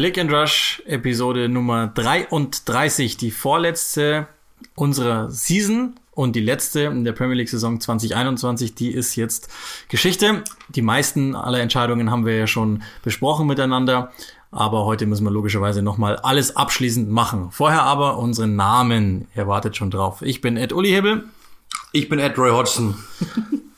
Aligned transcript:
Click 0.00 0.16
and 0.16 0.32
Rush, 0.32 0.82
Episode 0.86 1.50
Nummer 1.50 1.88
33, 1.88 3.18
die 3.18 3.30
vorletzte 3.30 4.28
unserer 4.74 5.30
Season 5.30 5.94
und 6.12 6.34
die 6.34 6.40
letzte 6.40 6.80
in 6.84 7.04
der 7.04 7.12
Premier 7.12 7.36
League 7.36 7.50
Saison 7.50 7.78
2021, 7.78 8.74
die 8.74 8.92
ist 8.92 9.14
jetzt 9.16 9.50
Geschichte. 9.90 10.42
Die 10.70 10.80
meisten 10.80 11.36
aller 11.36 11.60
Entscheidungen 11.60 12.10
haben 12.10 12.24
wir 12.24 12.34
ja 12.34 12.46
schon 12.46 12.82
besprochen 13.02 13.46
miteinander, 13.46 14.10
aber 14.50 14.86
heute 14.86 15.04
müssen 15.04 15.24
wir 15.24 15.32
logischerweise 15.32 15.82
nochmal 15.82 16.16
alles 16.16 16.56
abschließend 16.56 17.10
machen. 17.10 17.50
Vorher 17.50 17.82
aber 17.82 18.16
unseren 18.16 18.56
Namen, 18.56 19.28
ihr 19.36 19.48
wartet 19.48 19.76
schon 19.76 19.90
drauf. 19.90 20.22
Ich 20.22 20.40
bin 20.40 20.56
Ed 20.56 20.72
Uli 20.72 20.88
Hebel. 20.88 21.24
Ich 21.92 22.08
bin 22.08 22.20
Ed 22.20 22.38
Roy 22.38 22.52
Hodgson. 22.52 22.94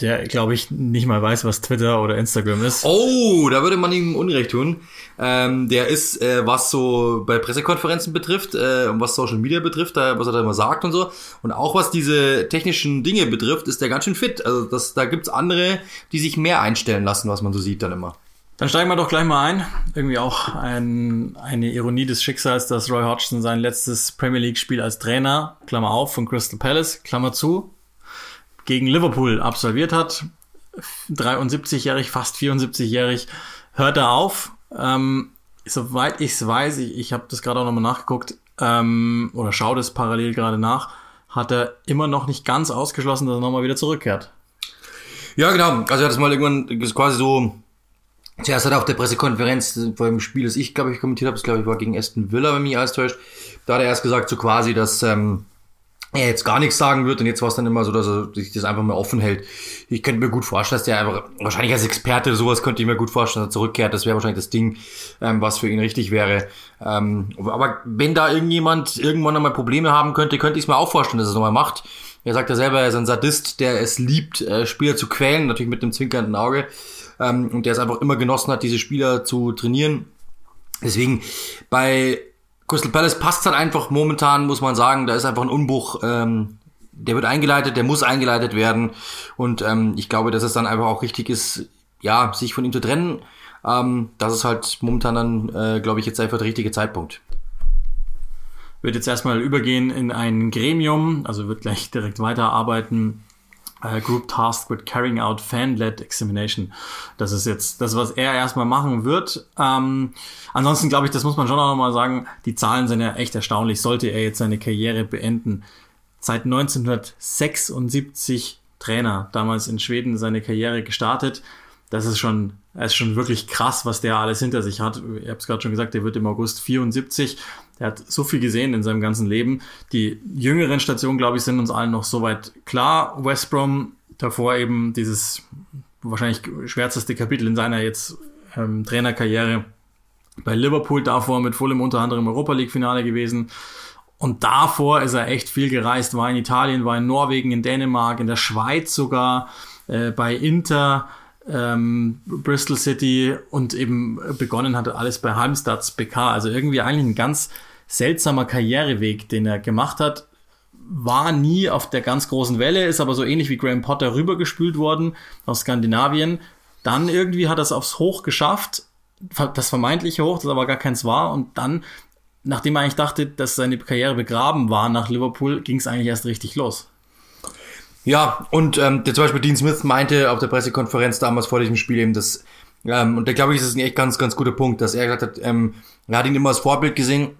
der, 0.00 0.24
glaube 0.24 0.54
ich, 0.54 0.70
nicht 0.70 1.06
mal 1.06 1.20
weiß, 1.22 1.44
was 1.44 1.60
Twitter 1.60 2.02
oder 2.02 2.16
Instagram 2.16 2.64
ist. 2.64 2.84
Oh, 2.84 3.48
da 3.50 3.62
würde 3.62 3.76
man 3.76 3.92
ihm 3.92 4.16
Unrecht 4.16 4.50
tun. 4.50 4.76
Ähm, 5.18 5.68
der 5.68 5.88
ist, 5.88 6.20
äh, 6.20 6.46
was 6.46 6.70
so 6.70 7.24
bei 7.26 7.38
Pressekonferenzen 7.38 8.12
betrifft 8.12 8.54
äh, 8.54 8.86
und 8.88 9.00
was 9.00 9.14
Social 9.14 9.38
Media 9.38 9.60
betrifft, 9.60 9.96
da, 9.96 10.18
was 10.18 10.26
er 10.26 10.32
da 10.32 10.40
immer 10.40 10.54
sagt 10.54 10.84
und 10.84 10.92
so. 10.92 11.10
Und 11.42 11.52
auch 11.52 11.74
was 11.74 11.90
diese 11.90 12.48
technischen 12.48 13.02
Dinge 13.02 13.26
betrifft, 13.26 13.68
ist 13.68 13.80
der 13.80 13.88
ganz 13.88 14.04
schön 14.04 14.14
fit. 14.14 14.44
Also 14.44 14.64
das, 14.64 14.94
da 14.94 15.04
gibt's 15.04 15.28
andere, 15.28 15.80
die 16.12 16.18
sich 16.18 16.36
mehr 16.36 16.60
einstellen 16.60 17.04
lassen, 17.04 17.28
was 17.28 17.42
man 17.42 17.52
so 17.52 17.58
sieht 17.58 17.82
dann 17.82 17.92
immer. 17.92 18.16
Dann 18.58 18.70
steigen 18.70 18.88
wir 18.88 18.96
doch 18.96 19.08
gleich 19.08 19.24
mal 19.24 19.44
ein. 19.44 19.66
Irgendwie 19.94 20.18
auch 20.18 20.54
ein, 20.54 21.36
eine 21.42 21.70
Ironie 21.70 22.06
des 22.06 22.22
Schicksals, 22.22 22.66
dass 22.66 22.90
Roy 22.90 23.02
Hodgson 23.02 23.42
sein 23.42 23.60
letztes 23.60 24.12
Premier 24.12 24.40
League-Spiel 24.40 24.80
als 24.80 24.98
Trainer, 24.98 25.58
Klammer 25.66 25.90
auf, 25.90 26.14
von 26.14 26.26
Crystal 26.26 26.58
Palace, 26.58 27.02
Klammer 27.02 27.32
zu, 27.32 27.74
gegen 28.66 28.86
Liverpool 28.86 29.40
absolviert 29.40 29.92
hat. 29.92 30.24
73-jährig, 31.10 32.10
fast 32.10 32.36
74-jährig, 32.36 33.28
hört 33.72 33.96
er 33.96 34.10
auf. 34.10 34.52
Ähm, 34.76 35.30
soweit 35.64 36.20
ich 36.20 36.32
es 36.32 36.46
weiß, 36.46 36.78
ich, 36.78 37.12
habe 37.12 37.24
das 37.28 37.42
gerade 37.42 37.60
auch 37.60 37.64
nochmal 37.64 37.82
nachgeguckt 37.82 38.34
ähm, 38.60 39.30
oder 39.32 39.52
schaue 39.52 39.76
das 39.76 39.92
parallel 39.92 40.34
gerade 40.34 40.58
nach, 40.58 40.90
hat 41.28 41.50
er 41.50 41.76
immer 41.86 42.08
noch 42.08 42.26
nicht 42.26 42.44
ganz 42.44 42.70
ausgeschlossen, 42.70 43.26
dass 43.26 43.36
er 43.36 43.40
nochmal 43.40 43.62
wieder 43.62 43.76
zurückkehrt. 43.76 44.30
Ja, 45.36 45.50
genau. 45.52 45.84
Also 45.88 45.94
er 45.94 46.04
hat 46.04 46.10
das 46.10 46.18
mal 46.18 46.32
irgendwann 46.32 46.66
quasi 46.94 47.16
so 47.16 47.54
Zuerst 48.42 48.66
hat 48.66 48.72
er 48.72 48.78
auf 48.78 48.84
der 48.84 48.94
Pressekonferenz 48.94 49.80
vor 49.96 50.06
dem 50.06 50.20
Spiel, 50.20 50.44
das 50.44 50.56
ich 50.56 50.74
glaube 50.74 50.92
ich 50.92 51.00
kommentiert 51.00 51.26
habe, 51.26 51.36
das 51.36 51.42
glaube 51.42 51.60
ich 51.60 51.66
war 51.66 51.78
gegen 51.78 51.96
Aston 51.96 52.32
Villa, 52.32 52.54
wenn 52.54 52.62
mich 52.62 52.76
alles 52.76 52.92
täuscht, 52.92 53.16
da 53.64 53.74
hat 53.74 53.80
er 53.80 53.88
erst 53.88 54.02
gesagt 54.02 54.28
so 54.28 54.36
quasi, 54.36 54.74
dass 54.74 55.02
ähm, 55.02 55.46
er 56.12 56.28
jetzt 56.28 56.44
gar 56.44 56.60
nichts 56.60 56.78
sagen 56.78 57.06
wird 57.06 57.20
und 57.20 57.26
jetzt 57.26 57.42
war 57.42 57.48
es 57.48 57.56
dann 57.56 57.66
immer 57.66 57.84
so, 57.84 57.92
dass 57.92 58.06
er 58.06 58.28
sich 58.34 58.52
das 58.52 58.64
einfach 58.64 58.82
mal 58.82 58.94
offen 58.94 59.20
hält. 59.20 59.44
Ich 59.88 60.02
könnte 60.02 60.20
mir 60.20 60.30
gut 60.30 60.44
vorstellen, 60.44 60.78
dass 60.78 60.84
der 60.84 61.00
einfach, 61.00 61.24
wahrscheinlich 61.40 61.72
als 61.72 61.84
Experte 61.84 62.34
sowas 62.36 62.62
könnte 62.62 62.82
ich 62.82 62.86
mir 62.86 62.96
gut 62.96 63.10
vorstellen, 63.10 63.46
dass 63.46 63.50
er 63.50 63.58
zurückkehrt. 63.58 63.92
Das 63.92 64.06
wäre 64.06 64.14
wahrscheinlich 64.14 64.38
das 64.38 64.50
Ding, 64.50 64.76
ähm, 65.20 65.40
was 65.40 65.58
für 65.58 65.68
ihn 65.68 65.78
richtig 65.78 66.10
wäre. 66.10 66.48
Ähm, 66.80 67.30
aber 67.38 67.80
wenn 67.84 68.14
da 68.14 68.30
irgendjemand 68.30 68.96
irgendwann 68.96 69.36
einmal 69.36 69.52
Probleme 69.52 69.92
haben 69.92 70.14
könnte, 70.14 70.38
könnte 70.38 70.58
ich 70.58 70.64
es 70.64 70.68
mir 70.68 70.76
auch 70.76 70.90
vorstellen, 70.90 71.18
dass 71.18 71.28
er 71.28 71.30
es 71.30 71.34
nochmal 71.34 71.52
macht. 71.52 71.84
Er 72.24 72.34
sagt 72.34 72.50
ja 72.50 72.56
selber, 72.56 72.80
er 72.80 72.88
ist 72.88 72.94
ein 72.94 73.06
Sadist, 73.06 73.60
der 73.60 73.80
es 73.80 73.98
liebt, 73.98 74.40
äh, 74.40 74.66
Spieler 74.66 74.96
zu 74.96 75.08
quälen, 75.08 75.46
natürlich 75.46 75.70
mit 75.70 75.82
einem 75.82 75.92
zwinkernden 75.92 76.34
Auge. 76.34 76.66
Ähm, 77.20 77.48
und 77.48 77.66
der 77.66 77.72
es 77.72 77.78
einfach 77.78 78.00
immer 78.00 78.16
genossen 78.16 78.52
hat, 78.52 78.62
diese 78.62 78.78
Spieler 78.78 79.24
zu 79.24 79.52
trainieren. 79.52 80.06
Deswegen 80.82 81.22
bei 81.70 82.20
Crystal 82.68 82.90
Palace 82.90 83.18
passt 83.18 83.46
halt 83.46 83.54
einfach 83.54 83.90
momentan, 83.90 84.46
muss 84.46 84.60
man 84.60 84.74
sagen, 84.74 85.06
da 85.06 85.14
ist 85.14 85.24
einfach 85.24 85.42
ein 85.42 85.48
Umbruch. 85.48 86.00
Ähm, 86.02 86.58
der 86.92 87.14
wird 87.14 87.24
eingeleitet, 87.24 87.76
der 87.76 87.84
muss 87.84 88.02
eingeleitet 88.02 88.54
werden. 88.54 88.90
Und 89.36 89.62
ähm, 89.62 89.94
ich 89.96 90.08
glaube, 90.08 90.30
dass 90.30 90.42
es 90.42 90.52
dann 90.52 90.66
einfach 90.66 90.86
auch 90.86 91.02
richtig 91.02 91.28
ist, 91.28 91.68
ja, 92.00 92.32
sich 92.32 92.54
von 92.54 92.64
ihm 92.64 92.72
zu 92.72 92.80
trennen. 92.80 93.20
Ähm, 93.64 94.10
das 94.18 94.34
ist 94.34 94.44
halt 94.44 94.78
momentan 94.80 95.14
dann, 95.14 95.48
äh, 95.50 95.80
glaube 95.80 96.00
ich, 96.00 96.06
jetzt 96.06 96.20
einfach 96.20 96.38
der 96.38 96.46
richtige 96.46 96.70
Zeitpunkt. 96.70 97.20
Wird 98.82 98.94
jetzt 98.94 99.08
erstmal 99.08 99.40
übergehen 99.40 99.90
in 99.90 100.10
ein 100.10 100.50
Gremium, 100.50 101.24
also 101.26 101.48
wird 101.48 101.62
gleich 101.62 101.90
direkt 101.90 102.18
weiterarbeiten 102.18 103.24
Uh, 103.84 104.00
group 104.00 104.26
tasked 104.26 104.70
with 104.70 104.86
carrying 104.86 105.20
out 105.20 105.38
fan-led 105.38 106.00
examination. 106.00 106.72
Das 107.18 107.30
ist 107.30 107.44
jetzt 107.44 107.82
das, 107.82 107.94
was 107.94 108.12
er 108.12 108.32
erstmal 108.32 108.64
machen 108.64 109.04
wird. 109.04 109.44
Ähm, 109.58 110.14
ansonsten 110.54 110.88
glaube 110.88 111.04
ich, 111.04 111.12
das 111.12 111.24
muss 111.24 111.36
man 111.36 111.46
schon 111.46 111.58
auch 111.58 111.68
nochmal 111.68 111.92
sagen, 111.92 112.26
die 112.46 112.54
Zahlen 112.54 112.88
sind 112.88 113.02
ja 113.02 113.12
echt 113.16 113.34
erstaunlich. 113.34 113.82
Sollte 113.82 114.08
er 114.08 114.22
jetzt 114.22 114.38
seine 114.38 114.58
Karriere 114.58 115.04
beenden, 115.04 115.62
seit 116.20 116.46
1976 116.46 118.60
Trainer, 118.78 119.28
damals 119.32 119.68
in 119.68 119.78
Schweden 119.78 120.16
seine 120.16 120.40
Karriere 120.40 120.82
gestartet. 120.82 121.42
Das 121.90 122.06
ist 122.06 122.18
schon, 122.18 122.54
das 122.76 122.92
ist 122.92 122.96
schon 122.96 123.16
wirklich 123.16 123.46
krass, 123.46 123.86
was 123.86 124.00
der 124.00 124.16
alles 124.16 124.40
hinter 124.40 124.62
sich 124.62 124.80
hat. 124.80 125.02
Ich 125.22 125.28
habe 125.28 125.38
es 125.38 125.46
gerade 125.46 125.62
schon 125.62 125.70
gesagt, 125.70 125.94
der 125.94 126.04
wird 126.04 126.16
im 126.16 126.26
August 126.26 126.60
74. 126.60 127.38
Er 127.78 127.88
hat 127.88 127.98
so 127.98 128.22
viel 128.22 128.38
gesehen 128.40 128.74
in 128.74 128.82
seinem 128.82 129.00
ganzen 129.00 129.26
Leben. 129.26 129.62
Die 129.92 130.20
jüngeren 130.34 130.78
Stationen, 130.78 131.16
glaube 131.16 131.38
ich, 131.38 131.42
sind 131.42 131.58
uns 131.58 131.70
allen 131.70 131.90
noch 131.90 132.04
soweit 132.04 132.52
klar. 132.66 133.24
West 133.24 133.50
Brom, 133.50 133.92
davor 134.18 134.56
eben 134.56 134.92
dieses 134.92 135.42
wahrscheinlich 136.02 136.42
schwärzeste 136.66 137.14
Kapitel 137.14 137.46
in 137.46 137.56
seiner 137.56 137.80
jetzt 137.80 138.18
ähm, 138.56 138.84
Trainerkarriere. 138.84 139.64
Bei 140.44 140.54
Liverpool 140.54 141.02
davor 141.02 141.40
mit 141.40 141.54
Fulham 141.54 141.80
unter 141.80 142.00
anderem 142.00 142.28
Europa 142.28 142.52
League 142.52 142.70
Finale 142.70 143.04
gewesen. 143.04 143.48
Und 144.18 144.44
davor 144.44 145.00
ist 145.00 145.14
er 145.14 145.28
echt 145.28 145.48
viel 145.48 145.70
gereist, 145.70 146.14
war 146.14 146.28
in 146.30 146.36
Italien, 146.36 146.84
war 146.84 146.96
in 146.96 147.06
Norwegen, 147.06 147.52
in 147.52 147.62
Dänemark, 147.62 148.20
in 148.20 148.26
der 148.26 148.36
Schweiz 148.36 148.94
sogar, 148.94 149.48
äh, 149.88 150.10
bei 150.10 150.34
Inter, 150.34 151.08
ähm, 151.48 152.20
Bristol 152.26 152.76
City 152.76 153.36
und 153.50 153.74
eben 153.74 154.18
begonnen 154.38 154.76
hat 154.76 154.88
alles 154.88 155.18
bei 155.18 155.34
Halmstads 155.34 155.92
BK. 155.92 156.32
Also 156.32 156.48
irgendwie 156.48 156.80
eigentlich 156.80 157.06
ein 157.06 157.14
ganz 157.14 157.50
seltsamer 157.86 158.44
Karriereweg, 158.44 159.28
den 159.28 159.46
er 159.46 159.58
gemacht 159.58 160.00
hat. 160.00 160.26
War 160.88 161.32
nie 161.32 161.70
auf 161.70 161.90
der 161.90 162.00
ganz 162.00 162.28
großen 162.28 162.58
Welle, 162.58 162.86
ist 162.86 163.00
aber 163.00 163.14
so 163.14 163.24
ähnlich 163.24 163.48
wie 163.48 163.56
Graham 163.56 163.82
Potter 163.82 164.14
rübergespült 164.14 164.76
worden 164.76 165.16
aus 165.44 165.60
Skandinavien. 165.60 166.40
Dann 166.82 167.08
irgendwie 167.08 167.48
hat 167.48 167.58
er 167.58 167.62
es 167.62 167.72
aufs 167.72 167.98
Hoch 167.98 168.22
geschafft, 168.22 168.84
das 169.54 169.68
vermeintliche 169.68 170.24
Hoch, 170.24 170.38
das 170.38 170.46
aber 170.46 170.66
gar 170.66 170.76
keins 170.76 171.04
war. 171.04 171.32
Und 171.32 171.58
dann, 171.58 171.84
nachdem 172.44 172.76
er 172.76 172.82
eigentlich 172.82 172.94
dachte, 172.94 173.26
dass 173.26 173.56
seine 173.56 173.78
Karriere 173.78 174.14
begraben 174.14 174.70
war 174.70 174.88
nach 174.88 175.08
Liverpool, 175.08 175.62
ging 175.62 175.78
es 175.78 175.86
eigentlich 175.86 176.06
erst 176.06 176.26
richtig 176.26 176.54
los. 176.54 176.88
Ja, 178.06 178.46
und 178.50 178.78
ähm, 178.78 179.04
der 179.04 179.12
zum 179.12 179.24
Beispiel 179.24 179.40
Dean 179.40 179.56
Smith 179.56 179.84
meinte 179.84 180.30
auf 180.30 180.38
der 180.38 180.46
Pressekonferenz 180.46 181.18
damals 181.18 181.46
vor 181.46 181.60
diesem 181.60 181.76
Spiel 181.76 181.98
eben, 181.98 182.14
dass, 182.14 182.44
ähm, 182.86 183.18
und 183.18 183.28
da 183.28 183.34
glaube 183.34 183.54
ich, 183.54 183.60
ist 183.60 183.66
es 183.66 183.74
ein 183.74 183.80
echt 183.80 183.96
ganz, 183.96 184.16
ganz 184.16 184.36
guter 184.36 184.52
Punkt, 184.52 184.80
dass 184.80 184.94
er 184.94 185.06
gesagt 185.06 185.22
hat, 185.22 185.44
ähm, 185.44 185.74
er 186.08 186.18
hat 186.18 186.26
ihn 186.26 186.34
immer 186.34 186.50
als 186.50 186.60
Vorbild 186.60 186.96
gesehen 186.96 187.32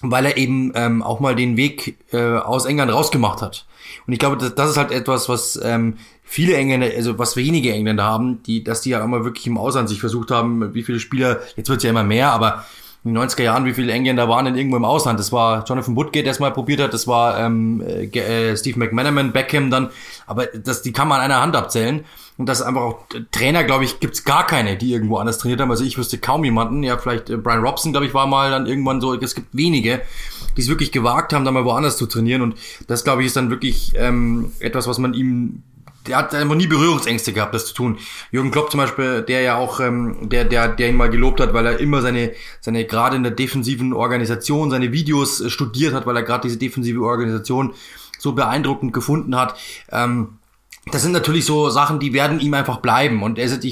weil 0.00 0.26
er 0.26 0.36
eben 0.36 0.72
ähm, 0.74 1.02
auch 1.02 1.20
mal 1.20 1.34
den 1.34 1.56
Weg 1.56 1.98
äh, 2.12 2.36
aus 2.36 2.66
England 2.66 2.92
rausgemacht 2.92 3.42
hat. 3.42 3.66
Und 4.06 4.12
ich 4.12 4.18
glaube, 4.18 4.36
das, 4.36 4.54
das 4.54 4.70
ist 4.70 4.76
halt 4.76 4.92
etwas, 4.92 5.28
was 5.28 5.58
ähm, 5.62 5.94
viele 6.22 6.54
Engländer, 6.54 6.88
also 6.94 7.18
was 7.18 7.36
wenige 7.36 7.72
Engländer 7.72 8.04
haben, 8.04 8.42
die, 8.44 8.62
dass 8.62 8.80
die 8.82 8.90
ja 8.90 9.02
immer 9.02 9.24
wirklich 9.24 9.46
im 9.46 9.58
Ausland 9.58 9.88
sich 9.88 10.00
versucht 10.00 10.30
haben, 10.30 10.74
wie 10.74 10.82
viele 10.82 11.00
Spieler, 11.00 11.40
jetzt 11.56 11.68
wird 11.68 11.78
es 11.78 11.84
ja 11.84 11.90
immer 11.90 12.04
mehr, 12.04 12.30
aber 12.32 12.64
in 13.04 13.14
den 13.14 13.22
90er 13.22 13.42
Jahren, 13.42 13.64
wie 13.64 13.74
viele 13.74 13.92
Engländer 13.92 14.28
waren 14.28 14.44
denn 14.44 14.56
irgendwo 14.56 14.76
im 14.76 14.84
Ausland? 14.84 15.18
Das 15.18 15.32
war 15.32 15.64
Jonathan 15.64 15.96
Woodgate, 15.96 16.24
der 16.24 16.32
es 16.32 16.40
mal 16.40 16.50
probiert 16.50 16.80
hat, 16.80 16.92
das 16.92 17.06
war 17.06 17.38
ähm, 17.38 17.80
äh, 17.80 18.56
Steve 18.56 18.78
McManaman, 18.78 19.32
Beckham 19.32 19.70
dann, 19.70 19.90
aber 20.26 20.46
das, 20.46 20.82
die 20.82 20.92
kann 20.92 21.08
man 21.08 21.20
an 21.20 21.30
einer 21.30 21.40
Hand 21.40 21.56
abzählen. 21.56 22.04
Und 22.38 22.48
das 22.48 22.60
ist 22.60 22.66
einfach 22.66 22.82
auch 22.82 23.04
Trainer, 23.32 23.64
glaube 23.64 23.84
ich, 23.84 23.98
gibt's 23.98 24.24
gar 24.24 24.46
keine, 24.46 24.76
die 24.76 24.92
irgendwo 24.92 25.16
anders 25.16 25.38
trainiert 25.38 25.60
haben. 25.60 25.72
Also 25.72 25.82
ich 25.82 25.98
wüsste 25.98 26.18
kaum 26.18 26.44
jemanden. 26.44 26.84
Ja, 26.84 26.96
vielleicht 26.96 27.30
äh, 27.30 27.36
Brian 27.36 27.64
Robson, 27.64 27.90
glaube 27.90 28.06
ich, 28.06 28.14
war 28.14 28.28
mal 28.28 28.52
dann 28.52 28.66
irgendwann 28.66 29.00
so. 29.00 29.12
Es 29.14 29.34
gibt 29.34 29.48
wenige, 29.56 30.02
die 30.56 30.60
es 30.60 30.68
wirklich 30.68 30.92
gewagt 30.92 31.32
haben, 31.32 31.44
da 31.44 31.50
mal 31.50 31.64
woanders 31.64 31.96
zu 31.96 32.06
trainieren. 32.06 32.42
Und 32.42 32.54
das, 32.86 33.02
glaube 33.02 33.22
ich, 33.22 33.26
ist 33.26 33.36
dann 33.36 33.50
wirklich 33.50 33.92
ähm, 33.96 34.52
etwas, 34.60 34.86
was 34.86 34.98
man 34.98 35.14
ihm 35.14 35.64
der 36.06 36.16
hat 36.16 36.34
einfach 36.34 36.54
nie 36.54 36.66
Berührungsängste 36.66 37.32
gehabt, 37.32 37.54
das 37.54 37.66
zu 37.66 37.74
tun. 37.74 37.98
Jürgen 38.30 38.50
Klopp 38.50 38.70
zum 38.70 38.78
Beispiel, 38.78 39.22
der 39.22 39.42
ja 39.42 39.56
auch, 39.56 39.80
ähm, 39.80 40.28
der, 40.28 40.44
der, 40.44 40.68
der 40.68 40.88
ihn 40.88 40.96
mal 40.96 41.10
gelobt 41.10 41.40
hat, 41.40 41.52
weil 41.52 41.66
er 41.66 41.78
immer 41.78 42.00
seine, 42.00 42.32
seine 42.60 42.86
gerade 42.86 43.16
in 43.16 43.22
der 43.22 43.32
defensiven 43.32 43.92
Organisation, 43.92 44.70
seine 44.70 44.92
Videos 44.92 45.40
äh, 45.40 45.50
studiert 45.50 45.94
hat, 45.94 46.06
weil 46.06 46.16
er 46.16 46.22
gerade 46.22 46.48
diese 46.48 46.58
defensive 46.58 47.02
Organisation 47.02 47.74
so 48.18 48.32
beeindruckend 48.32 48.92
gefunden 48.92 49.36
hat. 49.36 49.58
Ähm, 49.90 50.37
das 50.90 51.02
sind 51.02 51.12
natürlich 51.12 51.44
so 51.44 51.70
Sachen, 51.70 51.98
die 51.98 52.12
werden 52.12 52.40
ihm 52.40 52.54
einfach 52.54 52.78
bleiben. 52.78 53.22
Und 53.22 53.38
er 53.38 53.46
ist 53.46 53.64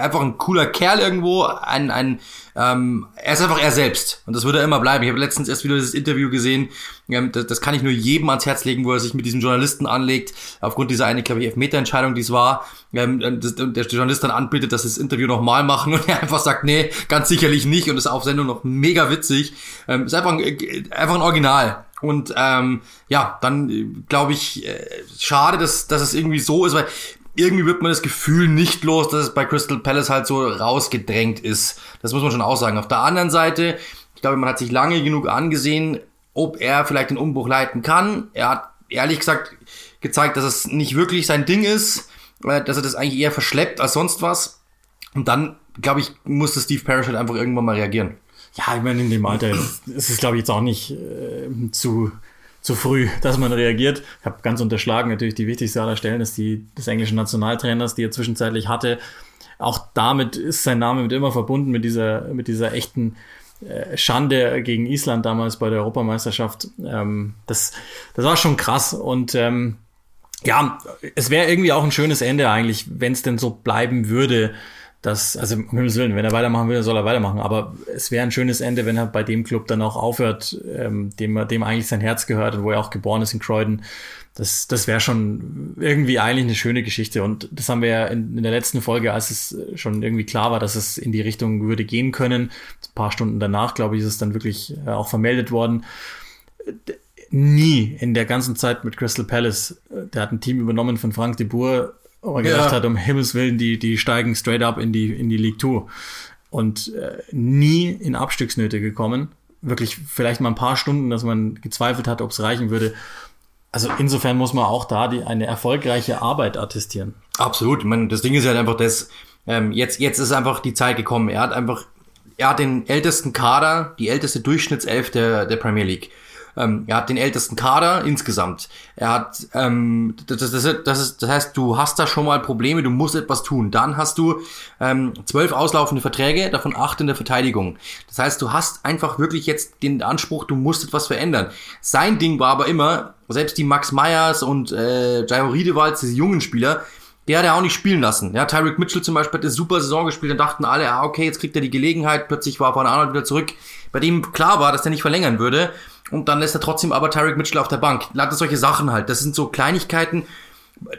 einfach 0.00 0.20
ein 0.20 0.38
cooler 0.38 0.66
Kerl 0.66 0.98
irgendwo. 0.98 1.44
Ein, 1.44 1.90
ein, 1.90 2.20
ähm, 2.56 3.06
er 3.16 3.34
ist 3.34 3.42
einfach 3.42 3.60
er 3.60 3.70
selbst. 3.70 4.22
Und 4.26 4.34
das 4.34 4.44
würde 4.44 4.58
er 4.58 4.64
immer 4.64 4.80
bleiben. 4.80 5.04
Ich 5.04 5.10
habe 5.10 5.20
letztens 5.20 5.48
erst 5.48 5.64
wieder 5.64 5.76
dieses 5.76 5.94
Interview 5.94 6.30
gesehen. 6.30 6.68
Ähm, 7.08 7.32
das, 7.32 7.46
das, 7.46 7.60
kann 7.60 7.74
ich 7.74 7.82
nur 7.82 7.92
jedem 7.92 8.28
ans 8.28 8.46
Herz 8.46 8.64
legen, 8.64 8.84
wo 8.84 8.92
er 8.92 9.00
sich 9.00 9.14
mit 9.14 9.26
diesem 9.26 9.40
Journalisten 9.40 9.86
anlegt. 9.86 10.34
Aufgrund 10.60 10.90
dieser 10.90 11.06
eine, 11.06 11.22
glaube 11.22 11.40
ich, 11.40 11.46
Elfmeterentscheidung, 11.46 12.14
die 12.14 12.22
es 12.22 12.30
war. 12.30 12.66
Ähm, 12.92 13.40
das, 13.40 13.54
der 13.56 13.86
Journalist 13.86 14.24
dann 14.24 14.30
anbietet, 14.30 14.72
dass 14.72 14.82
das 14.82 14.98
Interview 14.98 15.26
nochmal 15.26 15.64
machen. 15.64 15.92
Und 15.94 16.08
er 16.08 16.22
einfach 16.22 16.40
sagt, 16.40 16.64
nee, 16.64 16.90
ganz 17.08 17.28
sicherlich 17.28 17.66
nicht. 17.66 17.88
Und 17.88 17.96
ist 17.96 18.06
auf 18.06 18.24
Sendung 18.24 18.46
noch 18.46 18.64
mega 18.64 19.10
witzig. 19.10 19.52
Ähm, 19.86 20.06
ist 20.06 20.14
einfach 20.14 20.32
ein, 20.32 20.90
einfach 20.90 21.14
ein 21.14 21.22
Original. 21.22 21.84
Und 22.00 22.32
ähm, 22.36 22.82
ja, 23.08 23.38
dann 23.40 23.70
äh, 23.70 23.86
glaube 24.08 24.32
ich, 24.32 24.66
äh, 24.66 24.86
schade, 25.18 25.58
dass, 25.58 25.88
dass 25.88 26.02
es 26.02 26.14
irgendwie 26.14 26.38
so 26.38 26.64
ist, 26.64 26.74
weil 26.74 26.86
irgendwie 27.34 27.66
wird 27.66 27.82
man 27.82 27.90
das 27.90 28.02
Gefühl 28.02 28.48
nicht 28.48 28.82
los, 28.84 29.08
dass 29.08 29.24
es 29.24 29.34
bei 29.34 29.44
Crystal 29.44 29.78
Palace 29.78 30.10
halt 30.10 30.26
so 30.26 30.46
rausgedrängt 30.46 31.40
ist. 31.40 31.80
Das 32.02 32.12
muss 32.12 32.22
man 32.22 32.32
schon 32.32 32.42
auch 32.42 32.56
sagen. 32.56 32.78
Auf 32.78 32.88
der 32.88 32.98
anderen 32.98 33.30
Seite, 33.30 33.78
ich 34.14 34.22
glaube, 34.22 34.36
man 34.36 34.48
hat 34.48 34.58
sich 34.58 34.72
lange 34.72 35.02
genug 35.02 35.28
angesehen, 35.28 36.00
ob 36.34 36.60
er 36.60 36.84
vielleicht 36.84 37.10
den 37.10 37.16
Umbruch 37.16 37.48
leiten 37.48 37.82
kann. 37.82 38.28
Er 38.32 38.48
hat 38.50 38.70
ehrlich 38.88 39.18
gesagt 39.18 39.54
gezeigt, 40.00 40.36
dass 40.36 40.44
es 40.44 40.66
nicht 40.66 40.94
wirklich 40.94 41.26
sein 41.26 41.46
Ding 41.46 41.64
ist, 41.64 42.08
äh, 42.44 42.62
dass 42.62 42.76
er 42.76 42.82
das 42.82 42.94
eigentlich 42.94 43.20
eher 43.20 43.32
verschleppt 43.32 43.80
als 43.80 43.92
sonst 43.92 44.22
was. 44.22 44.60
Und 45.14 45.28
dann, 45.28 45.56
glaube 45.80 46.00
ich, 46.00 46.12
musste 46.24 46.60
Steve 46.60 46.82
Parrish 46.84 47.06
halt 47.06 47.16
einfach 47.16 47.34
irgendwann 47.34 47.64
mal 47.64 47.76
reagieren. 47.76 48.16
Ja, 48.58 48.76
ich 48.76 48.82
meine, 48.82 49.00
in 49.00 49.10
dem 49.10 49.24
Alter 49.24 49.50
ist, 49.50 49.86
es, 49.86 50.16
glaube 50.18 50.36
ich, 50.36 50.40
jetzt 50.40 50.50
auch 50.50 50.60
nicht 50.60 50.90
äh, 50.90 51.70
zu 51.70 52.10
zu 52.60 52.74
früh, 52.74 53.08
dass 53.22 53.38
man 53.38 53.52
reagiert. 53.52 54.02
Ich 54.20 54.26
habe 54.26 54.42
ganz 54.42 54.60
unterschlagen, 54.60 55.10
natürlich 55.10 55.36
die 55.36 55.46
wichtigste 55.46 55.80
aller 55.80 55.96
Stellen 55.96 56.20
ist 56.20 56.36
die 56.36 56.66
des 56.76 56.88
englischen 56.88 57.14
Nationaltrainers, 57.14 57.94
die 57.94 58.04
er 58.04 58.10
zwischenzeitlich 58.10 58.68
hatte. 58.68 58.98
Auch 59.58 59.86
damit 59.94 60.36
ist 60.36 60.64
sein 60.64 60.78
Name 60.78 61.02
mit 61.02 61.12
immer 61.12 61.32
verbunden 61.32 61.70
mit 61.70 61.84
dieser, 61.84 62.22
mit 62.34 62.48
dieser 62.48 62.74
echten 62.74 63.16
äh, 63.66 63.96
Schande 63.96 64.62
gegen 64.62 64.86
Island 64.86 65.24
damals 65.24 65.56
bei 65.56 65.70
der 65.70 65.78
Europameisterschaft. 65.78 66.68
Ähm, 66.84 67.34
das, 67.46 67.72
das 68.14 68.24
war 68.24 68.36
schon 68.36 68.56
krass 68.56 68.92
und 68.92 69.34
ähm, 69.34 69.76
ja, 70.44 70.78
es 71.14 71.30
wäre 71.30 71.48
irgendwie 71.48 71.72
auch 71.72 71.82
ein 71.82 71.90
schönes 71.90 72.20
Ende 72.20 72.50
eigentlich, 72.50 72.86
wenn 72.88 73.12
es 73.12 73.22
denn 73.22 73.38
so 73.38 73.50
bleiben 73.50 74.08
würde 74.08 74.54
dass, 75.02 75.36
also 75.36 75.54
um 75.54 75.70
Himmels 75.70 75.96
Willen, 75.96 76.16
wenn 76.16 76.24
er 76.24 76.32
weitermachen 76.32 76.68
will, 76.68 76.82
soll 76.82 76.96
er 76.96 77.04
weitermachen. 77.04 77.38
Aber 77.38 77.74
es 77.94 78.10
wäre 78.10 78.24
ein 78.24 78.32
schönes 78.32 78.60
Ende, 78.60 78.84
wenn 78.84 78.96
er 78.96 79.06
bei 79.06 79.22
dem 79.22 79.44
Club 79.44 79.68
dann 79.68 79.80
auch 79.80 79.96
aufhört, 79.96 80.60
ähm, 80.76 81.10
dem, 81.16 81.46
dem 81.46 81.62
eigentlich 81.62 81.86
sein 81.86 82.00
Herz 82.00 82.26
gehört 82.26 82.56
und 82.56 82.64
wo 82.64 82.72
er 82.72 82.80
auch 82.80 82.90
geboren 82.90 83.22
ist 83.22 83.32
in 83.32 83.38
Croydon. 83.38 83.82
Das, 84.34 84.66
das 84.66 84.86
wäre 84.88 85.00
schon 85.00 85.76
irgendwie 85.78 86.18
eigentlich 86.18 86.46
eine 86.46 86.54
schöne 86.56 86.82
Geschichte. 86.82 87.22
Und 87.22 87.48
das 87.52 87.68
haben 87.68 87.82
wir 87.82 87.88
ja 87.88 88.06
in, 88.06 88.36
in, 88.36 88.42
der 88.42 88.52
letzten 88.52 88.82
Folge, 88.82 89.12
als 89.12 89.30
es 89.30 89.56
schon 89.76 90.02
irgendwie 90.02 90.24
klar 90.24 90.50
war, 90.50 90.58
dass 90.58 90.74
es 90.74 90.98
in 90.98 91.12
die 91.12 91.20
Richtung 91.20 91.62
würde 91.62 91.84
gehen 91.84 92.10
können. 92.10 92.42
Ein 92.42 92.94
paar 92.94 93.12
Stunden 93.12 93.38
danach, 93.38 93.74
glaube 93.74 93.96
ich, 93.96 94.02
ist 94.02 94.08
es 94.08 94.18
dann 94.18 94.34
wirklich 94.34 94.76
äh, 94.84 94.90
auch 94.90 95.08
vermeldet 95.08 95.52
worden. 95.52 95.84
Nie 97.30 97.96
in 98.00 98.14
der 98.14 98.24
ganzen 98.24 98.56
Zeit 98.56 98.84
mit 98.84 98.96
Crystal 98.96 99.24
Palace, 99.24 99.80
der 99.90 100.22
hat 100.22 100.32
ein 100.32 100.40
Team 100.40 100.60
übernommen 100.60 100.96
von 100.96 101.12
Frank 101.12 101.36
de 101.36 101.46
Boer, 101.46 101.94
wo 102.22 102.32
man 102.32 102.44
gedacht 102.44 102.70
ja. 102.70 102.76
hat, 102.76 102.84
um 102.84 102.96
Himmels 102.96 103.34
Willen, 103.34 103.58
die, 103.58 103.78
die 103.78 103.98
steigen 103.98 104.34
straight 104.34 104.62
up 104.62 104.78
in 104.78 104.92
die, 104.92 105.12
in 105.12 105.28
die 105.28 105.36
League 105.36 105.60
2. 105.60 105.82
Und 106.50 106.94
äh, 106.94 107.18
nie 107.30 107.90
in 107.90 108.16
Abstiegsnöte 108.16 108.80
gekommen. 108.80 109.28
Wirklich 109.60 109.96
vielleicht 109.96 110.40
mal 110.40 110.48
ein 110.48 110.54
paar 110.54 110.76
Stunden, 110.76 111.10
dass 111.10 111.22
man 111.22 111.56
gezweifelt 111.56 112.08
hat, 112.08 112.22
ob 112.22 112.30
es 112.30 112.40
reichen 112.40 112.70
würde. 112.70 112.94
Also 113.70 113.90
insofern 113.98 114.38
muss 114.38 114.54
man 114.54 114.64
auch 114.64 114.86
da 114.86 115.08
die, 115.08 115.22
eine 115.22 115.46
erfolgreiche 115.46 116.22
Arbeit 116.22 116.56
attestieren. 116.56 117.14
Absolut. 117.36 117.80
Ich 117.80 117.84
meine, 117.84 118.08
das 118.08 118.22
Ding 118.22 118.34
ist 118.34 118.46
halt 118.46 118.56
einfach 118.56 118.76
das, 118.76 119.10
ähm, 119.46 119.72
jetzt, 119.72 120.00
jetzt 120.00 120.18
ist 120.18 120.32
einfach 120.32 120.60
die 120.60 120.74
Zeit 120.74 120.96
gekommen. 120.96 121.28
Er 121.28 121.40
hat 121.40 121.52
einfach, 121.52 121.84
er 122.38 122.50
hat 122.50 122.58
den 122.58 122.88
ältesten 122.88 123.32
Kader, 123.32 123.94
die 123.98 124.08
älteste 124.08 124.40
Durchschnittself 124.40 125.10
der, 125.10 125.44
der 125.44 125.56
Premier 125.56 125.84
League. 125.84 126.10
Ähm, 126.58 126.84
er 126.86 126.96
hat 126.96 127.08
den 127.08 127.16
ältesten 127.16 127.56
Kader 127.56 128.04
insgesamt. 128.04 128.68
Er 128.96 129.10
hat, 129.10 129.46
ähm, 129.54 130.16
das, 130.26 130.38
das, 130.38 130.50
das, 130.84 131.00
ist, 131.00 131.22
das 131.22 131.30
heißt, 131.30 131.56
du 131.56 131.78
hast 131.78 131.98
da 131.98 132.06
schon 132.06 132.24
mal 132.24 132.40
Probleme, 132.40 132.82
du 132.82 132.90
musst 132.90 133.14
etwas 133.14 133.42
tun. 133.42 133.70
Dann 133.70 133.96
hast 133.96 134.18
du 134.18 134.40
ähm, 134.80 135.12
zwölf 135.24 135.52
auslaufende 135.52 136.02
Verträge, 136.02 136.50
davon 136.50 136.74
acht 136.76 137.00
in 137.00 137.06
der 137.06 137.16
Verteidigung. 137.16 137.78
Das 138.08 138.18
heißt, 138.18 138.42
du 138.42 138.52
hast 138.52 138.84
einfach 138.84 139.18
wirklich 139.18 139.46
jetzt 139.46 139.82
den 139.82 140.02
Anspruch, 140.02 140.44
du 140.44 140.56
musst 140.56 140.84
etwas 140.84 141.06
verändern. 141.06 141.50
Sein 141.80 142.18
Ding 142.18 142.40
war 142.40 142.50
aber 142.50 142.66
immer, 142.66 143.14
selbst 143.28 143.56
die 143.56 143.64
Max 143.64 143.92
Meyers 143.92 144.42
und 144.42 144.72
äh, 144.72 145.24
Jairo 145.26 145.50
Riedewald, 145.50 146.00
diese 146.00 146.12
jungen 146.12 146.40
Spieler, 146.40 146.84
der 147.28 147.38
hat 147.38 147.44
er 147.44 147.54
auch 147.54 147.60
nicht 147.60 147.74
spielen 147.74 148.00
lassen. 148.00 148.34
Ja, 148.34 148.46
Tyreek 148.46 148.78
Mitchell 148.78 149.02
zum 149.02 149.14
Beispiel 149.14 149.38
hat 149.38 149.44
eine 149.44 149.50
super 149.50 149.80
Saison 149.80 150.06
gespielt, 150.06 150.30
dann 150.30 150.38
dachten 150.38 150.64
alle, 150.64 150.90
ah, 150.90 151.04
okay, 151.04 151.24
jetzt 151.24 151.38
kriegt 151.38 151.54
er 151.54 151.60
die 151.60 151.70
Gelegenheit, 151.70 152.26
plötzlich 152.26 152.58
war 152.58 152.74
Van 152.74 152.86
Arnold 152.86 153.10
wieder 153.10 153.24
zurück, 153.24 153.52
bei 153.92 154.00
dem 154.00 154.32
klar 154.32 154.60
war, 154.60 154.72
dass 154.72 154.84
er 154.86 154.90
nicht 154.90 155.02
verlängern 155.02 155.38
würde. 155.38 155.70
Und 156.10 156.28
dann 156.28 156.40
lässt 156.40 156.54
er 156.54 156.60
trotzdem 156.60 156.92
aber 156.92 157.10
Tyreek 157.10 157.36
Mitchell 157.36 157.58
auf 157.58 157.68
der 157.68 157.76
Bank. 157.76 158.04
Lauter 158.14 158.34
solche 158.34 158.56
Sachen 158.56 158.92
halt. 158.92 159.08
Das 159.08 159.20
sind 159.20 159.34
so 159.34 159.46
Kleinigkeiten. 159.48 160.24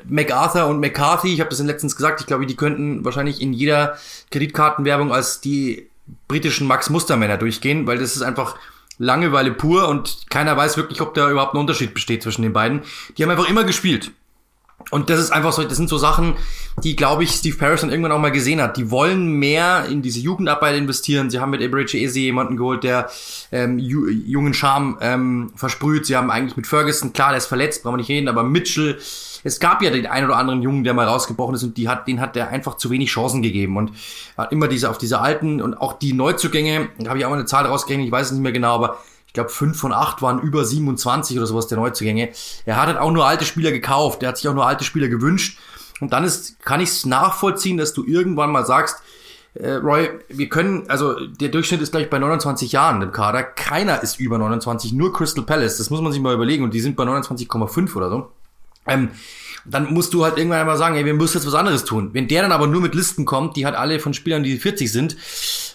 MacArthur 0.05 0.67
und 0.67 0.79
McCarthy, 0.81 1.33
ich 1.33 1.39
habe 1.39 1.49
das 1.49 1.59
letztens 1.61 1.95
gesagt, 1.95 2.19
ich 2.19 2.27
glaube, 2.27 2.45
die 2.45 2.57
könnten 2.57 3.05
wahrscheinlich 3.05 3.41
in 3.41 3.53
jeder 3.53 3.97
Kreditkartenwerbung 4.29 5.13
als 5.13 5.39
die 5.39 5.89
britischen 6.27 6.67
Max 6.67 6.89
Mustermänner 6.89 7.37
durchgehen, 7.37 7.87
weil 7.87 7.97
das 7.97 8.15
ist 8.15 8.21
einfach 8.21 8.55
Langeweile 8.97 9.51
pur 9.51 9.87
und 9.87 10.29
keiner 10.29 10.57
weiß 10.57 10.75
wirklich, 10.75 10.99
ob 10.99 11.13
da 11.13 11.29
überhaupt 11.29 11.53
ein 11.53 11.59
Unterschied 11.59 11.93
besteht 11.93 12.21
zwischen 12.21 12.41
den 12.41 12.51
beiden. 12.51 12.81
Die 13.17 13.23
haben 13.23 13.29
einfach 13.29 13.49
immer 13.49 13.63
gespielt. 13.63 14.11
Und 14.91 15.09
das 15.09 15.19
ist 15.19 15.31
einfach 15.31 15.53
so, 15.53 15.63
das 15.63 15.77
sind 15.77 15.89
so 15.89 15.97
Sachen, 15.97 16.35
die, 16.83 16.95
glaube 16.95 17.23
ich, 17.23 17.31
Steve 17.31 17.57
Paris 17.57 17.81
dann 17.81 17.89
irgendwann 17.89 18.11
auch 18.11 18.19
mal 18.19 18.31
gesehen 18.31 18.61
hat. 18.61 18.77
Die 18.77 18.89
wollen 18.89 19.33
mehr 19.33 19.85
in 19.85 20.01
diese 20.01 20.19
Jugendarbeit 20.19 20.77
investieren. 20.77 21.29
Sie 21.29 21.39
haben 21.39 21.51
mit 21.51 21.61
Eberechi 21.61 22.03
Eze 22.03 22.19
jemanden 22.19 22.57
geholt, 22.57 22.83
der 22.83 23.09
ähm, 23.51 23.77
ju 23.79 24.07
jungen 24.07 24.53
Charme 24.53 24.97
ähm, 25.01 25.51
versprüht. 25.55 26.05
Sie 26.05 26.15
haben 26.15 26.31
eigentlich 26.31 26.57
mit 26.57 26.67
Ferguson, 26.67 27.13
klar, 27.13 27.29
der 27.29 27.37
ist 27.37 27.47
verletzt, 27.47 27.83
brauchen 27.83 27.93
wir 27.93 27.97
nicht 27.97 28.09
reden, 28.09 28.27
aber 28.27 28.43
Mitchell, 28.43 28.97
es 29.43 29.59
gab 29.59 29.81
ja 29.81 29.89
den 29.89 30.05
einen 30.05 30.25
oder 30.25 30.37
anderen 30.37 30.61
Jungen, 30.61 30.83
der 30.83 30.93
mal 30.93 31.07
rausgebrochen 31.07 31.55
ist 31.55 31.63
und 31.63 31.77
die 31.77 31.87
hat, 31.87 32.07
den 32.07 32.19
hat 32.19 32.35
der 32.35 32.49
einfach 32.49 32.77
zu 32.77 32.89
wenig 32.89 33.09
Chancen 33.09 33.41
gegeben 33.41 33.77
und 33.77 33.91
hat 34.37 34.51
immer 34.51 34.67
diese 34.67 34.89
auf 34.89 34.97
diese 34.97 35.21
alten 35.21 35.61
und 35.61 35.75
auch 35.75 35.93
die 35.93 36.13
Neuzugänge, 36.13 36.89
da 36.97 37.09
habe 37.09 37.19
ich 37.19 37.25
auch 37.25 37.29
mal 37.29 37.37
eine 37.37 37.45
Zahl 37.45 37.65
rausgerechnet, 37.65 38.07
ich 38.07 38.11
weiß 38.11 38.27
es 38.27 38.31
nicht 38.33 38.41
mehr 38.41 38.51
genau, 38.51 38.75
aber 38.75 38.99
ich 39.29 39.33
glaube, 39.33 39.51
fünf 39.51 39.77
von 39.77 39.93
acht 39.93 40.23
waren 40.23 40.41
über 40.41 40.65
27 40.65 41.37
oder 41.37 41.45
sowas 41.45 41.67
der 41.67 41.77
Neuzugänge. 41.77 42.29
Er 42.65 42.77
hat 42.77 42.87
halt 42.87 42.97
auch 42.97 43.11
nur 43.11 43.27
alte 43.27 43.45
Spieler 43.45 43.71
gekauft, 43.71 44.23
er 44.23 44.29
hat 44.29 44.37
sich 44.37 44.47
auch 44.47 44.55
nur 44.55 44.65
alte 44.65 44.83
Spieler 44.83 45.07
gewünscht. 45.07 45.59
Und 45.99 46.13
dann 46.13 46.23
ist, 46.23 46.59
kann 46.65 46.79
ich 46.79 46.89
es 46.89 47.05
nachvollziehen, 47.05 47.77
dass 47.77 47.93
du 47.93 48.03
irgendwann 48.03 48.51
mal 48.51 48.65
sagst, 48.65 49.03
äh, 49.53 49.73
Roy, 49.73 50.09
wir 50.29 50.49
können, 50.49 50.89
also 50.89 51.27
der 51.27 51.49
Durchschnitt 51.49 51.79
ist 51.79 51.91
gleich 51.91 52.09
bei 52.09 52.17
29 52.17 52.71
Jahren 52.71 53.03
im 53.03 53.11
Kader. 53.11 53.43
Keiner 53.43 54.01
ist 54.01 54.19
über 54.19 54.39
29, 54.39 54.93
nur 54.93 55.13
Crystal 55.13 55.45
Palace. 55.45 55.77
Das 55.77 55.91
muss 55.91 56.01
man 56.01 56.11
sich 56.11 56.21
mal 56.21 56.33
überlegen 56.33 56.63
und 56.63 56.73
die 56.73 56.79
sind 56.79 56.95
bei 56.95 57.03
29,5 57.03 57.95
oder 57.95 58.09
so. 58.09 58.31
Ähm, 58.87 59.09
dann 59.63 59.93
musst 59.93 60.15
du 60.15 60.23
halt 60.23 60.39
irgendwann 60.39 60.61
einmal 60.61 60.77
sagen, 60.77 60.95
ey, 60.95 61.05
wir 61.05 61.13
müssen 61.13 61.37
jetzt 61.37 61.45
was 61.45 61.53
anderes 61.53 61.85
tun. 61.85 62.09
Wenn 62.13 62.27
der 62.27 62.41
dann 62.41 62.51
aber 62.51 62.65
nur 62.65 62.81
mit 62.81 62.95
Listen 62.95 63.25
kommt, 63.25 63.57
die 63.57 63.65
halt 63.67 63.75
alle 63.75 63.99
von 63.99 64.15
Spielern, 64.15 64.41
die 64.41 64.57
40 64.57 64.91
sind, 64.91 65.17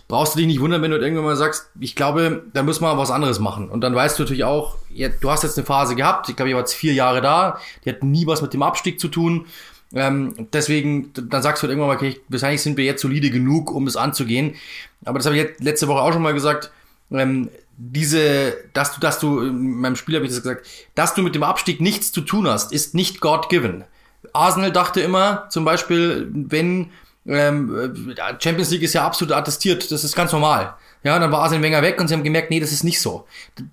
brauchst 0.08 0.34
du 0.34 0.38
dich 0.38 0.46
nicht 0.46 0.60
wundern, 0.60 0.82
wenn 0.82 0.90
du 0.90 0.98
irgendwann 0.98 1.24
mal 1.24 1.36
sagst, 1.36 1.70
ich 1.80 1.96
glaube, 1.96 2.44
da 2.52 2.62
müssen 2.62 2.82
wir 2.82 2.98
was 2.98 3.10
anderes 3.10 3.38
machen. 3.38 3.70
Und 3.70 3.80
dann 3.80 3.94
weißt 3.94 4.18
du 4.18 4.22
natürlich 4.22 4.44
auch, 4.44 4.76
ja, 4.90 5.08
du 5.08 5.30
hast 5.30 5.42
jetzt 5.42 5.56
eine 5.58 5.66
Phase 5.66 5.96
gehabt, 5.96 6.28
ich 6.28 6.36
glaube, 6.36 6.50
ich 6.50 6.54
war 6.54 6.62
jetzt 6.62 6.74
vier 6.74 6.92
Jahre 6.92 7.20
da, 7.20 7.58
die 7.84 7.90
hat 7.90 8.02
nie 8.02 8.26
was 8.26 8.42
mit 8.42 8.52
dem 8.52 8.62
Abstieg 8.62 9.00
zu 9.00 9.08
tun. 9.08 9.46
Ähm, 9.94 10.48
deswegen, 10.52 11.12
dann 11.14 11.42
sagst 11.42 11.62
du 11.62 11.66
halt 11.66 11.70
irgendwann 11.70 11.88
mal, 11.88 11.96
okay, 11.96 12.20
wahrscheinlich 12.28 12.62
sind 12.62 12.76
wir 12.76 12.84
jetzt 12.84 13.02
solide 13.02 13.30
genug, 13.30 13.70
um 13.70 13.86
es 13.86 13.96
anzugehen. 13.96 14.56
Aber 15.04 15.18
das 15.18 15.26
habe 15.26 15.36
ich 15.36 15.60
letzte 15.60 15.88
Woche 15.88 16.02
auch 16.02 16.12
schon 16.12 16.22
mal 16.22 16.34
gesagt. 16.34 16.70
Ähm, 17.10 17.48
diese, 17.76 18.56
dass 18.72 18.94
du, 18.94 19.00
dass 19.00 19.18
du, 19.18 19.40
in 19.40 19.80
meinem 19.80 19.96
Spiel 19.96 20.16
habe 20.16 20.24
ich 20.24 20.32
das 20.32 20.42
gesagt, 20.42 20.66
dass 20.94 21.14
du 21.14 21.22
mit 21.22 21.34
dem 21.34 21.42
Abstieg 21.42 21.80
nichts 21.80 22.12
zu 22.12 22.20
tun 22.20 22.46
hast, 22.46 22.72
ist 22.72 22.94
nicht 22.94 23.20
God 23.20 23.48
given. 23.48 23.84
Arsenal 24.32 24.72
dachte 24.72 25.00
immer, 25.00 25.48
zum 25.50 25.64
Beispiel, 25.64 26.28
wenn 26.32 26.90
ähm, 27.26 28.14
Champions 28.38 28.70
League 28.70 28.82
ist 28.82 28.92
ja 28.92 29.06
absolut 29.06 29.34
attestiert, 29.34 29.90
das 29.90 30.04
ist 30.04 30.14
ganz 30.14 30.32
normal. 30.32 30.74
Ja, 31.02 31.18
dann 31.18 31.30
war 31.30 31.42
Arsene 31.42 31.62
Wenger 31.62 31.82
weg 31.82 32.00
und 32.00 32.08
sie 32.08 32.14
haben 32.14 32.24
gemerkt, 32.24 32.50
nee, 32.50 32.60
das 32.60 32.72
ist 32.72 32.82
nicht 32.82 33.00
so. 33.00 33.26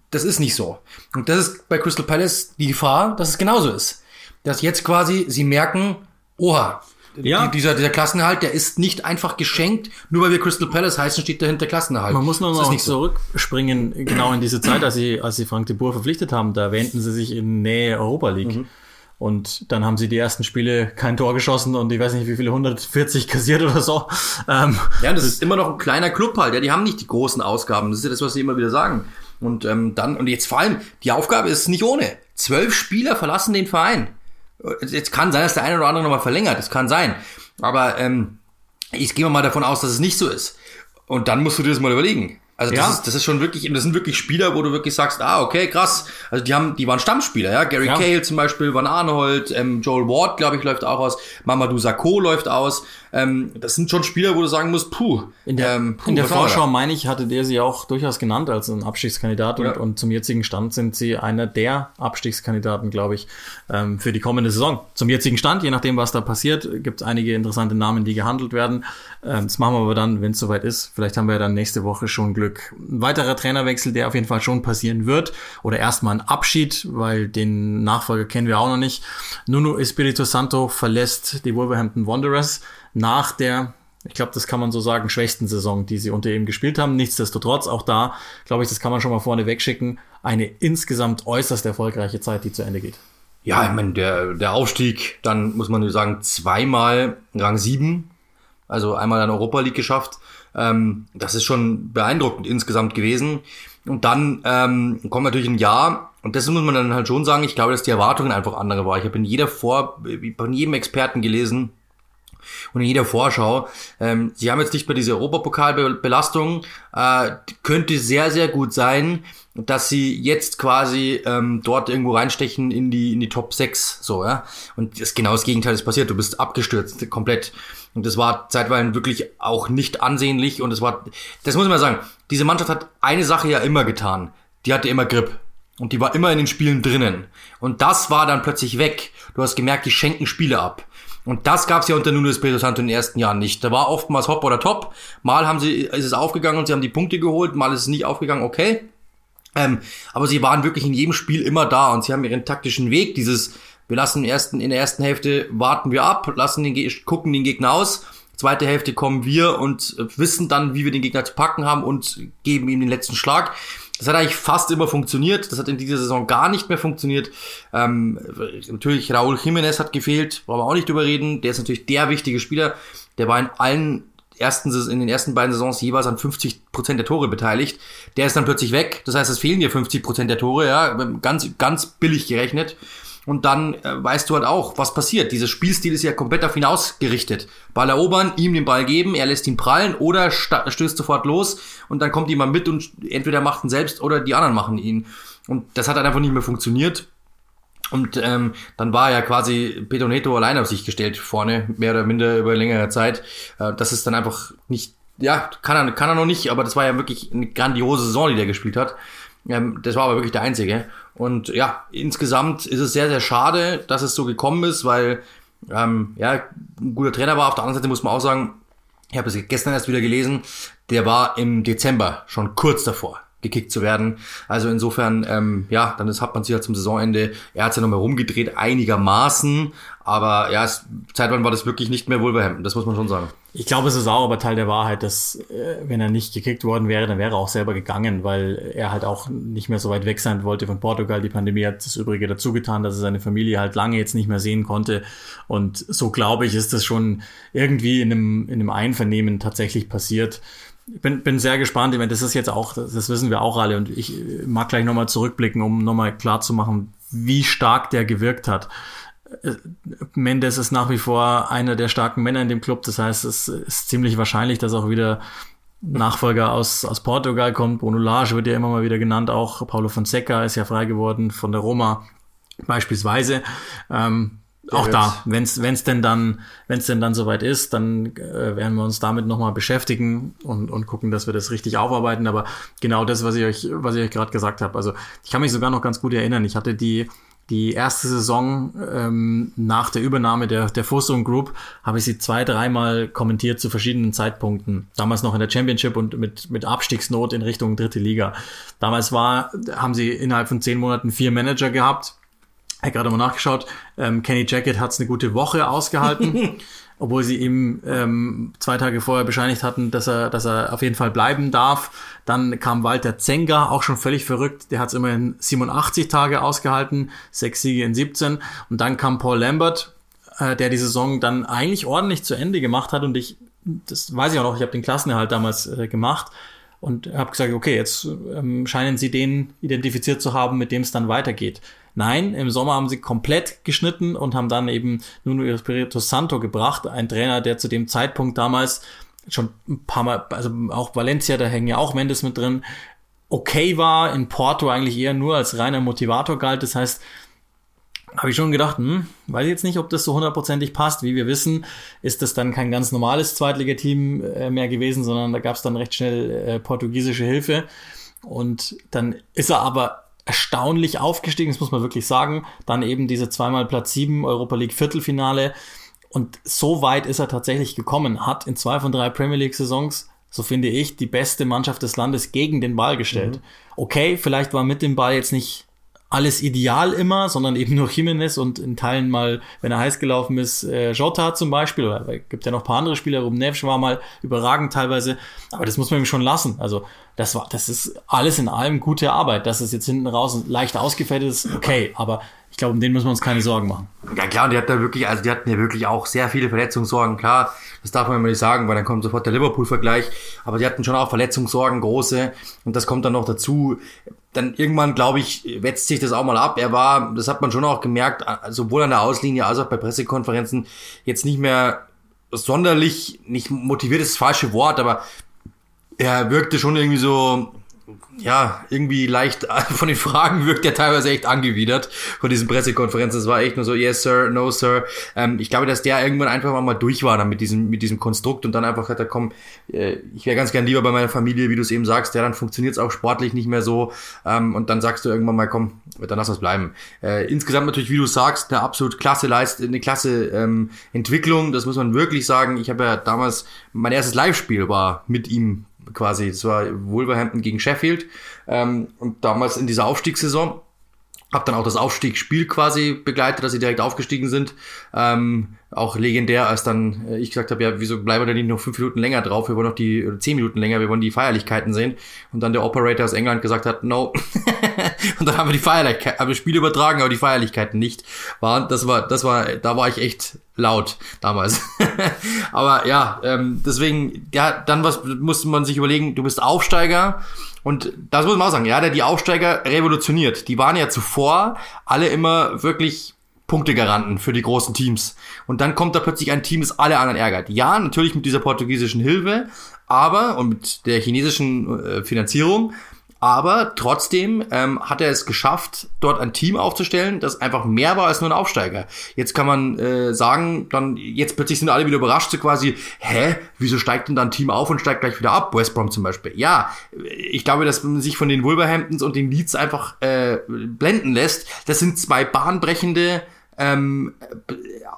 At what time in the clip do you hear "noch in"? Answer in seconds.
295.22-295.42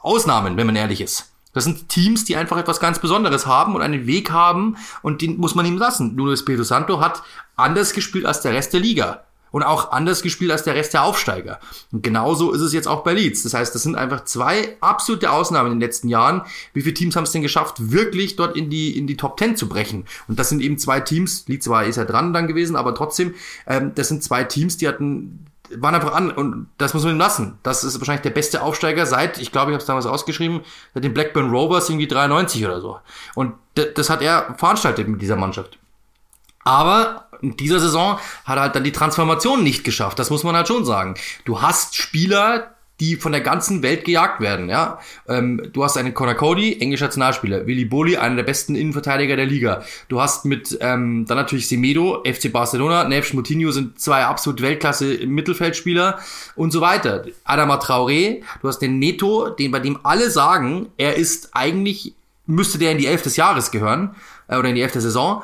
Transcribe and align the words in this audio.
Ausnahmen, 0.01 0.55
wenn 0.55 0.65
man 0.65 0.77
ehrlich 0.77 1.01
ist. 1.01 1.32
Das 1.53 1.63
sind 1.63 1.87
Teams, 1.89 2.25
die 2.25 2.35
einfach 2.35 2.57
etwas 2.57 2.79
ganz 2.79 2.99
Besonderes 2.99 3.45
haben 3.45 3.75
und 3.75 3.81
einen 3.81 4.07
Weg 4.07 4.31
haben 4.31 4.77
und 5.01 5.21
den 5.21 5.37
muss 5.37 5.55
man 5.55 5.65
ihm 5.65 5.77
lassen. 5.77 6.15
Nuno 6.15 6.31
Espirito 6.31 6.63
Santo 6.63 6.99
hat 6.99 7.23
anders 7.55 7.93
gespielt 7.93 8.25
als 8.25 8.41
der 8.41 8.53
Rest 8.53 8.73
der 8.73 8.79
Liga 8.79 9.23
und 9.53 9.61
auch 9.61 9.91
anders 9.91 10.23
gespielt 10.23 10.51
als 10.51 10.63
der 10.63 10.73
Rest 10.73 10.95
der 10.95 11.03
Aufsteiger. 11.03 11.59
Und 11.91 12.01
genauso 12.01 12.51
ist 12.51 12.61
es 12.61 12.73
jetzt 12.73 12.87
auch 12.87 13.03
bei 13.03 13.13
Leeds. 13.13 13.43
Das 13.43 13.53
heißt, 13.53 13.73
das 13.73 13.83
sind 13.83 13.95
einfach 13.95 14.25
zwei 14.25 14.75
absolute 14.81 15.31
Ausnahmen 15.31 15.71
in 15.71 15.79
den 15.79 15.87
letzten 15.87 16.09
Jahren. 16.09 16.41
Wie 16.73 16.81
viele 16.81 16.95
Teams 16.95 17.15
haben 17.15 17.25
es 17.25 17.31
denn 17.31 17.43
geschafft, 17.43 17.91
wirklich 17.91 18.35
dort 18.35 18.57
in 18.57 18.71
die, 18.71 18.97
in 18.97 19.05
die 19.05 19.15
Top 19.15 19.37
Ten 19.37 19.55
zu 19.55 19.69
brechen? 19.69 20.05
Und 20.27 20.39
das 20.39 20.49
sind 20.49 20.59
eben 20.59 20.79
zwei 20.79 21.01
Teams, 21.01 21.47
Leeds 21.47 21.69
war, 21.69 21.85
ist 21.85 21.97
ja 21.97 22.05
dran 22.05 22.33
dann 22.33 22.47
gewesen, 22.47 22.75
aber 22.75 22.95
trotzdem, 22.95 23.35
ähm, 23.67 23.91
das 23.93 24.07
sind 24.07 24.23
zwei 24.23 24.43
Teams, 24.43 24.77
die 24.77 24.87
hatten 24.87 25.45
waren 25.77 25.95
einfach 25.95 26.13
an 26.13 26.31
und 26.31 26.67
das 26.77 26.93
muss 26.93 27.03
man 27.03 27.13
ihm 27.15 27.19
lassen. 27.19 27.59
Das 27.63 27.83
ist 27.83 27.99
wahrscheinlich 27.99 28.23
der 28.23 28.29
beste 28.29 28.61
Aufsteiger 28.61 29.05
seit, 29.05 29.37
ich 29.37 29.51
glaube, 29.51 29.71
ich 29.71 29.75
habe 29.75 29.81
es 29.81 29.87
damals 29.87 30.05
ausgeschrieben, 30.05 30.61
seit 30.93 31.03
den 31.03 31.13
Blackburn 31.13 31.49
Rovers 31.49 31.89
irgendwie 31.89 32.07
93 32.07 32.65
oder 32.65 32.81
so. 32.81 32.99
Und 33.35 33.53
das 33.75 34.09
hat 34.09 34.21
er 34.21 34.55
veranstaltet 34.57 35.07
mit 35.07 35.21
dieser 35.21 35.35
Mannschaft. 35.35 35.77
Aber 36.63 37.27
in 37.41 37.57
dieser 37.57 37.79
Saison 37.79 38.19
hat 38.45 38.57
er 38.57 38.61
halt 38.61 38.75
dann 38.75 38.83
die 38.83 38.91
Transformation 38.91 39.63
nicht 39.63 39.83
geschafft. 39.83 40.17
Das 40.19 40.29
muss 40.29 40.43
man 40.43 40.55
halt 40.55 40.67
schon 40.67 40.85
sagen. 40.85 41.15
Du 41.45 41.61
hast 41.61 41.97
Spieler, 41.97 42.75
die 43.03 43.17
von 43.17 43.33
der 43.33 43.41
ganzen 43.41 43.83
Welt 43.83 44.05
gejagt 44.05 44.39
werden. 44.39 44.69
Ja, 44.69 44.99
ähm, 45.27 45.61
du 45.73 45.83
hast 45.83 45.97
einen 45.97 46.13
Conor 46.13 46.35
Cody, 46.35 46.77
englischer 46.79 47.05
Nationalspieler, 47.05 47.67
Willy 47.67 47.83
Boli, 47.83 48.15
einer 48.15 48.37
der 48.37 48.43
besten 48.43 48.75
Innenverteidiger 48.75 49.35
der 49.35 49.45
Liga. 49.45 49.83
Du 50.07 50.21
hast 50.21 50.45
mit 50.45 50.77
ähm, 50.79 51.25
dann 51.27 51.37
natürlich 51.37 51.67
Semedo, 51.67 52.23
FC 52.23 52.51
Barcelona, 52.51 53.03
Neves 53.03 53.33
Moutinho 53.33 53.71
sind 53.71 53.99
zwei 53.99 54.23
absolut 54.23 54.61
Weltklasse 54.61 55.27
Mittelfeldspieler 55.27 56.19
und 56.55 56.71
so 56.71 56.79
weiter. 56.79 57.25
Adama 57.43 57.75
Traoré, 57.75 58.41
du 58.61 58.67
hast 58.69 58.79
den 58.79 58.99
Neto, 58.99 59.49
den 59.49 59.71
bei 59.71 59.79
dem 59.79 59.99
alle 60.03 60.29
sagen, 60.29 60.87
er 60.97 61.15
ist 61.15 61.49
eigentlich 61.51 62.13
müsste 62.45 62.77
der 62.77 62.91
in 62.91 62.97
die 62.97 63.07
Elf 63.07 63.21
des 63.21 63.35
Jahres 63.35 63.71
gehören 63.71 64.15
äh, 64.47 64.57
oder 64.57 64.69
in 64.69 64.75
die 64.75 64.81
Elf 64.81 64.93
der 64.93 65.01
Saison. 65.01 65.43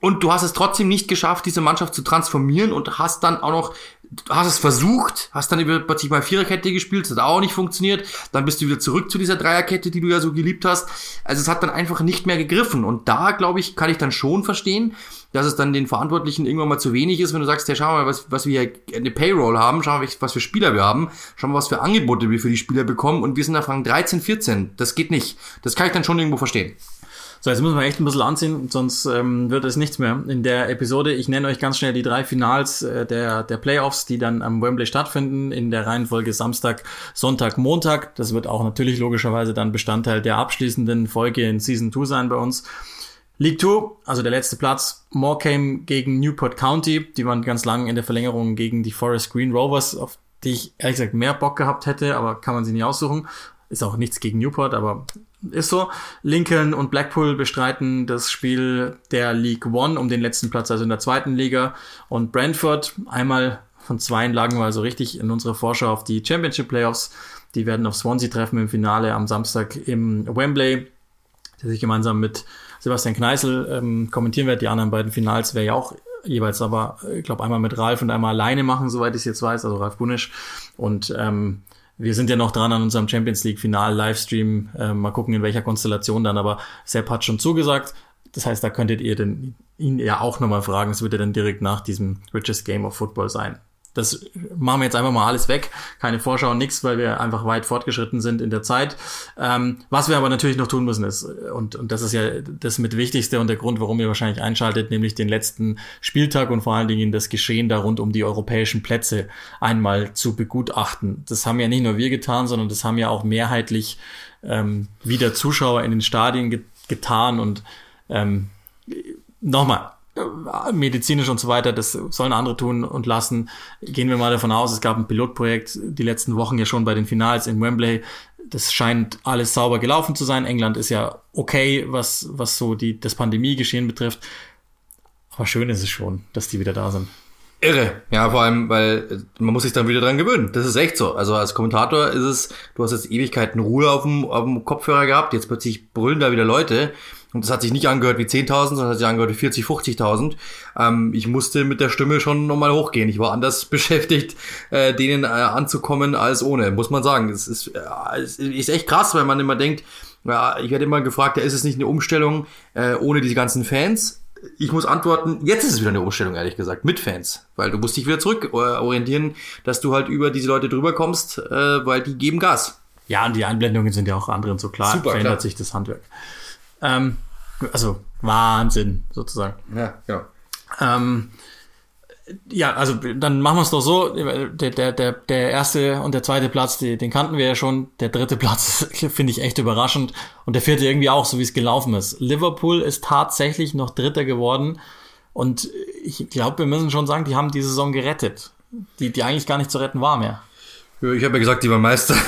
Und 0.00 0.22
du 0.22 0.32
hast 0.32 0.42
es 0.42 0.52
trotzdem 0.52 0.88
nicht 0.88 1.08
geschafft, 1.08 1.46
diese 1.46 1.60
Mannschaft 1.60 1.94
zu 1.94 2.02
transformieren 2.02 2.72
und 2.72 2.98
hast 2.98 3.24
dann 3.24 3.36
auch 3.36 3.50
noch 3.50 3.74
du 4.10 4.34
hast 4.34 4.46
es 4.46 4.58
versucht, 4.58 5.28
hast 5.32 5.52
dann 5.52 5.60
über 5.60 5.78
plötzlich 5.80 6.10
mal 6.10 6.22
Viererkette 6.22 6.72
gespielt, 6.72 7.10
hat 7.10 7.18
auch 7.18 7.40
nicht 7.40 7.52
funktioniert, 7.52 8.04
dann 8.32 8.44
bist 8.44 8.60
du 8.60 8.66
wieder 8.66 8.78
zurück 8.78 9.10
zu 9.10 9.18
dieser 9.18 9.36
Dreierkette, 9.36 9.90
die 9.90 10.00
du 10.00 10.08
ja 10.08 10.20
so 10.20 10.32
geliebt 10.32 10.64
hast. 10.64 10.88
Also 11.24 11.42
es 11.42 11.48
hat 11.48 11.62
dann 11.62 11.70
einfach 11.70 12.00
nicht 12.00 12.26
mehr 12.26 12.38
gegriffen 12.38 12.84
und 12.84 13.08
da, 13.08 13.32
glaube 13.32 13.60
ich, 13.60 13.76
kann 13.76 13.90
ich 13.90 13.98
dann 13.98 14.12
schon 14.12 14.44
verstehen, 14.44 14.94
dass 15.32 15.46
es 15.46 15.56
dann 15.56 15.72
den 15.72 15.86
Verantwortlichen 15.86 16.46
irgendwann 16.46 16.68
mal 16.68 16.78
zu 16.78 16.92
wenig 16.92 17.20
ist, 17.20 17.34
wenn 17.34 17.40
du 17.40 17.46
sagst, 17.46 17.68
ja, 17.68 17.74
schau 17.74 17.92
mal, 17.92 18.06
was, 18.06 18.30
was 18.30 18.46
wir 18.46 18.60
hier 18.60 18.72
eine 18.96 19.10
Payroll 19.10 19.58
haben, 19.58 19.82
schau 19.82 19.98
mal, 19.98 20.08
was 20.20 20.32
für 20.32 20.40
Spieler 20.40 20.72
wir 20.72 20.84
haben, 20.84 21.10
schau 21.36 21.48
mal, 21.48 21.54
was 21.54 21.68
für 21.68 21.82
Angebote 21.82 22.30
wir 22.30 22.40
für 22.40 22.50
die 22.50 22.56
Spieler 22.56 22.84
bekommen 22.84 23.22
und 23.22 23.36
wir 23.36 23.44
sind 23.44 23.56
auf 23.56 23.68
Rang 23.68 23.84
13, 23.84 24.20
14. 24.20 24.70
Das 24.76 24.94
geht 24.94 25.10
nicht. 25.10 25.38
Das 25.62 25.74
kann 25.74 25.86
ich 25.86 25.92
dann 25.92 26.04
schon 26.04 26.18
irgendwo 26.18 26.38
verstehen. 26.38 26.74
So, 27.40 27.50
jetzt 27.50 27.60
müssen 27.60 27.76
wir 27.76 27.84
echt 27.84 28.00
ein 28.00 28.04
bisschen 28.04 28.22
anziehen, 28.22 28.68
sonst 28.68 29.06
ähm, 29.06 29.48
wird 29.48 29.64
es 29.64 29.76
nichts 29.76 30.00
mehr. 30.00 30.24
In 30.26 30.42
der 30.42 30.68
Episode, 30.70 31.12
ich 31.12 31.28
nenne 31.28 31.46
euch 31.46 31.60
ganz 31.60 31.78
schnell 31.78 31.92
die 31.92 32.02
drei 32.02 32.24
Finals 32.24 32.82
äh, 32.82 33.06
der, 33.06 33.44
der 33.44 33.58
Playoffs, 33.58 34.06
die 34.06 34.18
dann 34.18 34.42
am 34.42 34.60
Wembley 34.60 34.86
stattfinden, 34.86 35.52
in 35.52 35.70
der 35.70 35.86
Reihenfolge 35.86 36.32
Samstag, 36.32 36.82
Sonntag, 37.14 37.56
Montag. 37.56 38.16
Das 38.16 38.34
wird 38.34 38.48
auch 38.48 38.64
natürlich 38.64 38.98
logischerweise 38.98 39.54
dann 39.54 39.70
Bestandteil 39.70 40.20
der 40.20 40.36
abschließenden 40.36 41.06
Folge 41.06 41.48
in 41.48 41.60
Season 41.60 41.92
2 41.92 42.04
sein 42.06 42.28
bei 42.28 42.36
uns. 42.36 42.64
League 43.40 43.60
2, 43.60 43.92
also 44.04 44.22
der 44.22 44.32
letzte 44.32 44.56
Platz, 44.56 45.06
Morecambe 45.10 45.84
gegen 45.84 46.18
Newport 46.18 46.56
County. 46.56 47.06
Die 47.12 47.24
waren 47.24 47.42
ganz 47.42 47.64
lang 47.64 47.86
in 47.86 47.94
der 47.94 48.02
Verlängerung 48.02 48.56
gegen 48.56 48.82
die 48.82 48.90
Forest 48.90 49.30
Green 49.30 49.52
Rovers, 49.52 49.96
auf 49.96 50.18
die 50.42 50.50
ich 50.50 50.74
ehrlich 50.78 50.96
gesagt 50.96 51.14
mehr 51.14 51.34
Bock 51.34 51.56
gehabt 51.56 51.86
hätte, 51.86 52.16
aber 52.16 52.40
kann 52.40 52.54
man 52.54 52.64
sie 52.64 52.72
nie 52.72 52.82
aussuchen. 52.82 53.28
Ist 53.68 53.84
auch 53.84 53.96
nichts 53.96 54.18
gegen 54.18 54.38
Newport, 54.38 54.74
aber 54.74 55.06
ist 55.50 55.68
so. 55.68 55.90
Lincoln 56.22 56.74
und 56.74 56.90
Blackpool 56.90 57.36
bestreiten 57.36 58.06
das 58.06 58.30
Spiel 58.30 58.96
der 59.10 59.32
League 59.34 59.66
One 59.66 59.98
um 59.98 60.08
den 60.08 60.20
letzten 60.20 60.50
Platz, 60.50 60.70
also 60.70 60.82
in 60.82 60.88
der 60.88 60.98
zweiten 60.98 61.34
Liga. 61.34 61.74
Und 62.08 62.32
Brentford, 62.32 62.94
einmal 63.06 63.60
von 63.78 63.98
zwei 63.98 64.26
lagen 64.26 64.58
wir 64.58 64.64
also 64.64 64.82
richtig 64.82 65.18
in 65.18 65.30
unserer 65.30 65.54
Vorschau 65.54 65.92
auf 65.92 66.04
die 66.04 66.22
Championship 66.24 66.68
Playoffs. 66.68 67.14
Die 67.54 67.66
werden 67.66 67.86
auf 67.86 67.96
Swansea 67.96 68.28
treffen 68.28 68.58
im 68.58 68.68
Finale 68.68 69.14
am 69.14 69.26
Samstag 69.26 69.76
im 69.88 70.26
Wembley, 70.26 70.86
der 71.62 71.70
sich 71.70 71.80
gemeinsam 71.80 72.20
mit 72.20 72.44
Sebastian 72.80 73.14
Kneißl 73.14 73.68
ähm, 73.70 74.10
kommentieren 74.10 74.46
wird. 74.46 74.60
Die 74.60 74.68
anderen 74.68 74.90
beiden 74.90 75.12
Finals 75.12 75.54
wäre 75.54 75.66
ja 75.66 75.72
auch 75.72 75.94
jeweils 76.24 76.60
aber, 76.60 76.98
ich 77.14 77.24
glaube, 77.24 77.42
einmal 77.44 77.60
mit 77.60 77.78
Ralf 77.78 78.02
und 78.02 78.10
einmal 78.10 78.34
alleine 78.34 78.62
machen, 78.62 78.90
soweit 78.90 79.14
ich 79.14 79.20
es 79.20 79.24
jetzt 79.24 79.42
weiß, 79.42 79.64
also 79.64 79.76
Ralf 79.76 79.96
Bunisch. 79.96 80.32
Und 80.76 81.14
ähm, 81.16 81.62
wir 81.98 82.14
sind 82.14 82.30
ja 82.30 82.36
noch 82.36 82.52
dran 82.52 82.72
an 82.72 82.82
unserem 82.82 83.08
Champions 83.08 83.44
League 83.44 83.58
Final 83.58 83.94
Livestream. 83.94 84.70
Äh, 84.78 84.94
mal 84.94 85.10
gucken, 85.10 85.34
in 85.34 85.42
welcher 85.42 85.62
Konstellation 85.62 86.24
dann. 86.24 86.38
Aber 86.38 86.58
Sepp 86.84 87.10
hat 87.10 87.24
schon 87.24 87.38
zugesagt. 87.38 87.94
Das 88.32 88.46
heißt, 88.46 88.62
da 88.62 88.70
könntet 88.70 89.00
ihr 89.00 89.16
denn 89.16 89.54
ihn 89.78 89.98
ja 89.98 90.20
auch 90.20 90.38
nochmal 90.40 90.62
fragen. 90.62 90.92
Es 90.92 91.02
wird 91.02 91.12
ja 91.12 91.18
dann 91.18 91.32
direkt 91.32 91.60
nach 91.60 91.80
diesem 91.80 92.18
Richest 92.32 92.64
Game 92.64 92.84
of 92.84 92.96
Football 92.96 93.28
sein. 93.28 93.58
Das 93.94 94.26
machen 94.56 94.80
wir 94.80 94.84
jetzt 94.84 94.96
einfach 94.96 95.10
mal 95.10 95.26
alles 95.26 95.48
weg. 95.48 95.70
Keine 95.98 96.20
Vorschau, 96.20 96.54
nichts, 96.54 96.84
weil 96.84 96.98
wir 96.98 97.20
einfach 97.20 97.44
weit 97.44 97.66
fortgeschritten 97.66 98.20
sind 98.20 98.40
in 98.40 98.50
der 98.50 98.62
Zeit. 98.62 98.96
Ähm, 99.36 99.78
was 99.90 100.08
wir 100.08 100.16
aber 100.16 100.28
natürlich 100.28 100.56
noch 100.56 100.66
tun 100.66 100.84
müssen 100.84 101.04
ist, 101.04 101.24
und, 101.24 101.74
und 101.74 101.90
das 101.90 102.02
ist 102.02 102.12
ja 102.12 102.40
das 102.40 102.78
mit 102.78 102.96
Wichtigste 102.96 103.40
und 103.40 103.48
der 103.48 103.56
Grund, 103.56 103.80
warum 103.80 103.98
ihr 104.00 104.06
wahrscheinlich 104.06 104.42
einschaltet, 104.42 104.90
nämlich 104.90 105.14
den 105.14 105.28
letzten 105.28 105.78
Spieltag 106.00 106.50
und 106.50 106.60
vor 106.60 106.74
allen 106.74 106.88
Dingen 106.88 107.12
das 107.12 107.28
Geschehen 107.28 107.68
da 107.68 107.78
rund 107.78 108.00
um 108.00 108.12
die 108.12 108.24
europäischen 108.24 108.82
Plätze 108.82 109.28
einmal 109.60 110.12
zu 110.14 110.36
begutachten. 110.36 111.24
Das 111.28 111.46
haben 111.46 111.60
ja 111.60 111.68
nicht 111.68 111.82
nur 111.82 111.96
wir 111.96 112.10
getan, 112.10 112.46
sondern 112.46 112.68
das 112.68 112.84
haben 112.84 112.98
ja 112.98 113.08
auch 113.08 113.24
mehrheitlich 113.24 113.98
ähm, 114.42 114.88
wieder 115.02 115.34
Zuschauer 115.34 115.82
in 115.82 115.90
den 115.90 116.00
Stadien 116.00 116.50
ge 116.50 116.60
getan 116.88 117.38
und 117.38 117.62
ähm, 118.08 118.48
nochmal, 119.42 119.90
medizinisch 120.72 121.28
und 121.28 121.40
so 121.40 121.48
weiter, 121.48 121.72
das 121.72 121.92
sollen 121.92 122.32
andere 122.32 122.56
tun 122.56 122.84
und 122.84 123.06
lassen. 123.06 123.48
Gehen 123.82 124.08
wir 124.08 124.16
mal 124.16 124.30
davon 124.30 124.52
aus, 124.52 124.72
es 124.72 124.80
gab 124.80 124.96
ein 124.96 125.08
Pilotprojekt 125.08 125.78
die 125.82 126.02
letzten 126.02 126.36
Wochen 126.36 126.58
ja 126.58 126.66
schon 126.66 126.84
bei 126.84 126.94
den 126.94 127.06
Finals 127.06 127.46
in 127.46 127.60
Wembley. 127.60 128.02
Das 128.50 128.72
scheint 128.72 129.18
alles 129.24 129.54
sauber 129.54 129.78
gelaufen 129.78 130.14
zu 130.14 130.24
sein. 130.24 130.46
England 130.46 130.76
ist 130.76 130.88
ja 130.88 131.20
okay, 131.32 131.84
was, 131.88 132.28
was 132.30 132.56
so 132.56 132.74
die, 132.74 132.98
das 132.98 133.14
Pandemiegeschehen 133.14 133.86
betrifft. 133.86 134.20
Aber 135.30 135.46
schön 135.46 135.68
ist 135.68 135.82
es 135.82 135.88
schon, 135.88 136.24
dass 136.32 136.48
die 136.48 136.58
wieder 136.58 136.72
da 136.72 136.90
sind. 136.90 137.08
Irre, 137.60 138.02
ja, 138.12 138.30
vor 138.30 138.42
allem, 138.42 138.68
weil 138.68 139.24
man 139.40 139.52
muss 139.52 139.64
sich 139.64 139.72
dann 139.72 139.88
wieder 139.88 140.00
dran 140.00 140.16
gewöhnen. 140.16 140.50
Das 140.52 140.64
ist 140.64 140.76
echt 140.76 140.96
so. 140.96 141.14
Also 141.14 141.34
als 141.34 141.54
Kommentator 141.54 142.08
ist 142.08 142.22
es, 142.22 142.48
du 142.76 142.84
hast 142.84 142.92
jetzt 142.92 143.10
Ewigkeiten 143.10 143.60
Ruhe 143.60 143.90
auf 143.90 144.02
dem, 144.02 144.24
auf 144.26 144.44
dem 144.44 144.64
Kopfhörer 144.64 145.06
gehabt, 145.06 145.32
jetzt 145.32 145.48
plötzlich 145.48 145.92
brüllen 145.92 146.20
da 146.20 146.30
wieder 146.30 146.44
Leute 146.44 146.92
und 147.34 147.44
das 147.44 147.50
hat 147.50 147.60
sich 147.60 147.72
nicht 147.72 147.88
angehört 147.88 148.18
wie 148.18 148.24
10.000, 148.24 148.68
sondern 148.68 148.88
hat 148.88 148.98
sich 148.98 149.06
angehört 149.06 149.30
wie 149.30 149.34
40, 149.34 149.64
50.000. 149.64 150.36
Ähm, 150.78 151.12
ich 151.14 151.26
musste 151.26 151.64
mit 151.64 151.80
der 151.80 151.90
Stimme 151.90 152.20
schon 152.20 152.46
nochmal 152.46 152.72
hochgehen. 152.72 153.08
Ich 153.08 153.18
war 153.18 153.32
anders 153.32 153.64
beschäftigt, 153.66 154.36
äh, 154.70 154.94
denen 154.94 155.24
äh, 155.24 155.26
anzukommen 155.26 156.14
als 156.14 156.42
ohne, 156.42 156.70
muss 156.70 156.90
man 156.90 157.02
sagen. 157.02 157.28
Es 157.28 157.48
ist, 157.48 157.72
äh, 157.74 158.22
ist 158.22 158.70
echt 158.70 158.86
krass, 158.86 159.14
weil 159.14 159.24
man 159.24 159.40
immer 159.40 159.56
denkt, 159.56 159.84
ja, 160.24 160.58
ich 160.58 160.70
werde 160.70 160.84
immer 160.84 161.00
gefragt, 161.00 161.36
ja, 161.36 161.42
ist 161.42 161.54
es 161.54 161.64
nicht 161.64 161.76
eine 161.76 161.86
Umstellung 161.86 162.46
äh, 162.74 162.94
ohne 162.94 163.20
diese 163.20 163.34
ganzen 163.34 163.64
Fans? 163.64 164.22
Ich 164.58 164.72
muss 164.72 164.86
antworten, 164.86 165.40
jetzt 165.44 165.64
ist 165.64 165.74
es 165.74 165.80
wieder 165.80 165.90
eine 165.90 166.00
Umstellung, 166.00 166.34
ehrlich 166.34 166.56
gesagt, 166.56 166.84
mit 166.84 167.00
Fans. 167.00 167.46
Weil 167.56 167.70
du 167.70 167.78
musst 167.78 167.96
dich 167.96 168.06
wieder 168.06 168.18
zurück 168.18 168.50
äh, 168.52 168.56
orientieren, 168.56 169.34
dass 169.64 169.80
du 169.80 169.94
halt 169.94 170.08
über 170.08 170.30
diese 170.30 170.48
Leute 170.48 170.68
drüber 170.68 170.94
kommst, 170.94 171.38
äh, 171.38 171.86
weil 171.86 172.02
die 172.02 172.16
geben 172.16 172.38
Gas. 172.38 172.80
Ja, 173.08 173.24
und 173.26 173.34
die 173.34 173.44
Einblendungen 173.44 173.92
sind 173.92 174.06
ja 174.06 174.16
auch 174.16 174.28
anderen 174.28 174.58
so 174.58 174.68
klar. 174.68 174.92
Super, 174.92 175.10
verändert 175.10 175.34
klar. 175.34 175.40
sich 175.40 175.54
das 175.54 175.72
Handwerk. 175.74 176.02
Ähm, 176.82 177.16
also 177.72 178.00
Wahnsinn, 178.20 179.04
sozusagen. 179.12 179.54
Ja, 179.74 179.94
genau. 180.06 180.22
Ähm, 180.80 181.30
ja, 182.50 182.74
also 182.74 182.94
dann 182.94 183.40
machen 183.40 183.56
wir 183.56 183.62
es 183.62 183.70
doch 183.70 183.80
so. 183.80 184.08
Der, 184.10 184.48
der, 184.48 184.92
der, 184.92 185.12
der 185.12 185.50
erste 185.50 186.00
und 186.00 186.12
der 186.12 186.22
zweite 186.22 186.48
Platz, 186.48 186.78
die, 186.78 186.96
den 186.96 187.10
kannten 187.10 187.36
wir 187.36 187.46
ja 187.46 187.54
schon. 187.54 187.88
Der 188.00 188.08
dritte 188.08 188.36
Platz 188.36 188.86
finde 188.92 189.30
ich 189.30 189.42
echt 189.42 189.58
überraschend. 189.58 190.12
Und 190.44 190.54
der 190.54 190.62
vierte 190.62 190.86
irgendwie 190.86 191.10
auch, 191.10 191.24
so 191.24 191.38
wie 191.38 191.42
es 191.42 191.54
gelaufen 191.54 191.94
ist. 191.94 192.20
Liverpool 192.20 192.80
ist 192.80 193.04
tatsächlich 193.04 193.74
noch 193.74 193.90
Dritter 193.90 194.24
geworden. 194.24 194.80
Und 195.32 195.68
ich 196.02 196.28
glaube, 196.30 196.58
wir 196.58 196.66
müssen 196.66 196.90
schon 196.90 197.06
sagen, 197.06 197.24
die 197.24 197.36
haben 197.36 197.50
die 197.50 197.62
Saison 197.62 197.92
gerettet. 197.92 198.50
Die, 198.98 199.10
die 199.12 199.22
eigentlich 199.22 199.46
gar 199.46 199.58
nicht 199.58 199.70
zu 199.70 199.78
retten 199.78 200.00
war 200.00 200.18
mehr. 200.18 200.42
Ich 201.00 201.24
habe 201.24 201.34
ja 201.34 201.38
gesagt, 201.38 201.62
die 201.62 201.70
war 201.70 201.78
Meister. 201.78 202.16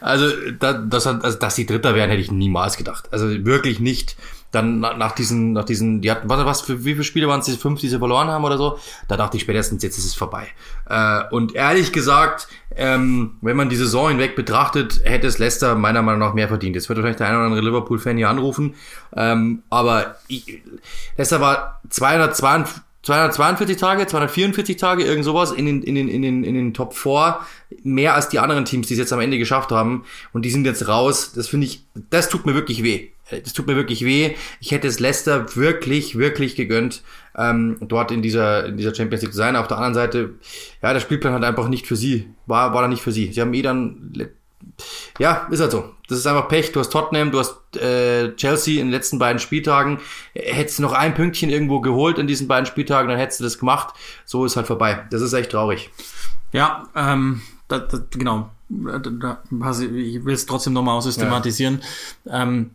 Also, 0.00 0.30
da, 0.60 0.72
das, 0.72 1.06
also, 1.06 1.38
dass 1.38 1.56
die 1.56 1.66
Dritter 1.66 1.96
wären, 1.96 2.10
hätte 2.10 2.22
ich 2.22 2.30
niemals 2.30 2.76
gedacht. 2.76 3.08
Also 3.12 3.26
wirklich 3.44 3.80
nicht. 3.80 4.16
Dann 4.52 4.80
nach 4.80 5.12
diesen, 5.12 5.52
nach 5.52 5.64
diesen, 5.64 6.00
die 6.00 6.10
hatten, 6.10 6.28
warte, 6.28 6.46
was, 6.46 6.60
für 6.60 6.84
wie 6.84 6.92
viele 6.92 7.04
Spiele 7.04 7.28
waren 7.28 7.40
es, 7.40 7.46
diese 7.46 7.58
fünf, 7.58 7.80
die 7.80 7.88
sie 7.88 7.98
verloren 7.98 8.28
haben 8.28 8.44
oder 8.44 8.56
so? 8.56 8.78
Da 9.08 9.16
dachte 9.16 9.36
ich 9.36 9.42
spätestens, 9.42 9.82
jetzt 9.82 9.98
ist 9.98 10.06
es 10.06 10.14
vorbei. 10.14 10.46
Äh, 10.88 11.22
und 11.30 11.54
ehrlich 11.54 11.92
gesagt, 11.92 12.48
ähm, 12.74 13.36
wenn 13.40 13.56
man 13.56 13.68
die 13.68 13.76
Saison 13.76 14.08
hinweg 14.08 14.36
betrachtet, 14.36 15.00
hätte 15.04 15.26
es 15.26 15.38
Leicester 15.38 15.74
meiner 15.74 16.02
Meinung 16.02 16.20
nach 16.20 16.34
mehr 16.34 16.48
verdient. 16.48 16.76
Jetzt 16.76 16.88
wird 16.88 16.98
wahrscheinlich 16.98 17.18
der 17.18 17.28
eine 17.28 17.36
oder 17.36 17.46
andere 17.46 17.62
Liverpool-Fan 17.62 18.16
hier 18.16 18.28
anrufen. 18.28 18.74
Ähm, 19.14 19.62
aber 19.70 20.16
ich, 20.28 20.62
Leicester 21.16 21.40
war 21.40 21.80
252 21.90 22.82
242 23.06 23.76
Tage, 23.76 24.06
244 24.08 24.76
Tage, 24.76 25.04
irgend 25.04 25.24
sowas 25.24 25.52
in 25.52 25.64
den, 25.64 25.82
in 25.84 25.94
den, 25.94 26.08
in 26.08 26.22
den, 26.22 26.42
in 26.42 26.54
den 26.54 26.74
Top 26.74 26.92
4. 26.92 27.38
Mehr 27.86 28.14
als 28.14 28.28
die 28.28 28.38
anderen 28.38 28.64
Teams, 28.64 28.88
die 28.88 28.94
es 28.94 28.98
jetzt 28.98 29.12
am 29.12 29.20
Ende 29.20 29.38
geschafft 29.38 29.70
haben. 29.70 30.04
Und 30.32 30.44
die 30.44 30.50
sind 30.50 30.64
jetzt 30.64 30.88
raus. 30.88 31.32
Das 31.34 31.48
finde 31.48 31.66
ich, 31.66 31.84
das 32.10 32.28
tut 32.28 32.46
mir 32.46 32.54
wirklich 32.54 32.82
weh. 32.82 33.08
Das 33.30 33.52
tut 33.52 33.66
mir 33.66 33.76
wirklich 33.76 34.04
weh. 34.04 34.34
Ich 34.60 34.70
hätte 34.70 34.86
es 34.86 35.00
Leicester 35.00 35.56
wirklich, 35.56 36.16
wirklich 36.16 36.54
gegönnt, 36.54 37.02
ähm, 37.36 37.76
dort 37.80 38.12
in 38.12 38.22
dieser, 38.22 38.66
in 38.66 38.76
dieser 38.76 38.94
Champions 38.94 39.22
League 39.22 39.32
zu 39.32 39.38
sein. 39.38 39.56
Auf 39.56 39.66
der 39.68 39.78
anderen 39.78 39.94
Seite, 39.94 40.34
ja, 40.82 40.92
der 40.92 41.00
Spielplan 41.00 41.32
hat 41.32 41.44
einfach 41.44 41.68
nicht 41.68 41.86
für 41.86 41.96
sie, 41.96 42.28
war, 42.46 42.72
war 42.72 42.82
da 42.82 42.88
nicht 42.88 43.02
für 43.02 43.12
sie. 43.12 43.32
Sie 43.32 43.40
haben 43.40 43.52
eh 43.54 43.62
dann 43.62 44.12
ja, 45.18 45.46
ist 45.50 45.60
halt 45.60 45.70
so. 45.70 45.94
Das 46.08 46.18
ist 46.18 46.26
einfach 46.26 46.48
Pech. 46.48 46.72
Du 46.72 46.80
hast 46.80 46.90
Tottenham, 46.90 47.30
du 47.30 47.38
hast 47.38 47.76
äh, 47.76 48.34
Chelsea 48.36 48.80
in 48.80 48.86
den 48.86 48.92
letzten 48.92 49.18
beiden 49.18 49.38
Spieltagen. 49.38 49.98
Hättest 50.34 50.78
du 50.78 50.82
noch 50.82 50.92
ein 50.92 51.14
Pünktchen 51.14 51.50
irgendwo 51.50 51.80
geholt 51.80 52.18
in 52.18 52.26
diesen 52.26 52.48
beiden 52.48 52.66
Spieltagen, 52.66 53.08
dann 53.08 53.18
hättest 53.18 53.40
du 53.40 53.44
das 53.44 53.58
gemacht. 53.58 53.94
So 54.24 54.44
ist 54.44 54.56
halt 54.56 54.66
vorbei. 54.66 55.04
Das 55.10 55.22
ist 55.22 55.32
echt 55.32 55.50
traurig. 55.50 55.90
Ja, 56.52 56.88
ähm, 56.94 57.42
da, 57.68 57.78
da, 57.78 57.98
genau. 58.10 58.50
Da, 58.68 58.98
da, 58.98 59.42
ich 59.80 60.24
will 60.24 60.34
es 60.34 60.46
trotzdem 60.46 60.72
nochmal 60.72 61.00
systematisieren. 61.00 61.82
Ja. 62.24 62.42
Ähm, 62.42 62.70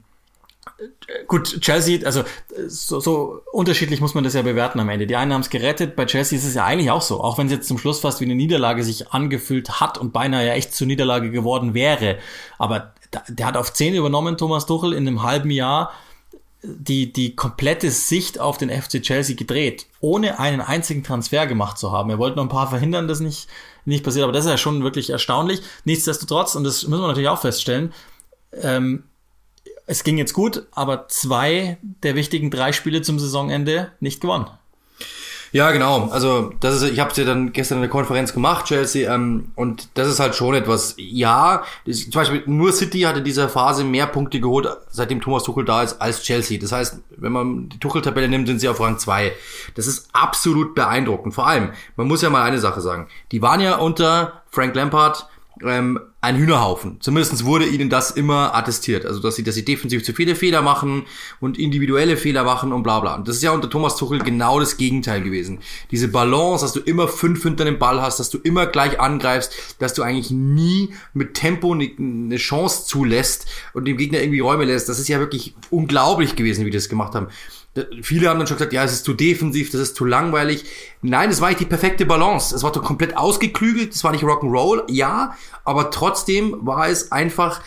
gut, 1.27 1.59
Chelsea, 1.61 2.05
also 2.05 2.23
so, 2.67 2.99
so 2.99 3.41
unterschiedlich 3.51 3.99
muss 3.99 4.13
man 4.13 4.23
das 4.23 4.33
ja 4.33 4.41
bewerten 4.41 4.79
am 4.79 4.89
Ende. 4.89 5.07
Die 5.07 5.15
einen 5.15 5.33
haben 5.33 5.41
es 5.41 5.49
gerettet, 5.49 5.95
bei 5.95 6.05
Chelsea 6.05 6.37
ist 6.37 6.45
es 6.45 6.53
ja 6.53 6.65
eigentlich 6.65 6.91
auch 6.91 7.01
so, 7.01 7.21
auch 7.21 7.37
wenn 7.37 7.47
es 7.47 7.51
jetzt 7.51 7.67
zum 7.67 7.77
Schluss 7.77 7.99
fast 7.99 8.21
wie 8.21 8.25
eine 8.25 8.35
Niederlage 8.35 8.83
sich 8.83 9.11
angefühlt 9.11 9.81
hat 9.81 9.97
und 9.97 10.13
beinahe 10.13 10.45
ja 10.45 10.53
echt 10.53 10.73
zur 10.73 10.87
Niederlage 10.87 11.31
geworden 11.31 11.73
wäre. 11.73 12.19
Aber 12.57 12.93
der 13.27 13.45
hat 13.45 13.57
auf 13.57 13.73
10 13.73 13.93
übernommen, 13.95 14.37
Thomas 14.37 14.65
Tuchel, 14.65 14.93
in 14.93 15.07
einem 15.07 15.23
halben 15.23 15.51
Jahr 15.51 15.91
die, 16.63 17.11
die 17.11 17.35
komplette 17.35 17.89
Sicht 17.89 18.39
auf 18.39 18.57
den 18.57 18.69
FC 18.69 19.01
Chelsea 19.01 19.35
gedreht, 19.35 19.87
ohne 19.99 20.39
einen 20.39 20.61
einzigen 20.61 21.03
Transfer 21.03 21.47
gemacht 21.47 21.77
zu 21.77 21.91
haben. 21.91 22.09
Er 22.11 22.19
wollte 22.19 22.37
noch 22.37 22.45
ein 22.45 22.49
paar 22.49 22.69
verhindern, 22.69 23.07
das 23.07 23.19
nicht, 23.19 23.47
nicht 23.85 24.03
passiert, 24.03 24.23
aber 24.23 24.33
das 24.33 24.45
ist 24.45 24.51
ja 24.51 24.57
schon 24.57 24.83
wirklich 24.83 25.09
erstaunlich. 25.09 25.61
Nichtsdestotrotz, 25.85 26.55
und 26.55 26.63
das 26.63 26.87
müssen 26.87 27.01
wir 27.01 27.07
natürlich 27.07 27.29
auch 27.29 27.41
feststellen, 27.41 27.93
ähm, 28.53 29.03
es 29.87 30.03
ging 30.03 30.17
jetzt 30.17 30.33
gut, 30.33 30.67
aber 30.71 31.07
zwei 31.07 31.77
der 31.81 32.15
wichtigen 32.15 32.51
drei 32.51 32.71
Spiele 32.71 33.01
zum 33.01 33.19
Saisonende 33.19 33.91
nicht 33.99 34.21
gewonnen. 34.21 34.47
Ja, 35.53 35.71
genau. 35.71 36.07
Also 36.11 36.53
das 36.61 36.75
ist, 36.81 36.91
ich 36.91 36.99
habe 36.99 37.11
es 37.11 37.17
ja 37.17 37.25
dann 37.25 37.51
gestern 37.51 37.79
in 37.79 37.81
der 37.81 37.89
Konferenz 37.89 38.33
gemacht, 38.33 38.65
Chelsea, 38.65 39.13
ähm, 39.13 39.51
und 39.55 39.89
das 39.95 40.07
ist 40.07 40.19
halt 40.19 40.33
schon 40.33 40.55
etwas. 40.55 40.95
Ja, 40.97 41.63
das, 41.85 42.03
zum 42.03 42.11
Beispiel 42.11 42.43
nur 42.45 42.71
City 42.71 43.01
hatte 43.01 43.21
dieser 43.21 43.49
Phase 43.49 43.83
mehr 43.83 44.07
Punkte 44.07 44.39
geholt, 44.39 44.67
seitdem 44.89 45.19
Thomas 45.19 45.43
Tuchel 45.43 45.65
da 45.65 45.83
ist, 45.83 46.01
als 46.01 46.21
Chelsea. 46.23 46.57
Das 46.59 46.71
heißt, 46.71 46.99
wenn 47.17 47.33
man 47.33 47.69
die 47.69 47.79
Tuchel-Tabelle 47.79 48.29
nimmt, 48.29 48.47
sind 48.47 48.59
sie 48.59 48.69
auf 48.69 48.79
Rang 48.79 48.97
2. 48.97 49.33
Das 49.75 49.87
ist 49.87 50.07
absolut 50.13 50.73
beeindruckend. 50.73 51.33
Vor 51.33 51.47
allem, 51.47 51.71
man 51.97 52.07
muss 52.07 52.21
ja 52.21 52.29
mal 52.29 52.43
eine 52.43 52.59
Sache 52.59 52.79
sagen: 52.79 53.07
Die 53.33 53.41
waren 53.41 53.59
ja 53.59 53.75
unter 53.75 54.41
Frank 54.49 54.73
Lampard 54.73 55.27
ähm, 55.63 55.99
ein 56.23 56.37
Hühnerhaufen. 56.37 56.97
Zumindest 57.01 57.45
wurde 57.45 57.65
ihnen 57.65 57.89
das 57.89 58.11
immer 58.11 58.55
attestiert. 58.55 59.07
Also, 59.07 59.19
dass 59.19 59.35
sie, 59.35 59.43
dass 59.43 59.55
sie 59.55 59.65
defensiv 59.65 60.03
zu 60.03 60.13
viele 60.13 60.35
Fehler 60.35 60.61
machen 60.61 61.03
und 61.39 61.57
individuelle 61.57 62.15
Fehler 62.15 62.43
machen 62.43 62.71
und 62.71 62.83
bla 62.83 62.99
bla. 62.99 63.15
Und 63.15 63.27
das 63.27 63.37
ist 63.37 63.41
ja 63.41 63.51
unter 63.51 63.71
Thomas 63.71 63.95
Tuchel 63.95 64.19
genau 64.19 64.59
das 64.59 64.77
Gegenteil 64.77 65.23
gewesen. 65.23 65.59
Diese 65.89 66.09
Balance, 66.09 66.63
dass 66.63 66.73
du 66.73 66.79
immer 66.79 67.07
fünf 67.07 67.41
hinter 67.41 67.65
dem 67.65 67.79
Ball 67.79 67.99
hast, 67.99 68.19
dass 68.19 68.29
du 68.29 68.37
immer 68.37 68.67
gleich 68.67 68.99
angreifst, 68.99 69.75
dass 69.79 69.95
du 69.95 70.03
eigentlich 70.03 70.29
nie 70.29 70.93
mit 71.13 71.33
Tempo 71.33 71.73
eine 71.73 71.91
ne 71.97 72.37
Chance 72.37 72.85
zulässt 72.85 73.47
und 73.73 73.85
dem 73.85 73.97
Gegner 73.97 74.21
irgendwie 74.21 74.41
Räume 74.41 74.65
lässt. 74.65 74.89
Das 74.89 74.99
ist 74.99 75.07
ja 75.07 75.17
wirklich 75.17 75.55
unglaublich 75.71 76.35
gewesen, 76.35 76.67
wie 76.67 76.69
die 76.69 76.77
das 76.77 76.87
gemacht 76.87 77.15
haben. 77.15 77.27
Viele 78.01 78.27
haben 78.27 78.37
dann 78.37 78.47
schon 78.47 78.57
gesagt, 78.57 78.73
ja, 78.73 78.83
es 78.83 78.91
ist 78.91 79.05
zu 79.05 79.13
defensiv, 79.13 79.71
das 79.71 79.79
ist 79.79 79.95
zu 79.95 80.03
langweilig. 80.03 80.65
Nein, 81.01 81.29
es 81.29 81.39
war 81.39 81.47
nicht 81.47 81.61
die 81.61 81.65
perfekte 81.65 82.05
Balance. 82.05 82.53
Es 82.53 82.63
war 82.63 82.71
doch 82.73 82.83
komplett 82.83 83.15
ausgeklügelt, 83.15 83.93
es 83.93 84.03
war 84.03 84.11
nicht 84.11 84.25
Rock'n'Roll, 84.25 84.83
ja, 84.89 85.37
aber 85.63 85.89
trotzdem 85.89 86.57
war 86.65 86.89
es 86.89 87.13
einfach 87.13 87.61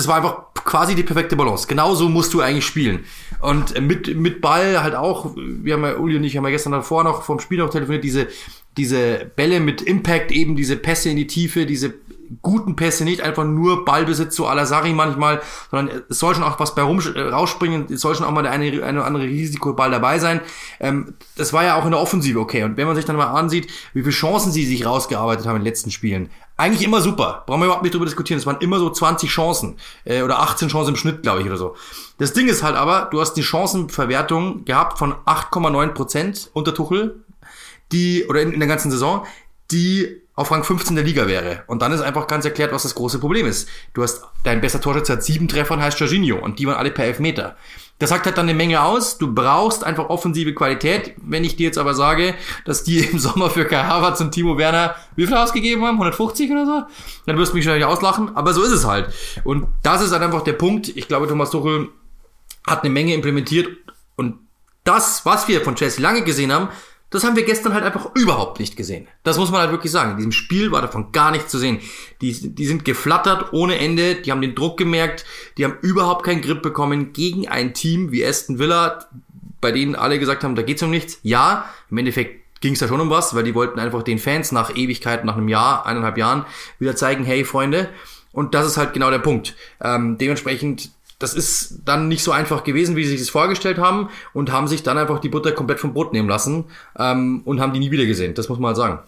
das 0.00 0.08
war 0.08 0.16
einfach 0.16 0.54
quasi 0.54 0.94
die 0.94 1.02
perfekte 1.02 1.36
Balance. 1.36 1.66
Genauso 1.66 2.08
musst 2.08 2.32
du 2.32 2.40
eigentlich 2.40 2.64
spielen. 2.64 3.04
Und 3.40 3.78
mit, 3.80 4.16
mit 4.16 4.40
Ball 4.40 4.82
halt 4.82 4.94
auch, 4.94 5.32
wir 5.36 5.74
haben 5.74 5.84
ja, 5.84 5.96
Uli 5.96 6.16
und 6.16 6.24
ich 6.24 6.36
haben 6.36 6.44
ja 6.44 6.50
gestern 6.50 6.72
davor 6.72 7.04
noch 7.04 7.22
vom 7.22 7.38
Spiel 7.38 7.58
noch 7.58 7.70
telefoniert, 7.70 8.04
diese, 8.04 8.28
diese 8.76 9.30
Bälle 9.36 9.60
mit 9.60 9.82
Impact, 9.82 10.32
eben 10.32 10.56
diese 10.56 10.76
Pässe 10.76 11.10
in 11.10 11.16
die 11.16 11.26
Tiefe, 11.26 11.66
diese 11.66 11.94
guten 12.42 12.76
Pässe, 12.76 13.04
nicht 13.04 13.22
einfach 13.22 13.44
nur 13.44 13.84
Ballbesitz 13.84 14.36
so 14.36 14.46
à 14.46 14.54
la 14.54 14.64
Sari 14.64 14.92
manchmal, 14.92 15.42
sondern 15.70 16.02
es 16.08 16.18
soll 16.18 16.34
schon 16.34 16.44
auch 16.44 16.60
was 16.60 16.74
bei 16.74 16.82
äh, 16.82 17.20
rausspringen, 17.20 17.86
es 17.92 18.00
soll 18.00 18.14
schon 18.14 18.24
auch 18.24 18.30
mal 18.30 18.42
der 18.42 18.52
eine, 18.52 18.84
eine 18.84 19.04
andere 19.04 19.24
Risikoball 19.24 19.90
dabei 19.90 20.18
sein. 20.18 20.40
Ähm, 20.78 21.14
das 21.36 21.52
war 21.52 21.64
ja 21.64 21.74
auch 21.74 21.84
in 21.84 21.90
der 21.90 22.00
Offensive 22.00 22.38
okay. 22.38 22.62
Und 22.62 22.76
wenn 22.76 22.86
man 22.86 22.96
sich 22.96 23.04
dann 23.04 23.16
mal 23.16 23.32
ansieht, 23.32 23.66
wie 23.92 24.02
viele 24.02 24.12
Chancen 24.12 24.52
sie 24.52 24.64
sich 24.64 24.86
rausgearbeitet 24.86 25.46
haben 25.46 25.56
in 25.56 25.62
den 25.62 25.66
letzten 25.66 25.90
Spielen, 25.90 26.30
eigentlich 26.60 26.82
immer 26.82 27.00
super. 27.00 27.42
Brauchen 27.46 27.60
wir 27.60 27.66
überhaupt 27.66 27.82
nicht 27.82 27.94
drüber 27.94 28.04
diskutieren. 28.04 28.38
Es 28.38 28.46
waren 28.46 28.58
immer 28.60 28.78
so 28.78 28.90
20 28.90 29.30
Chancen 29.30 29.78
äh, 30.04 30.22
oder 30.22 30.40
18 30.40 30.68
Chancen 30.68 30.90
im 30.90 30.96
Schnitt, 30.96 31.22
glaube 31.22 31.40
ich, 31.40 31.46
oder 31.46 31.56
so. 31.56 31.74
Das 32.18 32.32
Ding 32.32 32.48
ist 32.48 32.62
halt 32.62 32.76
aber, 32.76 33.08
du 33.10 33.20
hast 33.20 33.34
die 33.34 33.42
Chancenverwertung 33.42 34.64
gehabt 34.64 34.98
von 34.98 35.14
8,9 35.26 35.88
Prozent 35.88 36.50
unter 36.52 36.74
Tuchel, 36.74 37.24
die 37.92 38.26
oder 38.28 38.42
in, 38.42 38.52
in 38.52 38.60
der 38.60 38.68
ganzen 38.68 38.90
Saison, 38.90 39.26
die 39.70 40.20
auf 40.40 40.50
Rang 40.50 40.64
15 40.64 40.96
der 40.96 41.04
Liga 41.04 41.26
wäre. 41.26 41.64
Und 41.66 41.82
dann 41.82 41.92
ist 41.92 42.00
einfach 42.00 42.26
ganz 42.26 42.46
erklärt, 42.46 42.72
was 42.72 42.82
das 42.84 42.94
große 42.94 43.18
Problem 43.18 43.46
ist. 43.46 43.68
Du 43.92 44.02
hast, 44.02 44.22
dein 44.42 44.62
bester 44.62 44.80
Torschütze 44.80 45.12
hat 45.12 45.22
sieben 45.22 45.48
Treffer 45.48 45.74
und 45.74 45.82
heißt 45.82 46.00
Jorginho 46.00 46.38
und 46.38 46.58
die 46.58 46.66
waren 46.66 46.76
alle 46.76 46.90
per 46.90 47.04
Elfmeter. 47.04 47.56
Das 47.98 48.08
sagt 48.08 48.24
halt 48.24 48.38
dann 48.38 48.48
eine 48.48 48.56
Menge 48.56 48.82
aus. 48.82 49.18
Du 49.18 49.34
brauchst 49.34 49.84
einfach 49.84 50.08
offensive 50.08 50.54
Qualität. 50.54 51.14
Wenn 51.18 51.44
ich 51.44 51.56
dir 51.56 51.66
jetzt 51.66 51.76
aber 51.76 51.92
sage, 51.92 52.34
dass 52.64 52.82
die 52.82 52.98
im 53.12 53.18
Sommer 53.18 53.50
für 53.50 53.66
Kai 53.66 53.82
Havertz 53.82 54.22
und 54.22 54.32
Timo 54.32 54.56
Werner 54.56 54.96
wie 55.16 55.26
viel 55.26 55.36
ausgegeben 55.36 55.84
haben? 55.84 55.96
150 55.96 56.50
oder 56.50 56.64
so? 56.64 56.82
Dann 57.26 57.36
wirst 57.36 57.52
du 57.52 57.56
mich 57.56 57.66
wahrscheinlich 57.66 57.86
auslachen. 57.86 58.34
Aber 58.34 58.54
so 58.54 58.62
ist 58.62 58.72
es 58.72 58.86
halt. 58.86 59.12
Und 59.44 59.66
das 59.82 60.00
ist 60.00 60.12
halt 60.12 60.22
einfach 60.22 60.42
der 60.42 60.54
Punkt. 60.54 60.88
Ich 60.88 61.08
glaube, 61.08 61.28
Thomas 61.28 61.50
Tuchel 61.50 61.90
hat 62.66 62.82
eine 62.82 62.90
Menge 62.90 63.12
implementiert 63.12 63.68
und 64.16 64.38
das, 64.84 65.26
was 65.26 65.46
wir 65.48 65.60
von 65.60 65.76
Chelsea 65.76 66.02
lange 66.02 66.22
gesehen 66.22 66.52
haben, 66.52 66.68
das 67.10 67.24
haben 67.24 67.34
wir 67.34 67.42
gestern 67.44 67.74
halt 67.74 67.84
einfach 67.84 68.14
überhaupt 68.14 68.60
nicht 68.60 68.76
gesehen. 68.76 69.08
Das 69.24 69.36
muss 69.36 69.50
man 69.50 69.60
halt 69.60 69.72
wirklich 69.72 69.92
sagen. 69.92 70.12
In 70.12 70.16
diesem 70.16 70.32
Spiel 70.32 70.70
war 70.70 70.80
davon 70.80 71.10
gar 71.10 71.32
nichts 71.32 71.50
zu 71.50 71.58
sehen. 71.58 71.80
Die, 72.20 72.54
die 72.54 72.66
sind 72.66 72.84
geflattert 72.84 73.52
ohne 73.52 73.78
Ende, 73.78 74.14
die 74.14 74.30
haben 74.30 74.40
den 74.40 74.54
Druck 74.54 74.78
gemerkt, 74.78 75.24
die 75.58 75.64
haben 75.64 75.76
überhaupt 75.82 76.24
keinen 76.24 76.40
Grip 76.40 76.62
bekommen 76.62 77.12
gegen 77.12 77.48
ein 77.48 77.74
Team 77.74 78.12
wie 78.12 78.24
Aston 78.24 78.58
Villa, 78.60 79.06
bei 79.60 79.72
denen 79.72 79.96
alle 79.96 80.18
gesagt 80.18 80.44
haben, 80.44 80.54
da 80.54 80.62
geht's 80.62 80.82
um 80.82 80.90
nichts. 80.90 81.18
Ja, 81.22 81.68
im 81.90 81.98
Endeffekt 81.98 82.60
ging 82.60 82.74
es 82.74 82.78
da 82.78 82.88
schon 82.88 83.00
um 83.00 83.10
was, 83.10 83.34
weil 83.34 83.42
die 83.42 83.54
wollten 83.54 83.80
einfach 83.80 84.02
den 84.02 84.18
Fans 84.18 84.52
nach 84.52 84.74
Ewigkeit, 84.74 85.24
nach 85.24 85.36
einem 85.36 85.48
Jahr, 85.48 85.86
eineinhalb 85.86 86.16
Jahren 86.16 86.44
wieder 86.78 86.94
zeigen, 86.94 87.24
hey 87.24 87.44
Freunde. 87.44 87.88
Und 88.32 88.54
das 88.54 88.66
ist 88.66 88.76
halt 88.76 88.92
genau 88.92 89.10
der 89.10 89.18
Punkt. 89.18 89.56
Ähm, 89.82 90.16
dementsprechend 90.16 90.90
das 91.20 91.34
ist 91.34 91.80
dann 91.84 92.08
nicht 92.08 92.24
so 92.24 92.32
einfach 92.32 92.64
gewesen, 92.64 92.96
wie 92.96 93.04
sie 93.04 93.10
sich 93.10 93.20
das 93.20 93.30
vorgestellt 93.30 93.78
haben 93.78 94.08
und 94.32 94.50
haben 94.50 94.66
sich 94.66 94.82
dann 94.82 94.98
einfach 94.98 95.20
die 95.20 95.28
Butter 95.28 95.52
komplett 95.52 95.78
vom 95.78 95.92
Brot 95.92 96.12
nehmen 96.12 96.28
lassen 96.28 96.64
ähm, 96.98 97.42
und 97.44 97.60
haben 97.60 97.72
die 97.72 97.78
nie 97.78 97.90
wieder 97.90 98.06
gesehen. 98.06 98.34
Das 98.34 98.48
muss 98.48 98.58
man 98.58 98.68
halt 98.68 98.78
sagen. 98.78 98.98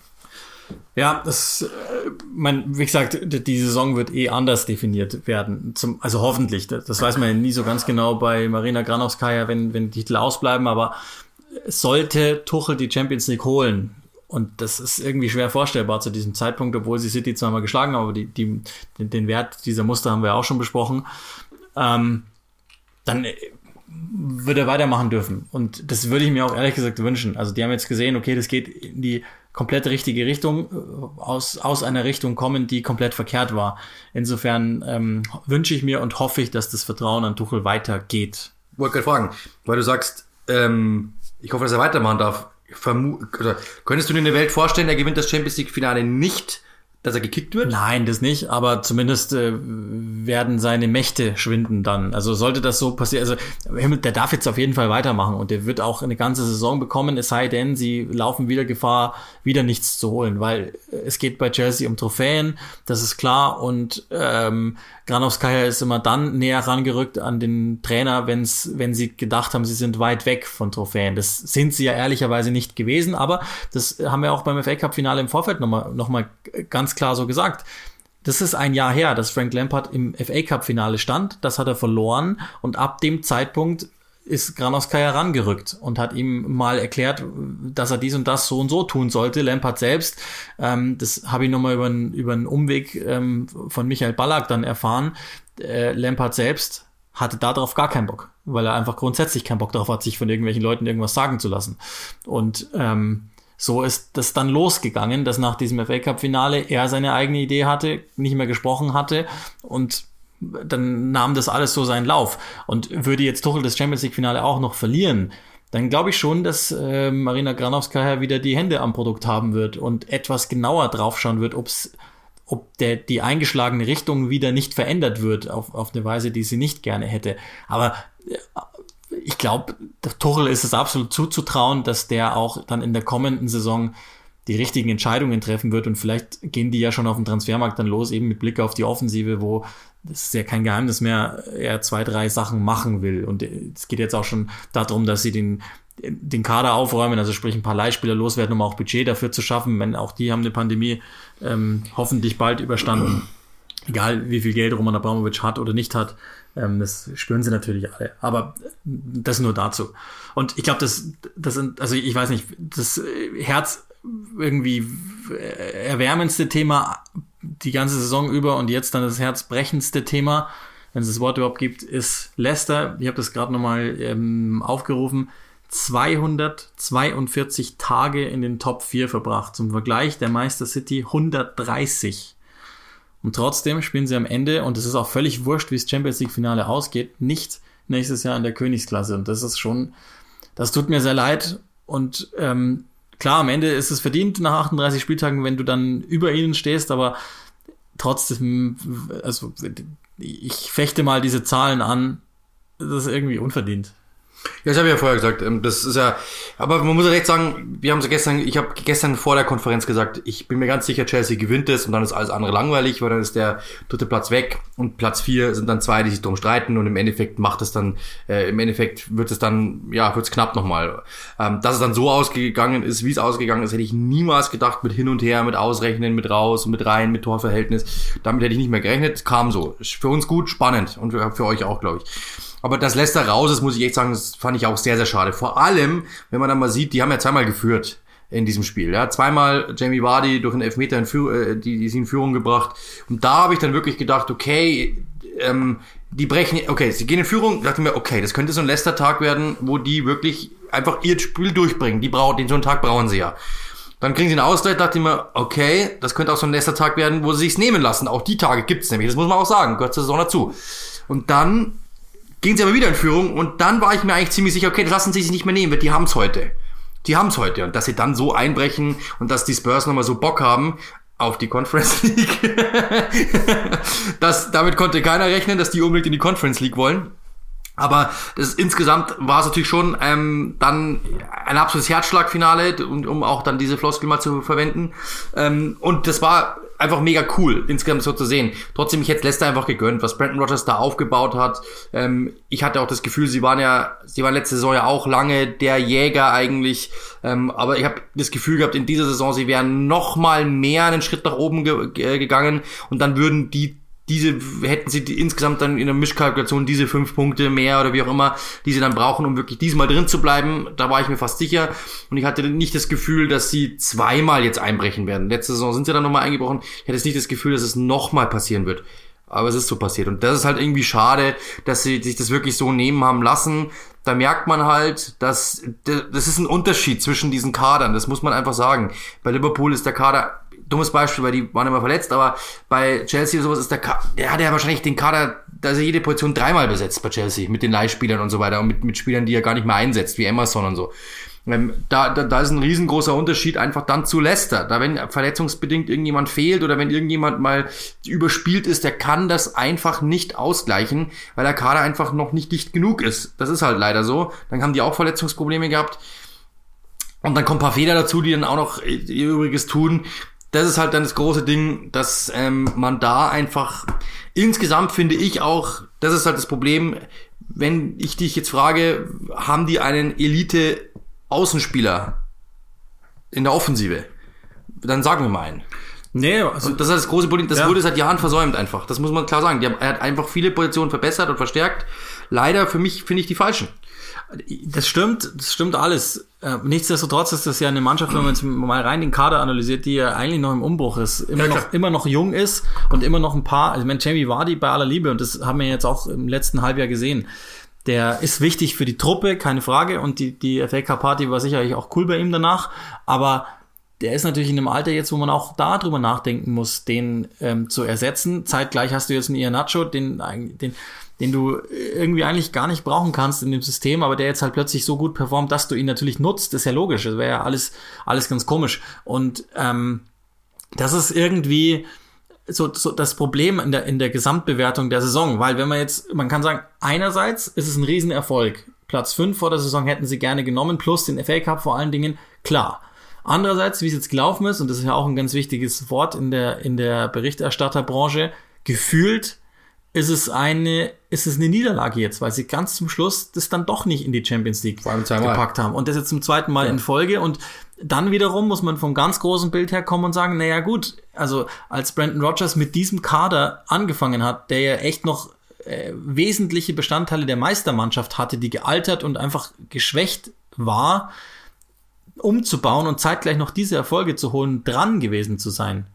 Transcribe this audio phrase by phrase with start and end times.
[0.95, 5.75] Ja, das, äh, mein, wie gesagt, die Saison wird eh anders definiert werden.
[5.75, 6.67] Zum, also hoffentlich.
[6.67, 10.67] Das weiß man ja nie so ganz genau bei Marina Granowskaja, wenn, wenn Titel ausbleiben,
[10.67, 10.95] aber
[11.67, 13.95] sollte Tuchel die Champions League holen,
[14.29, 18.05] und das ist irgendwie schwer vorstellbar zu diesem Zeitpunkt, obwohl sie City zweimal geschlagen haben,
[18.05, 18.63] aber die, die,
[18.99, 21.05] den Wert dieser Muster haben wir auch schon besprochen
[21.77, 22.25] ähm,
[23.05, 23.35] dann äh,
[23.87, 25.49] würde er weitermachen dürfen.
[25.51, 27.37] Und das würde ich mir auch ehrlich gesagt wünschen.
[27.37, 31.59] Also die haben jetzt gesehen, okay, das geht in die komplett richtige Richtung, äh, aus,
[31.59, 33.79] aus einer Richtung kommen, die komplett verkehrt war.
[34.15, 38.53] Insofern ähm, wünsche ich mir und hoffe ich, dass das Vertrauen an Tuchel weitergeht.
[38.77, 39.31] Wollte gerade fragen,
[39.65, 42.49] weil du sagst, ähm, ich hoffe, dass er weitermachen darf.
[42.71, 46.63] Vermu oder könntest du dir eine Welt vorstellen, er gewinnt das Champions League Finale nicht
[47.03, 47.71] dass er gekickt wird?
[47.71, 52.15] Nein, das nicht, aber zumindest äh, werden seine Mächte schwinden dann.
[52.15, 55.67] Also sollte das so passieren, also der darf jetzt auf jeden Fall weitermachen und der
[55.67, 59.99] wird auch eine ganze Saison bekommen, es sei denn, sie laufen wieder Gefahr, wieder nichts
[59.99, 65.65] zu holen, weil es geht bei Chelsea um Trophäen, das ist klar und ähm, Granovskaya
[65.65, 69.99] ist immer dann näher rangerückt an den Trainer, wenn's, wenn sie gedacht haben, sie sind
[69.99, 71.17] weit weg von Trophäen.
[71.17, 73.41] Das sind sie ja ehrlicherweise nicht gewesen, aber
[73.73, 76.29] das haben wir auch beim FA Cup Finale im Vorfeld nochmal noch mal
[76.71, 77.65] ganz klar so gesagt.
[78.25, 81.39] Das ist ein Jahr her, dass Frank Lampard im FA Cup Finale stand.
[81.41, 83.89] Das hat er verloren und ab dem Zeitpunkt
[84.25, 87.25] ist Granoskaya herangerückt und hat ihm mal erklärt,
[87.75, 89.43] dass er dies und das so und so tun sollte.
[89.43, 90.21] Lampard selbst,
[90.59, 95.17] ähm, das habe ich nochmal über, über einen Umweg ähm, von Michael Ballack dann erfahren.
[95.61, 99.89] Äh, Lampard selbst hatte darauf gar keinen Bock, weil er einfach grundsätzlich keinen Bock darauf
[99.89, 101.77] hat, sich von irgendwelchen Leuten irgendwas sagen zu lassen.
[102.25, 103.32] Und ähm,
[103.63, 107.65] so ist das dann losgegangen, dass nach diesem FA Cup Finale er seine eigene Idee
[107.65, 109.25] hatte, nicht mehr gesprochen hatte
[109.63, 110.03] und
[110.41, 112.39] dann nahm das alles so seinen Lauf.
[112.67, 115.33] Und würde jetzt Tuchel das Champions League Finale auch noch verlieren,
[115.71, 119.77] dann glaube ich schon, dass äh, Marina Granowskaja wieder die Hände am Produkt haben wird
[119.77, 121.93] und etwas genauer draufschauen wird, ob's,
[122.47, 126.57] ob der, die eingeschlagene Richtung wieder nicht verändert wird auf, auf eine Weise, die sie
[126.57, 127.37] nicht gerne hätte.
[127.69, 127.95] Aber
[128.29, 128.39] äh,
[129.25, 129.75] ich glaube,
[130.19, 133.95] Tuchel ist es absolut zuzutrauen, dass der auch dann in der kommenden Saison
[134.49, 137.87] die richtigen Entscheidungen treffen wird und vielleicht gehen die ja schon auf dem Transfermarkt dann
[137.87, 139.65] los, eben mit Blick auf die Offensive, wo
[140.05, 143.25] das ist ja kein Geheimnis mehr, er zwei, drei Sachen machen will.
[143.25, 145.63] Und es geht jetzt auch schon darum, dass sie den,
[145.99, 149.79] den Kader aufräumen, also sprich ein paar Leihspieler loswerden, um auch Budget dafür zu schaffen.
[149.79, 151.01] Wenn auch die haben eine Pandemie
[151.41, 153.23] ähm, hoffentlich bald überstanden.
[153.87, 156.17] Egal wie viel Geld Roman Abramovic hat oder nicht hat,
[156.57, 158.13] ähm, das spüren sie natürlich alle.
[158.21, 159.93] Aber das nur dazu.
[160.35, 163.01] Und ich glaube, das, das sind, also ich weiß nicht, das
[163.39, 163.87] Herz
[164.39, 164.87] irgendwie
[165.31, 167.03] erwärmendste Thema
[167.43, 170.49] die ganze Saison über und jetzt dann das herzbrechendste Thema,
[170.93, 172.97] wenn es das Wort überhaupt gibt, ist Leicester.
[173.01, 175.31] Ich habe das gerade nochmal ähm, aufgerufen.
[175.69, 179.57] 242 Tage in den Top 4 verbracht.
[179.57, 182.37] Zum Vergleich der Meister City 130.
[183.23, 186.21] Und trotzdem spielen sie am Ende, und es ist auch völlig wurscht, wie das Champions
[186.21, 189.15] League Finale ausgeht, nicht nächstes Jahr in der Königsklasse.
[189.15, 189.95] Und das ist schon,
[190.55, 191.61] das tut mir sehr leid.
[191.87, 192.85] Und ähm,
[193.19, 196.91] klar, am Ende ist es verdient nach 38 Spieltagen, wenn du dann über ihnen stehst,
[196.91, 197.17] aber
[197.99, 198.77] trotzdem,
[199.23, 199.53] also
[200.19, 202.21] ich fechte mal diese Zahlen an.
[202.79, 203.93] Das ist irgendwie unverdient.
[204.65, 205.43] Ja, das habe ich ja vorher gesagt.
[205.43, 206.17] Ähm, das ist ja,
[206.59, 209.45] aber man muss ja echt sagen, wir haben es gestern, ich habe gestern vor der
[209.45, 212.53] Konferenz gesagt, ich bin mir ganz sicher, Chelsea gewinnt es und dann ist alles andere
[212.53, 216.11] langweilig, weil dann ist der dritte Platz weg und Platz vier sind dann zwei, die
[216.11, 217.97] sich drum streiten und im Endeffekt macht es dann,
[218.29, 221.03] äh, im Endeffekt wird es dann, ja, wird es knapp nochmal.
[221.39, 224.85] Ähm, dass es dann so ausgegangen ist, wie es ausgegangen ist, hätte ich niemals gedacht
[224.85, 227.85] mit hin und her, mit Ausrechnen, mit raus, mit rein, mit Torverhältnis.
[228.23, 229.25] Damit hätte ich nicht mehr gerechnet.
[229.25, 229.77] Kam so.
[229.81, 232.42] Für uns gut, spannend und für, für euch auch, glaube ich.
[232.63, 235.07] Aber dass Leicester raus ist, muss ich echt sagen, das fand ich auch sehr, sehr
[235.07, 235.33] schade.
[235.33, 237.99] Vor allem, wenn man dann mal sieht, die haben ja zweimal geführt
[238.31, 238.93] in diesem Spiel.
[238.93, 242.33] Ja, zweimal Jamie Vardy durch einen Elfmeter in Führung, äh, die, die sie in Führung
[242.33, 242.77] gebracht.
[243.11, 245.05] Und da habe ich dann wirklich gedacht, okay,
[245.39, 248.67] ähm, die brechen, okay, sie gehen in Führung, dachte mir, okay, das könnte so ein
[248.67, 252.01] Leicester-Tag werden, wo die wirklich einfach ihr Spiel durchbringen.
[252.01, 253.35] Die brauchen, den so einen Tag brauchen sie ja.
[254.01, 256.97] Dann kriegen sie einen Ausgleich, dachte ich mir, okay, das könnte auch so ein Leicester-Tag
[256.97, 258.09] werden, wo sie sich's nehmen lassen.
[258.09, 260.55] Auch die Tage gibt's nämlich, das muss man auch sagen, gehört zur Saison dazu.
[261.07, 261.79] Und dann
[262.43, 264.83] gehen sie aber wieder in Führung und dann war ich mir eigentlich ziemlich sicher, okay,
[264.83, 266.51] das lassen sie sich nicht mehr nehmen, die haben's heute.
[267.07, 267.65] Die haben's heute.
[267.65, 270.79] Und dass sie dann so einbrechen und dass die Spurs nochmal so Bock haben
[271.19, 272.39] auf die Conference League.
[274.21, 277.13] das, damit konnte keiner rechnen, dass die unbedingt in die Conference League wollen.
[277.75, 281.01] Aber das insgesamt war es natürlich schon ähm, dann
[281.47, 284.93] ein absolutes Herzschlagfinale, um, um auch dann diese Floskel mal zu verwenden.
[285.35, 288.53] Ähm, und das war einfach mega cool, insgesamt so zu sehen.
[288.75, 291.61] Trotzdem, ich hätte Leicester einfach gegönnt, was Brandon Rogers da aufgebaut hat.
[291.93, 295.07] Ähm, ich hatte auch das Gefühl, sie waren ja, sie waren letzte Saison ja auch
[295.07, 296.91] lange der Jäger eigentlich.
[297.23, 300.85] Ähm, aber ich habe das Gefühl gehabt, in dieser Saison, sie wären noch mal mehr
[300.85, 305.61] einen Schritt nach oben ge gegangen und dann würden die diese hätten sie die, insgesamt
[305.61, 308.37] dann in der Mischkalkulation diese fünf Punkte mehr oder wie auch immer,
[308.67, 310.69] die sie dann brauchen, um wirklich diesmal drin zu bleiben.
[310.77, 311.69] Da war ich mir fast sicher.
[312.11, 315.31] Und ich hatte nicht das Gefühl, dass sie zweimal jetzt einbrechen werden.
[315.31, 316.61] Letzte Saison sind sie dann nochmal eingebrochen.
[316.63, 318.83] Ich hatte nicht das Gefühl, dass es nochmal passieren wird.
[319.29, 320.09] Aber es ist so passiert.
[320.09, 321.35] Und das ist halt irgendwie schade,
[321.65, 323.71] dass sie sich das wirklich so nehmen haben lassen.
[324.05, 327.95] Da merkt man halt, dass das ist ein Unterschied zwischen diesen Kadern.
[327.95, 328.91] Das muss man einfach sagen.
[329.23, 330.42] Bei Liverpool ist der Kader
[330.73, 332.37] dummes Beispiel, weil die waren immer verletzt, aber
[332.69, 335.79] bei Chelsea oder sowas ist der, Ka der hat ja wahrscheinlich den Kader, da ist
[335.79, 338.85] ja jede Position dreimal besetzt bei Chelsea mit den Leihspielern und so weiter und mit,
[338.85, 340.93] mit Spielern, die er gar nicht mehr einsetzt, wie Emerson und so.
[341.45, 344.65] Ähm, da, da, da ist ein riesengroßer Unterschied einfach dann zu Leicester.
[344.65, 347.69] Da wenn verletzungsbedingt irgendjemand fehlt oder wenn irgendjemand mal
[348.07, 352.73] überspielt ist, der kann das einfach nicht ausgleichen, weil der Kader einfach noch nicht dicht
[352.73, 353.35] genug ist.
[353.39, 354.33] Das ist halt leider so.
[354.51, 355.99] Dann haben die auch Verletzungsprobleme gehabt.
[357.23, 360.05] Und dann kommen ein paar Fehler dazu, die dann auch noch ihr Übriges tun
[360.53, 363.87] das ist halt dann das große Ding, dass ähm, man da einfach
[364.35, 366.97] insgesamt finde ich auch, das ist halt das Problem,
[367.41, 370.91] wenn ich dich jetzt frage, haben die einen Elite
[371.31, 372.23] Außenspieler
[373.31, 374.05] in der Offensive?
[374.69, 375.63] Dann sagen wir mal einen.
[376.15, 377.69] Nee, also und das ist das große Problem, das ja.
[377.69, 378.85] wurde seit Jahren versäumt einfach.
[378.85, 379.61] Das muss man klar sagen.
[379.61, 381.87] Die haben, er hat einfach viele Positionen verbessert und verstärkt.
[382.29, 383.69] Leider für mich finde ich die falschen.
[384.67, 386.27] Das stimmt, das stimmt alles.
[386.41, 389.85] Äh, nichtsdestotrotz ist das ja eine Mannschaft, wenn man jetzt mal rein den Kader analysiert,
[389.85, 393.03] die ja eigentlich noch im Umbruch ist, immer, ja, noch, immer noch jung ist und
[393.03, 395.61] immer noch ein paar, also ich meine, Jamie Vardy bei aller Liebe und das haben
[395.61, 397.29] wir jetzt auch im letzten Halbjahr gesehen.
[397.87, 401.41] Der ist wichtig für die Truppe, keine Frage und die, die FA Cup Party war
[401.41, 402.71] sicherlich auch cool bei ihm danach,
[403.07, 403.47] aber
[404.03, 407.71] der ist natürlich in einem Alter jetzt, wo man auch darüber nachdenken muss, den ähm,
[407.71, 408.45] zu ersetzen.
[408.45, 410.23] Zeitgleich hast du jetzt einen Ianacho, den,
[410.61, 410.75] den
[411.21, 414.55] den du irgendwie eigentlich gar nicht brauchen kannst in dem System, aber der jetzt halt
[414.55, 417.05] plötzlich so gut performt, dass du ihn natürlich nutzt, ist ja logisch.
[417.05, 417.73] Das wäre ja alles,
[418.05, 418.83] alles ganz komisch.
[419.05, 420.01] Und ähm,
[420.75, 421.87] das ist irgendwie
[422.49, 426.13] so, so das Problem in der, in der Gesamtbewertung der Saison, weil wenn man jetzt,
[426.13, 428.65] man kann sagen, einerseits ist es ein Riesenerfolg.
[428.89, 431.93] Platz 5 vor der Saison hätten sie gerne genommen, plus den FA Cup vor allen
[431.93, 432.83] Dingen, klar.
[433.25, 436.15] Andererseits, wie es jetzt gelaufen ist, und das ist ja auch ein ganz wichtiges Wort
[436.15, 438.33] in der, in der Berichterstatterbranche,
[438.65, 439.39] gefühlt
[439.95, 443.67] ist es eine, ist es eine Niederlage jetzt, weil sie ganz zum Schluss das dann
[443.67, 445.75] doch nicht in die Champions League gepackt haben.
[445.75, 446.71] Und das jetzt zum zweiten Mal ja.
[446.71, 447.21] in Folge.
[447.21, 447.39] Und
[447.83, 451.47] dann wiederum muss man vom ganz großen Bild her kommen und sagen, naja gut, also
[451.69, 455.31] als Brandon Rogers mit diesem Kader angefangen hat, der ja echt noch
[455.67, 461.13] äh, wesentliche Bestandteile der Meistermannschaft hatte, die gealtert und einfach geschwächt war,
[462.19, 465.87] umzubauen und zeitgleich noch diese Erfolge zu holen, dran gewesen zu sein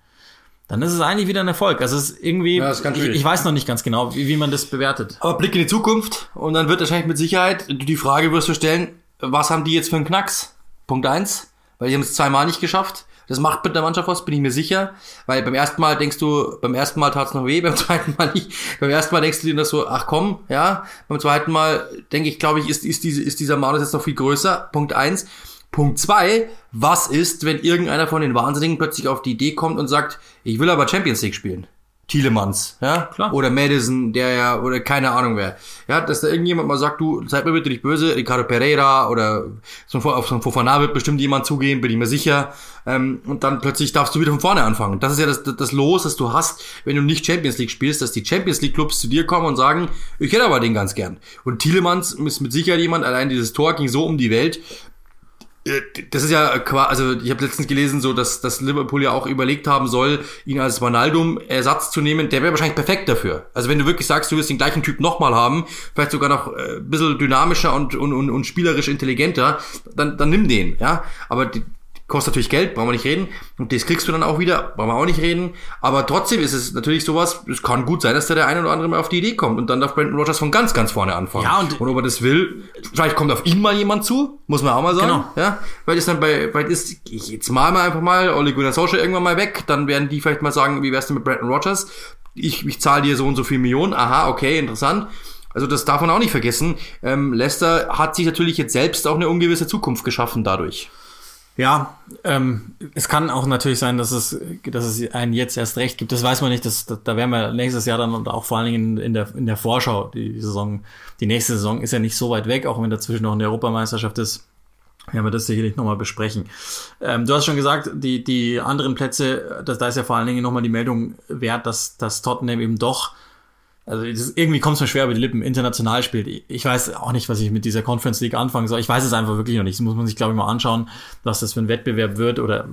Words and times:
dann 0.67 0.81
ist 0.81 0.91
es 0.91 0.99
eigentlich 0.99 1.27
wieder 1.27 1.41
ein 1.41 1.47
Erfolg. 1.47 1.81
Also 1.81 1.95
es 1.95 2.09
ist 2.09 2.23
irgendwie, 2.23 2.57
ja, 2.57 2.69
ist 2.69 2.85
ich, 2.85 3.03
ich, 3.03 3.23
weiß 3.23 3.45
noch 3.45 3.53
nicht 3.53 3.67
ganz 3.67 3.83
genau, 3.83 4.13
wie, 4.15 4.27
wie 4.27 4.35
man 4.35 4.51
das 4.51 4.65
bewertet. 4.65 5.17
Aber 5.21 5.37
Blick 5.37 5.55
in 5.55 5.61
die 5.61 5.67
Zukunft 5.67 6.29
und 6.35 6.53
dann 6.53 6.67
wird 6.67 6.81
wahrscheinlich 6.81 7.07
mit 7.07 7.17
Sicherheit, 7.17 7.65
die 7.69 7.95
Frage 7.95 8.31
wirst 8.31 8.49
du 8.49 8.53
stellen, 8.53 8.89
was 9.19 9.49
haben 9.49 9.63
die 9.63 9.73
jetzt 9.73 9.89
für 9.89 9.95
einen 9.95 10.05
Knacks? 10.05 10.55
Punkt 10.85 11.05
eins, 11.05 11.51
weil 11.79 11.89
die 11.89 11.95
haben 11.95 12.01
es 12.01 12.13
zweimal 12.13 12.45
nicht 12.45 12.61
geschafft. 12.61 13.05
Das 13.29 13.41
macht 13.41 13.65
mit 13.65 13.75
der 13.75 13.81
Mannschaft 13.81 14.07
was, 14.07 14.23
bin 14.23 14.35
ich 14.35 14.39
mir 14.39 14.51
sicher. 14.51 14.93
Weil 15.25 15.43
beim 15.43 15.53
ersten 15.53 15.81
Mal 15.81 15.97
denkst 15.97 16.17
du, 16.17 16.57
beim 16.61 16.73
ersten 16.75 16.99
Mal 17.01 17.11
tat's 17.11 17.33
noch 17.33 17.45
weh, 17.45 17.59
beim 17.61 17.75
zweiten 17.75 18.15
Mal 18.17 18.31
nicht. 18.33 18.51
Beim 18.79 18.89
ersten 18.89 19.13
Mal 19.13 19.21
denkst 19.21 19.41
du 19.41 19.47
dir 19.47 19.55
das 19.55 19.69
so, 19.69 19.87
ach 19.87 20.07
komm, 20.07 20.39
ja. 20.47 20.85
Beim 21.09 21.19
zweiten 21.19 21.51
Mal 21.51 21.89
denke 22.11 22.29
ich, 22.29 22.39
glaube 22.39 22.61
ich, 22.61 22.69
ist, 22.69 22.85
ist, 22.85 23.03
diese, 23.03 23.21
ist 23.21 23.41
dieser 23.41 23.57
Manus 23.57 23.81
jetzt 23.81 23.93
noch 23.93 24.03
viel 24.03 24.15
größer. 24.15 24.69
Punkt 24.71 24.93
eins. 24.93 25.27
Punkt 25.71 25.99
zwei, 25.99 26.49
was 26.71 27.07
ist, 27.07 27.45
wenn 27.45 27.59
irgendeiner 27.59 28.07
von 28.07 28.21
den 28.21 28.33
Wahnsinnigen 28.33 28.77
plötzlich 28.77 29.07
auf 29.07 29.21
die 29.21 29.31
Idee 29.31 29.53
kommt 29.53 29.79
und 29.79 29.87
sagt, 29.87 30.19
ich 30.43 30.59
will 30.59 30.69
aber 30.69 30.87
Champions 30.87 31.21
League 31.21 31.35
spielen? 31.35 31.67
Thielemanns, 32.07 32.77
ja, 32.79 33.09
Klar. 33.13 33.33
oder 33.33 33.49
Madison, 33.49 34.13
der 34.13 34.29
ja, 34.29 34.61
oder 34.61 34.79
keine 34.79 35.11
Ahnung 35.11 35.35
wer, 35.35 35.57
ja, 35.89 35.99
dass 35.99 36.21
da 36.21 36.29
irgendjemand 36.29 36.65
mal 36.65 36.77
sagt, 36.77 37.01
du, 37.01 37.27
seid 37.27 37.43
mir 37.43 37.51
bitte 37.51 37.67
nicht 37.67 37.81
böse, 37.81 38.15
Ricardo 38.15 38.45
Pereira 38.45 39.09
oder 39.09 39.47
so 39.87 39.97
auf 39.99 40.27
so 40.29 40.35
ein 40.35 40.41
Fofana 40.41 40.79
wird 40.79 40.93
bestimmt 40.93 41.19
jemand 41.19 41.45
zugehen, 41.45 41.81
bin 41.81 41.91
ich 41.91 41.97
mir 41.97 42.07
sicher, 42.07 42.53
ähm, 42.85 43.19
und 43.25 43.43
dann 43.43 43.59
plötzlich 43.59 43.91
darfst 43.91 44.15
du 44.15 44.21
wieder 44.21 44.31
von 44.31 44.39
vorne 44.39 44.63
anfangen. 44.63 45.01
Das 45.01 45.11
ist 45.11 45.19
ja 45.19 45.25
das, 45.25 45.43
das 45.43 45.73
Los, 45.73 46.03
das 46.03 46.15
du 46.15 46.31
hast, 46.31 46.63
wenn 46.85 46.95
du 46.95 47.01
nicht 47.01 47.25
Champions 47.25 47.57
League 47.57 47.71
spielst, 47.71 48.01
dass 48.01 48.13
die 48.13 48.25
Champions 48.25 48.61
League 48.61 48.73
Clubs 48.73 49.01
zu 49.01 49.09
dir 49.09 49.25
kommen 49.25 49.45
und 49.45 49.57
sagen, 49.57 49.89
ich 50.17 50.31
hätte 50.31 50.45
aber 50.45 50.61
den 50.61 50.73
ganz 50.73 50.95
gern. 50.95 51.17
Und 51.43 51.59
Thielemanns 51.59 52.13
ist 52.13 52.39
mit 52.39 52.53
Sicherheit 52.53 52.79
jemand, 52.79 53.03
allein 53.03 53.27
dieses 53.27 53.51
Tor 53.51 53.73
ging 53.75 53.89
so 53.89 54.05
um 54.05 54.17
die 54.17 54.31
Welt, 54.31 54.61
das 56.11 56.23
ist 56.23 56.31
ja 56.31 56.59
quasi, 56.59 56.89
also 56.89 57.13
ich 57.21 57.29
habe 57.29 57.43
letztens 57.43 57.67
gelesen, 57.67 58.01
so 58.01 58.13
dass, 58.13 58.41
dass 58.41 58.61
Liverpool 58.61 59.03
ja 59.03 59.11
auch 59.11 59.27
überlegt 59.27 59.67
haben 59.67 59.87
soll, 59.87 60.23
ihn 60.45 60.59
als 60.59 60.81
Ronaldo-Ersatz 60.81 61.91
zu 61.91 62.01
nehmen. 62.01 62.29
Der 62.29 62.41
wäre 62.41 62.51
wahrscheinlich 62.51 62.75
perfekt 62.75 63.09
dafür. 63.09 63.49
Also 63.53 63.69
wenn 63.69 63.79
du 63.79 63.85
wirklich 63.85 64.07
sagst, 64.07 64.31
du 64.31 64.35
willst 64.35 64.49
den 64.49 64.57
gleichen 64.57 64.83
Typ 64.83 64.99
nochmal 64.99 65.35
haben, 65.35 65.65
vielleicht 65.93 66.11
sogar 66.11 66.29
noch 66.29 66.47
äh, 66.55 66.77
ein 66.77 66.89
bisschen 66.89 67.17
dynamischer 67.17 67.73
und, 67.73 67.95
und, 67.95 68.13
und, 68.13 68.29
und 68.29 68.45
spielerisch 68.45 68.87
intelligenter, 68.87 69.59
dann, 69.95 70.17
dann 70.17 70.29
nimm 70.29 70.47
den, 70.47 70.77
ja. 70.79 71.03
Aber 71.29 71.45
die, 71.45 71.63
Kostet 72.07 72.31
natürlich 72.33 72.49
Geld, 72.49 72.73
brauchen 72.73 72.87
wir 72.87 72.93
nicht 72.93 73.03
reden. 73.03 73.27
Und 73.57 73.73
das 73.73 73.85
kriegst 73.85 74.07
du 74.07 74.13
dann 74.13 74.23
auch 74.23 74.39
wieder, 74.39 74.73
brauchen 74.77 74.87
wir 74.87 74.95
auch 74.95 75.05
nicht 75.05 75.19
reden. 75.19 75.55
Aber 75.81 76.05
trotzdem 76.05 76.39
ist 76.39 76.53
es 76.53 76.71
natürlich 76.73 77.03
sowas, 77.03 77.43
es 77.51 77.61
kann 77.61 77.85
gut 77.85 78.01
sein, 78.01 78.13
dass 78.15 78.27
da 78.27 78.35
der 78.35 78.47
eine 78.47 78.61
oder 78.61 78.71
andere 78.71 78.87
mal 78.87 78.97
auf 78.99 79.09
die 79.09 79.17
Idee 79.17 79.35
kommt. 79.35 79.57
Und 79.59 79.69
dann 79.69 79.81
darf 79.81 79.93
Brandon 79.93 80.15
Rogers 80.17 80.39
von 80.39 80.49
ganz, 80.49 80.73
ganz 80.73 80.93
vorne 80.93 81.13
anfangen. 81.15 81.43
Ja, 81.43 81.59
und- 81.59 81.81
und 81.81 81.89
ob 81.89 81.97
er 81.97 82.01
das 82.03 82.21
will, 82.21 82.63
vielleicht 82.93 83.17
kommt 83.17 83.29
auf 83.33 83.45
ihn 83.45 83.59
mal 83.59 83.75
jemand 83.75 84.05
zu, 84.05 84.39
muss 84.47 84.63
man 84.63 84.71
auch 84.73 84.81
mal 84.81 84.95
sagen. 84.95 85.07
Genau. 85.07 85.25
Ja, 85.35 85.57
weil 85.85 85.97
das 85.97 86.05
dann 86.05 86.21
bei, 86.21 86.53
weil 86.53 86.71
ist, 86.71 86.95
ich 87.09 87.27
jetzt 87.27 87.49
mal 87.49 87.73
mal 87.73 87.85
einfach 87.85 87.99
mal 88.01 88.33
Ole 88.33 88.53
Gunnar 88.53 88.71
Solskjaer 88.71 89.01
irgendwann 89.01 89.23
mal 89.23 89.35
weg, 89.35 89.63
dann 89.67 89.87
werden 89.87 90.07
die 90.07 90.21
vielleicht 90.21 90.41
mal 90.41 90.53
sagen, 90.53 90.83
wie 90.83 90.93
wär's 90.93 91.07
denn 91.07 91.15
mit 91.15 91.25
Brandon 91.25 91.49
Rogers? 91.51 91.87
Ich, 92.35 92.65
ich 92.65 92.79
zahle 92.79 93.01
dir 93.01 93.17
so 93.17 93.27
und 93.27 93.35
so 93.35 93.43
viel 93.43 93.57
Millionen. 93.59 93.93
Aha, 93.93 94.29
okay, 94.29 94.59
interessant. 94.59 95.07
Also 95.53 95.67
das 95.67 95.83
darf 95.85 95.99
man 96.01 96.09
auch 96.09 96.19
nicht 96.19 96.31
vergessen. 96.31 96.75
Ähm, 97.03 97.33
Leicester 97.33 97.89
hat 97.89 98.15
sich 98.15 98.25
natürlich 98.27 98.57
jetzt 98.57 98.73
selbst 98.73 99.07
auch 99.07 99.15
eine 99.15 99.27
ungewisse 99.27 99.67
Zukunft 99.67 100.05
geschaffen 100.05 100.43
dadurch. 100.45 100.89
Ja, 101.57 101.97
ähm, 102.23 102.75
es 102.93 103.09
kann 103.09 103.31
auch 103.31 103.47
natürlich 103.47 103.79
sein, 103.79 103.97
dass 103.97 104.11
es, 104.11 104.39
dass 104.63 104.85
es 104.85 105.11
einen 105.11 105.33
jetzt 105.33 105.57
erst 105.57 105.75
recht 105.77 105.97
gibt. 105.97 106.11
Das 106.11 106.21
weiß 106.21 106.41
man 106.41 106.51
nicht. 106.51 106.63
Das, 106.65 106.85
da, 106.85 106.99
da 107.03 107.17
werden 107.17 107.31
wir 107.31 107.51
nächstes 107.51 107.85
Jahr 107.85 107.97
dann 107.97 108.13
und 108.13 108.27
auch 108.27 108.45
vor 108.45 108.59
allen 108.59 108.71
Dingen 108.71 108.97
in, 108.97 109.13
der, 109.15 109.35
in 109.35 109.47
der 109.47 109.57
Vorschau, 109.57 110.09
die 110.13 110.39
Saison, 110.39 110.83
die 111.19 111.25
nächste 111.25 111.53
Saison 111.53 111.81
ist 111.81 111.91
ja 111.91 111.99
nicht 111.99 112.15
so 112.15 112.29
weit 112.29 112.45
weg, 112.45 112.67
auch 112.67 112.79
wenn 112.79 112.91
dazwischen 112.91 113.23
noch 113.23 113.33
eine 113.33 113.45
Europameisterschaft 113.45 114.19
ist. 114.19 114.47
Werden 115.11 115.25
wir 115.25 115.31
das 115.31 115.47
sicherlich 115.47 115.77
nochmal 115.77 115.95
besprechen. 115.95 116.45
Ähm, 117.01 117.25
du 117.25 117.33
hast 117.33 117.45
schon 117.45 117.55
gesagt, 117.55 117.89
die, 117.93 118.23
die 118.23 118.59
anderen 118.59 118.93
Plätze, 118.93 119.63
das, 119.65 119.79
da 119.79 119.87
ist 119.87 119.95
ja 119.95 120.03
vor 120.03 120.17
allen 120.17 120.27
Dingen 120.27 120.43
nochmal 120.43 120.61
die 120.61 120.69
Meldung 120.69 121.15
wert, 121.27 121.65
dass, 121.65 121.97
dass 121.97 122.21
Tottenham 122.21 122.59
eben 122.59 122.77
doch 122.77 123.13
also 123.87 124.05
das, 124.05 124.33
irgendwie 124.35 124.59
kommt 124.59 124.75
es 124.75 124.81
mir 124.81 124.87
schwer 124.87 125.05
über 125.05 125.13
die 125.13 125.21
Lippen, 125.21 125.41
international 125.41 126.03
spielt. 126.03 126.27
Ich- 126.47 126.65
weiß 126.65 126.93
auch 126.95 127.13
nicht, 127.13 127.29
was 127.29 127.39
ich 127.39 127.51
mit 127.51 127.63
dieser 127.63 127.81
Conference 127.81 128.19
League 128.19 128.33
anfangen 128.33 128.67
soll. 128.67 128.81
Ich 128.81 128.89
weiß 128.89 129.05
es 129.05 129.13
einfach 129.13 129.37
wirklich 129.37 129.55
noch 129.55 129.63
nicht. 129.63 129.75
Das 129.79 129.81
muss 129.81 129.95
man 129.95 130.05
sich, 130.05 130.17
glaube 130.17 130.33
ich, 130.33 130.37
mal 130.37 130.47
anschauen, 130.47 130.89
was 131.23 131.39
das 131.39 131.53
für 131.53 131.61
ein 131.61 131.69
Wettbewerb 131.69 132.17
wird. 132.17 132.39
Oder 132.39 132.67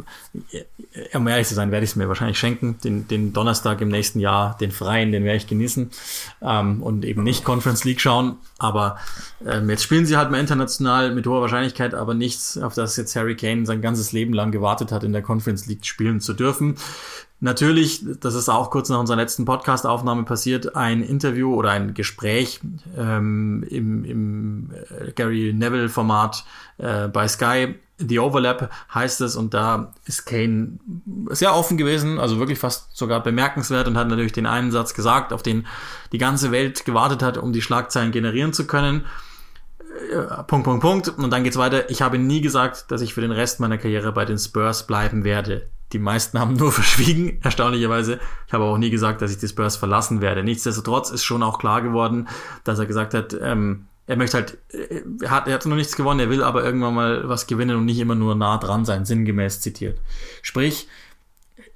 äh, 0.51 1.17
um 1.17 1.29
ehrlich 1.29 1.47
zu 1.47 1.55
sein, 1.55 1.71
werde 1.71 1.85
ich 1.85 1.91
es 1.91 1.97
mir 1.97 2.09
wahrscheinlich 2.09 2.37
schenken. 2.39 2.79
Den, 2.83 3.07
den 3.07 3.33
Donnerstag 3.33 3.81
im 3.81 3.89
nächsten 3.89 4.19
Jahr, 4.19 4.57
den 4.61 4.73
freien, 4.73 5.12
den 5.12 5.23
werde 5.23 5.37
ich 5.37 5.47
genießen. 5.47 5.91
Ähm, 6.43 6.83
und 6.83 7.05
eben 7.05 7.23
nicht 7.23 7.45
Conference 7.45 7.85
League 7.85 8.01
schauen. 8.01 8.39
Aber 8.59 8.99
ähm, 9.47 9.71
jetzt 9.71 9.85
spielen 9.85 10.07
sie 10.07 10.17
halt 10.17 10.33
mal 10.33 10.41
international 10.41 11.15
mit 11.15 11.29
hoher 11.29 11.43
Wahrscheinlichkeit, 11.43 11.95
aber 11.95 12.15
nichts, 12.15 12.59
auf 12.59 12.75
das 12.75 12.97
jetzt 12.97 13.15
Harry 13.15 13.37
Kane 13.37 13.67
sein 13.67 13.81
ganzes 13.83 14.11
Leben 14.11 14.33
lang 14.33 14.51
gewartet 14.51 14.91
hat, 14.91 15.05
in 15.05 15.12
der 15.12 15.23
Conference 15.23 15.67
League 15.67 15.87
spielen 15.87 16.21
zu 16.21 16.33
dürfen. 16.35 16.75
Natürlich, 17.45 18.03
das 18.20 18.34
ist 18.34 18.49
auch 18.49 18.70
kurz 18.70 18.88
nach 18.88 18.99
unserer 18.99 19.18
letzten 19.18 19.45
Podcast-Aufnahme 19.45 20.22
passiert, 20.22 20.76
ein 20.76 21.03
Interview 21.03 21.55
oder 21.55 21.72
ein 21.72 21.92
Gespräch 21.92 22.61
ähm, 22.97 23.62
im, 23.68 24.03
im 24.07 24.70
äh, 24.72 25.12
Gary 25.12 25.53
Neville-Format 25.53 26.42
äh, 26.78 27.07
bei 27.09 27.28
Sky. 27.28 27.74
The 27.99 28.18
Overlap 28.18 28.70
heißt 28.95 29.20
es 29.20 29.36
und 29.36 29.53
da 29.53 29.92
ist 30.07 30.24
Kane 30.24 30.78
sehr 31.32 31.55
offen 31.55 31.76
gewesen, 31.76 32.18
also 32.18 32.38
wirklich 32.38 32.59
fast 32.59 32.97
sogar 32.97 33.22
bemerkenswert 33.22 33.88
und 33.88 33.99
hat 33.99 34.09
natürlich 34.09 34.32
den 34.32 34.47
einen 34.47 34.72
Satz 34.72 34.95
gesagt, 34.95 35.34
auf 35.34 35.42
den 35.42 35.66
die 36.12 36.18
ganze 36.18 36.51
Welt 36.51 36.86
gewartet 36.86 37.22
hat, 37.22 37.36
um 37.36 37.53
die 37.53 37.61
Schlagzeilen 37.61 38.11
generieren 38.11 38.55
zu 38.55 38.66
können. 38.66 39.05
Äh, 40.11 40.42
Punkt, 40.45 40.64
Punkt, 40.64 40.80
Punkt. 40.80 41.09
Und 41.11 41.30
dann 41.30 41.45
geht's 41.45 41.59
weiter. 41.59 41.90
Ich 41.90 42.01
habe 42.01 42.16
nie 42.16 42.40
gesagt, 42.40 42.90
dass 42.90 43.03
ich 43.03 43.12
für 43.12 43.20
den 43.20 43.32
Rest 43.32 43.61
meiner 43.61 43.76
Karriere 43.76 44.12
bei 44.12 44.24
den 44.24 44.38
Spurs 44.38 44.86
bleiben 44.86 45.24
werde. 45.24 45.68
Die 45.95 46.01
meisten 46.01 46.38
haben 46.38 46.55
nur 46.55 46.72
verschwiegen, 46.80 47.38
erstaunlicherweise. 47.42 48.18
Ich 48.47 48.53
habe 48.53 48.64
auch 48.64 48.76
nie 48.76 48.90
gesagt, 48.90 49.22
dass 49.22 49.30
ich 49.30 49.38
die 49.38 49.49
Spurs 49.49 49.76
verlassen 49.76 50.20
werde. 50.20 50.42
Nichtsdestotrotz 50.42 51.11
ist 51.11 51.24
schon 51.24 51.42
auch 51.42 51.59
klar 51.59 51.80
geworden, 51.80 52.28
dass 52.64 52.78
er 52.78 52.86
gesagt 52.86 53.14
hat, 53.14 53.34
ähm, 53.40 53.86
er 54.07 54.16
möchte 54.16 54.36
halt, 54.36 54.59
äh, 54.72 55.03
er 55.22 55.30
hat, 55.30 55.49
er 55.49 55.55
hat 55.55 55.64
noch 55.66 55.76
nichts 55.76 55.97
gewonnen, 55.97 56.20
er 56.20 56.28
will 56.28 56.42
aber 56.42 56.64
irgendwann 56.64 56.95
mal 56.95 57.28
was 57.28 57.47
gewinnen 57.47 57.76
und 57.76 57.84
nicht 57.84 58.01
immer 58.01 58.16
nur 58.16 58.34
nah 58.34 58.59
dran 58.59 58.84
sein, 58.84 59.05
sinngemäß 59.05 59.61
zitiert. 59.61 59.99
Sprich, 60.42 60.88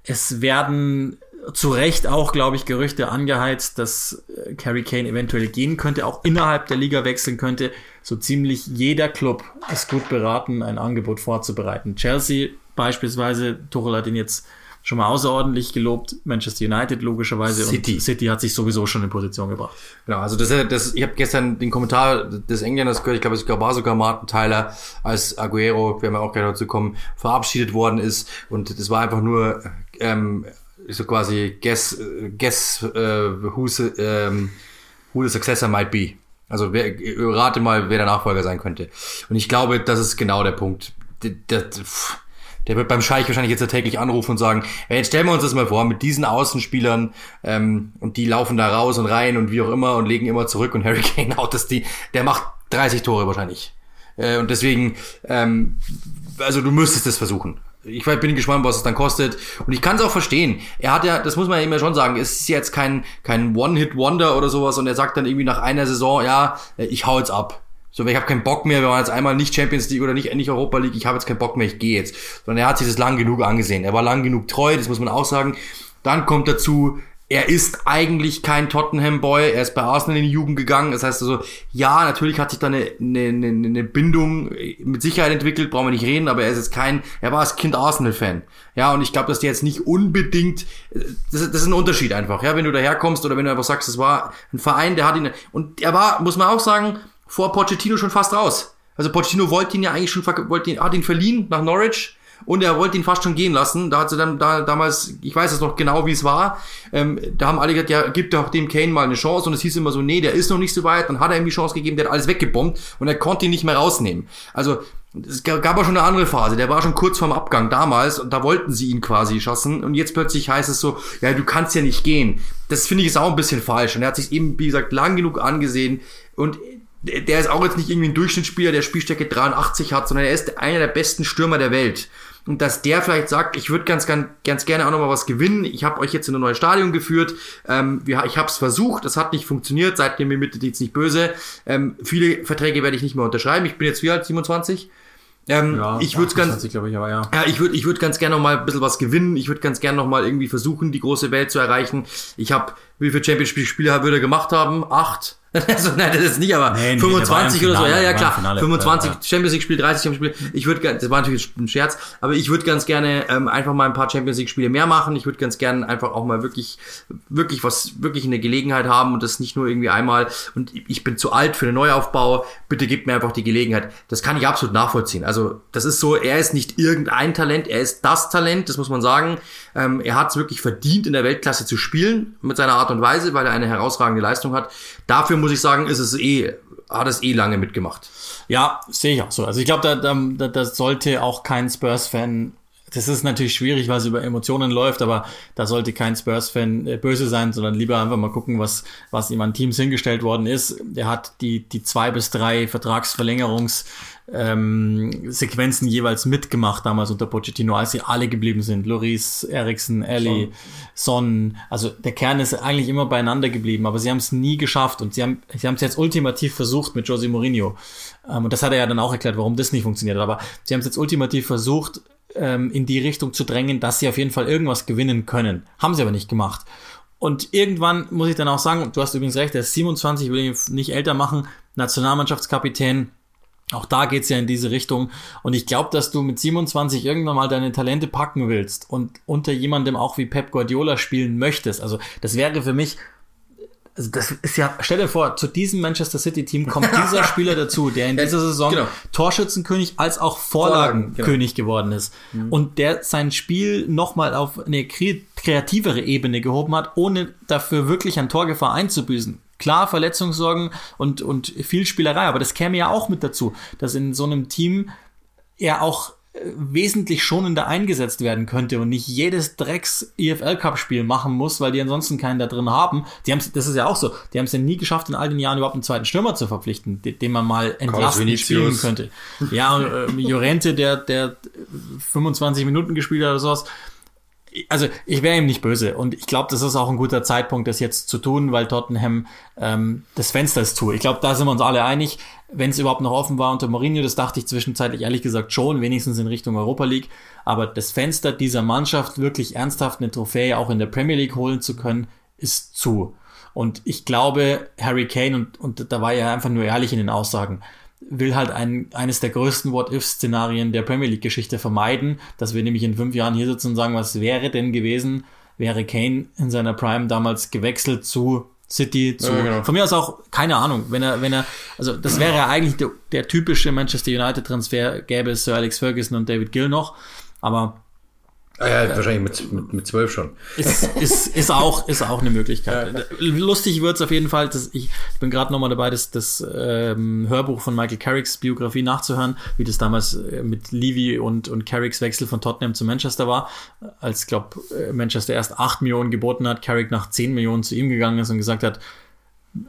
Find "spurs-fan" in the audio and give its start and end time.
191.68-192.52, 196.16-196.86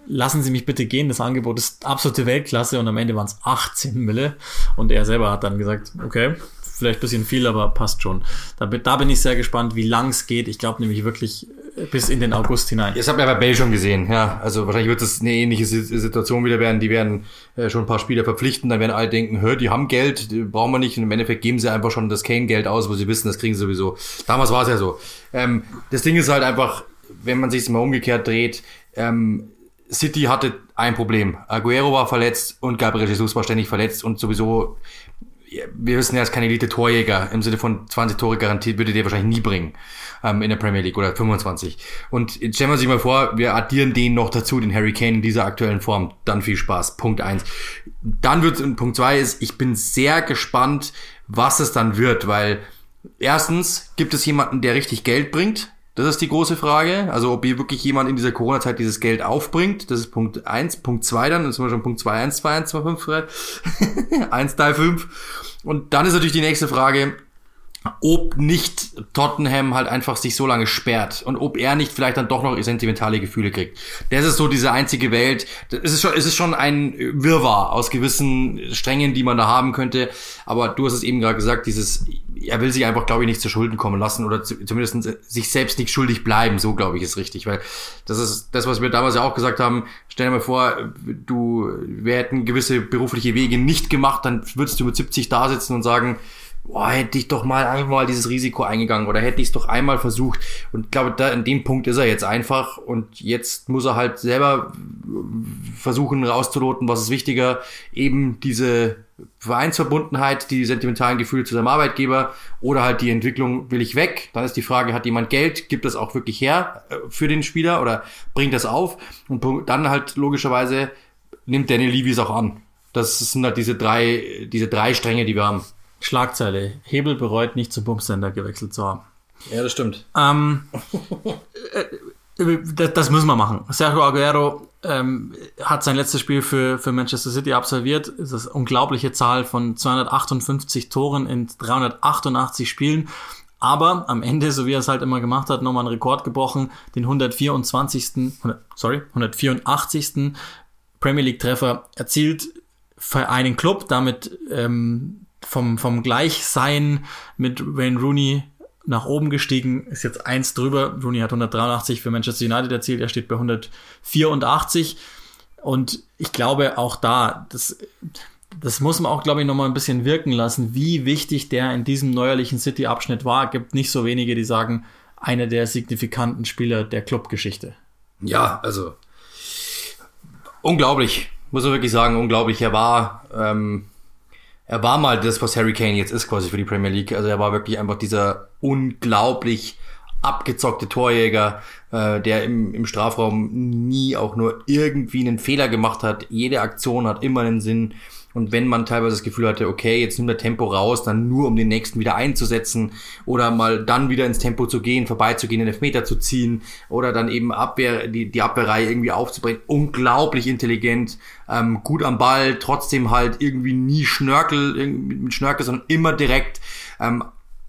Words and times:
lassen 0.07 0.43
Sie 0.43 0.51
mich 0.51 0.65
bitte 0.65 0.85
gehen, 0.85 1.07
das 1.07 1.21
Angebot 1.21 1.57
ist 1.57 1.85
absolute 1.85 2.25
Weltklasse 2.25 2.79
und 2.79 2.87
am 2.87 2.97
Ende 2.97 3.15
waren 3.15 3.27
es 3.27 3.37
18 3.43 3.95
Mille 3.95 4.35
und 4.75 4.91
er 4.91 5.05
selber 5.05 5.31
hat 5.31 5.43
dann 5.43 5.57
gesagt, 5.57 5.91
okay, 6.03 6.35
vielleicht 6.79 6.99
bisschen 6.99 7.25
viel, 7.25 7.45
aber 7.45 7.69
passt 7.69 8.01
schon. 8.01 8.23
Da, 8.57 8.65
da 8.65 8.97
bin 8.97 9.09
ich 9.09 9.21
sehr 9.21 9.35
gespannt, 9.35 9.75
wie 9.75 9.87
lang 9.87 10.09
es 10.09 10.27
geht. 10.27 10.47
Ich 10.47 10.57
glaube 10.57 10.81
nämlich 10.81 11.03
wirklich 11.03 11.47
äh, 11.77 11.85
bis 11.85 12.09
in 12.09 12.19
den 12.19 12.33
August 12.33 12.69
hinein. 12.69 12.93
Das 12.95 13.07
haben 13.07 13.17
wir 13.17 13.25
bei 13.25 13.35
Bale 13.35 13.55
schon 13.55 13.71
gesehen, 13.71 14.11
ja. 14.11 14.39
Also 14.41 14.65
wahrscheinlich 14.65 14.89
wird 14.89 15.01
es 15.01 15.21
eine 15.21 15.33
ähnliche 15.33 15.65
Situation 15.65 16.43
wieder 16.45 16.59
werden. 16.59 16.79
Die 16.79 16.89
werden 16.89 17.25
äh, 17.55 17.69
schon 17.69 17.83
ein 17.83 17.87
paar 17.87 17.99
Spieler 17.99 18.23
verpflichten, 18.23 18.69
dann 18.69 18.79
werden 18.79 18.91
alle 18.91 19.09
denken, 19.09 19.41
hör, 19.41 19.55
die 19.55 19.69
haben 19.69 19.87
Geld, 19.87 20.31
die 20.31 20.43
brauchen 20.43 20.71
wir 20.71 20.79
nicht. 20.79 20.97
Und 20.97 21.03
im 21.03 21.11
Endeffekt 21.11 21.41
geben 21.41 21.59
sie 21.59 21.71
einfach 21.71 21.91
schon 21.91 22.09
das 22.09 22.23
Kane-Geld 22.23 22.67
aus, 22.67 22.89
wo 22.89 22.93
sie 22.93 23.07
wissen, 23.07 23.27
das 23.27 23.37
kriegen 23.37 23.53
sie 23.53 23.59
sowieso. 23.59 23.97
Damals 24.25 24.51
war 24.51 24.63
es 24.63 24.69
ja 24.69 24.77
so. 24.77 24.99
Ähm, 25.33 25.63
das 25.91 26.01
Ding 26.01 26.15
ist 26.15 26.29
halt 26.29 26.43
einfach, 26.43 26.83
wenn 27.23 27.39
man 27.39 27.51
sich 27.51 27.69
mal 27.69 27.79
umgekehrt 27.79 28.27
dreht, 28.27 28.63
ähm, 28.95 29.49
City 29.91 30.21
hatte 30.21 30.53
ein 30.75 30.95
Problem. 30.95 31.37
Aguero 31.47 31.91
war 31.91 32.07
verletzt 32.07 32.57
und 32.61 32.77
Gabriel 32.77 33.07
Jesus 33.07 33.35
war 33.35 33.43
ständig 33.43 33.67
verletzt 33.67 34.03
und 34.03 34.19
sowieso 34.19 34.77
wir 35.73 35.97
wissen 35.97 36.15
ja, 36.15 36.21
er 36.21 36.23
ist 36.23 36.31
kein 36.31 36.43
Elite-Torjäger 36.43 37.31
im 37.31 37.41
Sinne 37.41 37.57
von 37.57 37.87
20 37.87 38.17
Tore 38.17 38.37
garantiert, 38.37 38.77
würde 38.77 38.93
der 38.93 39.03
wahrscheinlich 39.03 39.35
nie 39.35 39.41
bringen 39.41 39.73
ähm, 40.23 40.41
in 40.41 40.49
der 40.49 40.57
Premier 40.57 40.81
League 40.81 40.97
oder 40.97 41.15
25. 41.15 41.77
Und 42.09 42.39
jetzt 42.41 42.55
stellen 42.55 42.69
wir 42.69 42.77
sich 42.77 42.87
mal 42.87 42.99
vor, 42.99 43.37
wir 43.37 43.55
addieren 43.55 43.93
den 43.93 44.13
noch 44.13 44.29
dazu, 44.29 44.59
den 44.59 44.73
Harry 44.73 44.93
Kane 44.93 45.15
in 45.15 45.21
dieser 45.21 45.45
aktuellen 45.45 45.81
Form. 45.81 46.13
Dann 46.25 46.41
viel 46.41 46.57
Spaß. 46.57 46.97
Punkt 46.97 47.21
eins. 47.21 47.43
Dann 48.01 48.43
wird 48.43 48.75
Punkt 48.75 48.95
zwei 48.95 49.19
ist, 49.19 49.41
ich 49.41 49.57
bin 49.57 49.75
sehr 49.75 50.21
gespannt, 50.21 50.93
was 51.27 51.59
es 51.59 51.71
dann 51.71 51.97
wird, 51.97 52.27
weil 52.27 52.59
erstens 53.17 53.93
gibt 53.95 54.13
es 54.13 54.25
jemanden, 54.25 54.61
der 54.61 54.75
richtig 54.75 55.03
Geld 55.03 55.31
bringt, 55.31 55.71
das 56.03 56.15
ist 56.15 56.21
die 56.21 56.29
große 56.29 56.55
Frage. 56.55 57.11
Also 57.11 57.31
ob 57.31 57.45
hier 57.45 57.57
wirklich 57.57 57.83
jemand 57.83 58.09
in 58.09 58.15
dieser 58.15 58.31
Corona-Zeit 58.31 58.79
dieses 58.79 58.99
Geld 58.99 59.21
aufbringt. 59.21 59.91
Das 59.91 59.99
ist 59.99 60.11
Punkt 60.11 60.45
eins. 60.47 60.77
Punkt 60.77 61.03
zwei 61.03 61.29
dann, 61.29 61.43
das 61.43 61.55
sind 61.55 61.65
wir 61.65 61.69
schon 61.69 61.83
Punkt 61.83 61.99
zwei 61.99 62.13
eins 62.13 62.37
zwei 62.37 62.57
eins 62.57 62.69
zwei 62.69 62.81
fünf 62.81 63.07
1, 64.31 64.55
Teil 64.55 64.73
5. 64.73 65.57
Und 65.63 65.93
dann 65.93 66.05
ist 66.05 66.13
natürlich 66.13 66.33
die 66.33 66.41
nächste 66.41 66.67
Frage, 66.67 67.15
ob 68.01 68.35
nicht 68.35 68.91
Tottenham 69.13 69.73
halt 69.73 69.87
einfach 69.87 70.17
sich 70.17 70.35
so 70.35 70.45
lange 70.45 70.67
sperrt 70.67 71.23
und 71.23 71.37
ob 71.37 71.57
er 71.57 71.75
nicht 71.75 71.93
vielleicht 71.93 72.17
dann 72.17 72.27
doch 72.27 72.43
noch 72.43 72.61
sentimentale 72.61 73.21
Gefühle 73.21 73.51
kriegt. 73.51 73.77
Das 74.09 74.25
ist 74.25 74.35
so 74.35 74.49
diese 74.49 74.73
einzige 74.73 75.11
Welt. 75.11 75.45
Es 75.71 75.93
ist 75.93 76.01
schon, 76.01 76.11
es 76.13 76.25
ist 76.25 76.35
schon 76.35 76.53
ein 76.53 76.93
Wirrwarr 76.97 77.71
aus 77.71 77.89
gewissen 77.89 78.73
Strängen, 78.73 79.13
die 79.13 79.23
man 79.23 79.37
da 79.37 79.47
haben 79.47 79.71
könnte. 79.71 80.09
Aber 80.45 80.69
du 80.69 80.85
hast 80.85 80.93
es 80.93 81.03
eben 81.03 81.21
gerade 81.21 81.35
gesagt, 81.35 81.67
dieses, 81.67 82.05
er 82.41 82.59
will 82.59 82.71
sich 82.73 82.85
einfach, 82.85 83.05
glaube 83.05 83.23
ich, 83.23 83.27
nicht 83.27 83.39
zu 83.39 83.47
Schulden 83.47 83.77
kommen 83.77 83.97
lassen 83.97 84.25
oder 84.25 84.43
zumindest 84.43 85.31
sich 85.31 85.49
selbst 85.49 85.79
nicht 85.79 85.91
schuldig 85.91 86.25
bleiben. 86.25 86.59
So, 86.59 86.75
glaube 86.75 86.97
ich, 86.97 87.03
ist 87.03 87.15
richtig. 87.15 87.45
Weil 87.45 87.61
das 88.05 88.19
ist 88.19 88.49
das, 88.51 88.67
was 88.67 88.81
wir 88.81 88.89
damals 88.89 89.15
ja 89.15 89.23
auch 89.23 89.35
gesagt 89.35 89.61
haben. 89.61 89.85
Stell 90.09 90.27
dir 90.27 90.31
mal 90.31 90.41
vor, 90.41 90.91
du, 91.05 91.69
wir 91.87 92.17
hätten 92.17 92.43
gewisse 92.43 92.81
berufliche 92.81 93.35
Wege 93.35 93.57
nicht 93.57 93.89
gemacht, 93.89 94.25
dann 94.25 94.43
würdest 94.55 94.81
du 94.81 94.85
mit 94.85 94.97
70 94.97 95.29
da 95.29 95.47
sitzen 95.47 95.75
und 95.75 95.83
sagen, 95.83 96.17
boah, 96.69 96.91
hätte 96.91 97.17
ich 97.17 97.27
doch 97.27 97.43
mal 97.43 97.65
einmal 97.65 98.05
dieses 98.05 98.29
Risiko 98.29 98.63
eingegangen 98.63 99.07
oder 99.07 99.19
hätte 99.19 99.41
ich 99.41 99.47
es 99.47 99.51
doch 99.51 99.67
einmal 99.67 99.97
versucht. 99.97 100.39
Und 100.71 100.85
ich 100.85 100.91
glaube, 100.91 101.13
da 101.17 101.29
in 101.29 101.43
dem 101.43 101.63
Punkt 101.63 101.87
ist 101.87 101.97
er 101.97 102.05
jetzt 102.05 102.23
einfach 102.23 102.77
und 102.77 103.19
jetzt 103.19 103.69
muss 103.69 103.85
er 103.85 103.95
halt 103.95 104.19
selber 104.19 104.71
versuchen 105.75 106.23
rauszuloten, 106.23 106.87
was 106.87 107.01
ist 107.01 107.09
wichtiger, 107.09 107.61
eben 107.91 108.39
diese 108.39 108.97
Vereinsverbundenheit, 109.39 110.51
die 110.51 110.63
sentimentalen 110.63 111.17
Gefühle 111.17 111.43
zu 111.43 111.55
seinem 111.55 111.67
Arbeitgeber 111.67 112.33
oder 112.61 112.83
halt 112.83 113.01
die 113.01 113.09
Entwicklung, 113.09 113.71
will 113.71 113.81
ich 113.81 113.95
weg? 113.95 114.29
Dann 114.33 114.45
ist 114.45 114.53
die 114.53 114.61
Frage, 114.61 114.93
hat 114.93 115.05
jemand 115.05 115.31
Geld? 115.31 115.69
Gibt 115.69 115.85
das 115.85 115.95
auch 115.95 116.13
wirklich 116.13 116.39
her 116.39 116.83
äh, 116.89 116.97
für 117.09 117.27
den 117.27 117.41
Spieler 117.41 117.81
oder 117.81 118.03
bringt 118.35 118.53
das 118.53 118.67
auf? 118.67 118.97
Und 119.27 119.67
dann 119.67 119.89
halt 119.89 120.15
logischerweise 120.17 120.91
nimmt 121.47 121.69
Daniel 121.69 121.89
Levy 121.89 122.11
es 122.11 122.19
auch 122.19 122.29
an. 122.29 122.61
Das 122.93 123.17
sind 123.19 123.43
halt 123.43 123.57
diese 123.57 123.75
drei, 123.75 124.47
diese 124.51 124.67
drei 124.67 124.93
Stränge, 124.93 125.25
die 125.25 125.35
wir 125.35 125.45
haben. 125.45 125.63
Schlagzeile. 125.99 126.73
Hebel 126.83 127.15
bereut 127.15 127.55
nicht 127.55 127.73
zum 127.73 127.83
Bumsender 127.83 128.31
gewechselt 128.31 128.73
zu 128.73 128.85
haben. 128.85 129.01
Ja, 129.51 129.63
das 129.63 129.71
stimmt. 129.71 130.05
Ähm, 130.15 130.63
äh, 131.73 132.57
das, 132.73 132.93
das, 132.93 133.09
müssen 133.09 133.27
wir 133.27 133.35
machen. 133.35 133.65
Sergio 133.69 134.03
Aguero 134.03 134.67
ähm, 134.83 135.33
hat 135.61 135.83
sein 135.83 135.95
letztes 135.95 136.21
Spiel 136.21 136.41
für, 136.41 136.77
für 136.77 136.91
Manchester 136.91 137.31
City 137.31 137.53
absolviert. 137.53 138.13
Das 138.17 138.31
ist 138.31 138.47
eine 138.47 138.53
unglaubliche 138.53 139.11
Zahl 139.11 139.43
von 139.43 139.75
258 139.75 140.89
Toren 140.89 141.27
in 141.27 141.47
388 141.47 142.69
Spielen. 142.69 143.09
Aber 143.59 144.07
am 144.07 144.23
Ende, 144.23 144.53
so 144.53 144.65
wie 144.65 144.73
er 144.73 144.79
es 144.79 144.87
halt 144.87 145.01
immer 145.01 145.19
gemacht 145.19 145.49
hat, 145.49 145.61
nochmal 145.61 145.81
einen 145.81 145.93
Rekord 145.93 146.23
gebrochen, 146.23 146.71
den 146.95 147.03
124. 147.03 148.31
sorry, 148.75 149.01
184. 149.09 150.33
Premier 151.01 151.23
League 151.23 151.39
Treffer 151.39 151.85
erzielt 151.95 152.47
für 152.97 153.29
einen 153.29 153.57
Club, 153.57 153.87
damit 153.89 154.37
ähm, 154.49 155.25
vom, 155.45 155.77
vom 155.77 156.03
Gleichsein 156.03 157.05
mit 157.37 157.61
Wayne 157.65 157.99
Rooney 157.99 158.43
nach 158.85 159.05
oben 159.05 159.29
gestiegen, 159.29 159.85
ist 159.87 160.03
jetzt 160.03 160.25
eins 160.25 160.53
drüber. 160.53 160.99
Rooney 161.03 161.19
hat 161.19 161.31
183 161.31 162.01
für 162.01 162.11
Manchester 162.11 162.45
United 162.45 162.71
erzielt, 162.71 163.01
er 163.01 163.09
steht 163.09 163.27
bei 163.27 163.35
184. 163.35 164.97
Und 165.61 165.99
ich 166.17 166.31
glaube 166.31 166.77
auch 166.77 166.95
da, 166.95 167.45
das, 167.49 167.77
das 168.59 168.79
muss 168.79 168.99
man 168.99 169.11
auch, 169.11 169.23
glaube 169.23 169.41
ich, 169.41 169.47
nochmal 169.47 169.67
ein 169.67 169.73
bisschen 169.73 170.05
wirken 170.05 170.31
lassen, 170.31 170.73
wie 170.73 171.05
wichtig 171.05 171.49
der 171.49 171.73
in 171.73 171.83
diesem 171.83 172.11
neuerlichen 172.11 172.59
City-Abschnitt 172.59 173.25
war. 173.25 173.45
Es 173.45 173.51
gibt 173.51 173.73
nicht 173.73 173.91
so 173.91 174.05
wenige, 174.05 174.35
die 174.35 174.43
sagen, 174.43 174.85
einer 175.17 175.47
der 175.47 175.67
signifikanten 175.67 176.45
Spieler 176.45 176.83
der 176.83 177.01
Clubgeschichte. 177.01 177.75
Ja, 178.21 178.59
also 178.63 178.95
unglaublich, 180.61 181.29
muss 181.51 181.63
man 181.63 181.73
wirklich 181.73 181.91
sagen, 181.91 182.17
unglaublich. 182.17 182.61
Er 182.61 182.73
war 182.73 183.25
ähm, 183.35 183.85
er 184.69 184.83
war 184.83 184.99
mal 184.99 185.19
das, 185.19 185.41
was 185.41 185.55
Harry 185.55 185.73
Kane 185.73 185.95
jetzt 185.95 186.11
ist 186.11 186.27
quasi 186.27 186.47
für 186.47 186.57
die 186.57 186.63
Premier 186.63 186.91
League. 186.91 187.11
Also 187.11 187.27
er 187.27 187.39
war 187.39 187.51
wirklich 187.51 187.79
einfach 187.79 187.97
dieser 187.97 188.49
unglaublich 188.61 189.79
abgezockte 190.21 190.87
Torjäger, 190.87 191.63
äh, 191.91 192.21
der 192.21 192.43
im, 192.43 192.75
im 192.75 192.85
Strafraum 192.85 193.49
nie 193.51 194.15
auch 194.15 194.35
nur 194.35 194.61
irgendwie 194.67 195.27
einen 195.27 195.39
Fehler 195.39 195.69
gemacht 195.69 196.03
hat. 196.03 196.27
Jede 196.29 196.61
Aktion 196.61 197.07
hat 197.07 197.23
immer 197.23 197.41
einen 197.41 197.61
Sinn. 197.61 197.95
Und 198.39 198.53
wenn 198.53 198.67
man 198.67 198.85
teilweise 198.85 199.17
das 199.17 199.23
Gefühl 199.23 199.49
hatte, 199.49 199.67
okay, 199.67 199.99
jetzt 199.99 200.17
nimmt 200.17 200.29
er 200.29 200.37
Tempo 200.37 200.63
raus, 200.65 201.03
dann 201.03 201.27
nur 201.27 201.45
um 201.47 201.57
den 201.57 201.67
nächsten 201.67 201.99
wieder 201.99 202.15
einzusetzen 202.15 202.93
oder 203.25 203.51
mal 203.51 203.83
dann 203.83 204.07
wieder 204.07 204.25
ins 204.25 204.39
Tempo 204.39 204.65
zu 204.65 204.81
gehen, 204.81 205.07
vorbeizugehen, 205.07 205.59
den 205.59 205.67
Elfmeter 205.67 206.05
zu 206.05 206.15
ziehen 206.15 206.61
oder 206.87 207.11
dann 207.11 207.27
eben 207.27 207.51
Abwehr, 207.51 208.07
die, 208.07 208.31
die 208.31 208.41
Abwehrreihe 208.41 208.87
irgendwie 208.87 209.11
aufzubringen. 209.11 209.61
Unglaublich 209.67 210.47
intelligent, 210.47 211.17
ähm, 211.49 211.81
gut 211.83 212.01
am 212.01 212.17
Ball, 212.17 212.59
trotzdem 212.59 213.11
halt 213.11 213.41
irgendwie 213.41 213.73
nie 213.73 214.05
Schnörkel, 214.05 214.87
mit 214.87 215.33
Schnörkel, 215.33 215.65
sondern 215.65 215.83
immer 215.89 216.13
direkt. 216.13 216.61
Ähm, 217.01 217.25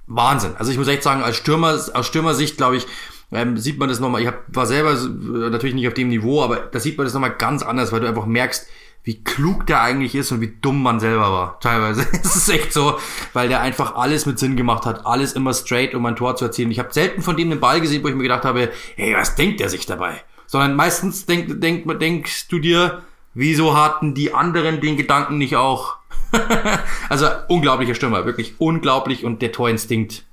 Wahnsinn. 0.06 0.52
Also 0.56 0.70
ich 0.70 0.78
muss 0.78 0.88
echt 0.88 1.02
sagen, 1.02 1.22
als 1.22 1.36
Stürmer, 1.36 1.80
aus 1.94 2.06
Stürmersicht, 2.06 2.56
glaube 2.56 2.76
ich, 2.76 2.86
ähm, 3.32 3.56
sieht 3.56 3.78
man 3.78 3.88
das 3.88 3.98
nochmal, 3.98 4.20
ich 4.20 4.26
hab, 4.28 4.44
war 4.48 4.66
selber 4.66 4.92
äh, 4.92 5.50
natürlich 5.50 5.74
nicht 5.74 5.88
auf 5.88 5.94
dem 5.94 6.08
Niveau, 6.08 6.42
aber 6.42 6.56
da 6.58 6.78
sieht 6.78 6.96
man 6.96 7.06
das 7.06 7.14
nochmal 7.14 7.34
ganz 7.36 7.62
anders, 7.62 7.92
weil 7.92 8.00
du 8.00 8.08
einfach 8.08 8.26
merkst, 8.26 8.68
wie 9.02 9.22
klug 9.24 9.66
der 9.66 9.80
eigentlich 9.80 10.14
ist 10.14 10.30
und 10.30 10.40
wie 10.40 10.56
dumm 10.60 10.82
man 10.82 11.00
selber 11.00 11.32
war. 11.32 11.60
Teilweise. 11.60 12.06
Es 12.22 12.36
ist 12.36 12.48
echt 12.48 12.72
so, 12.72 12.98
weil 13.32 13.48
der 13.48 13.60
einfach 13.60 13.96
alles 13.96 14.26
mit 14.26 14.38
Sinn 14.38 14.56
gemacht 14.56 14.86
hat, 14.86 15.06
alles 15.06 15.32
immer 15.32 15.54
straight, 15.54 15.94
um 15.94 16.04
ein 16.06 16.16
Tor 16.16 16.36
zu 16.36 16.44
erzielen. 16.44 16.70
Ich 16.70 16.78
habe 16.78 16.92
selten 16.92 17.22
von 17.22 17.36
dem 17.36 17.50
einen 17.50 17.60
Ball 17.60 17.80
gesehen, 17.80 18.02
wo 18.02 18.08
ich 18.08 18.14
mir 18.14 18.22
gedacht 18.22 18.44
habe, 18.44 18.70
hey, 18.96 19.14
was 19.16 19.34
denkt 19.34 19.60
der 19.60 19.68
sich 19.68 19.86
dabei? 19.86 20.22
Sondern 20.46 20.76
meistens 20.76 21.26
denk, 21.26 21.60
denk, 21.60 21.98
denkst 21.98 22.48
du 22.48 22.58
dir, 22.58 23.02
wieso 23.34 23.76
hatten 23.76 24.14
die 24.14 24.34
anderen 24.34 24.80
den 24.80 24.96
Gedanken 24.96 25.38
nicht 25.38 25.56
auch? 25.56 25.96
also 27.08 27.26
unglaublicher 27.48 27.94
Stürmer, 27.94 28.26
wirklich 28.26 28.54
unglaublich 28.58 29.24
und 29.24 29.42
der 29.42 29.52
Torinstinkt. 29.52 30.24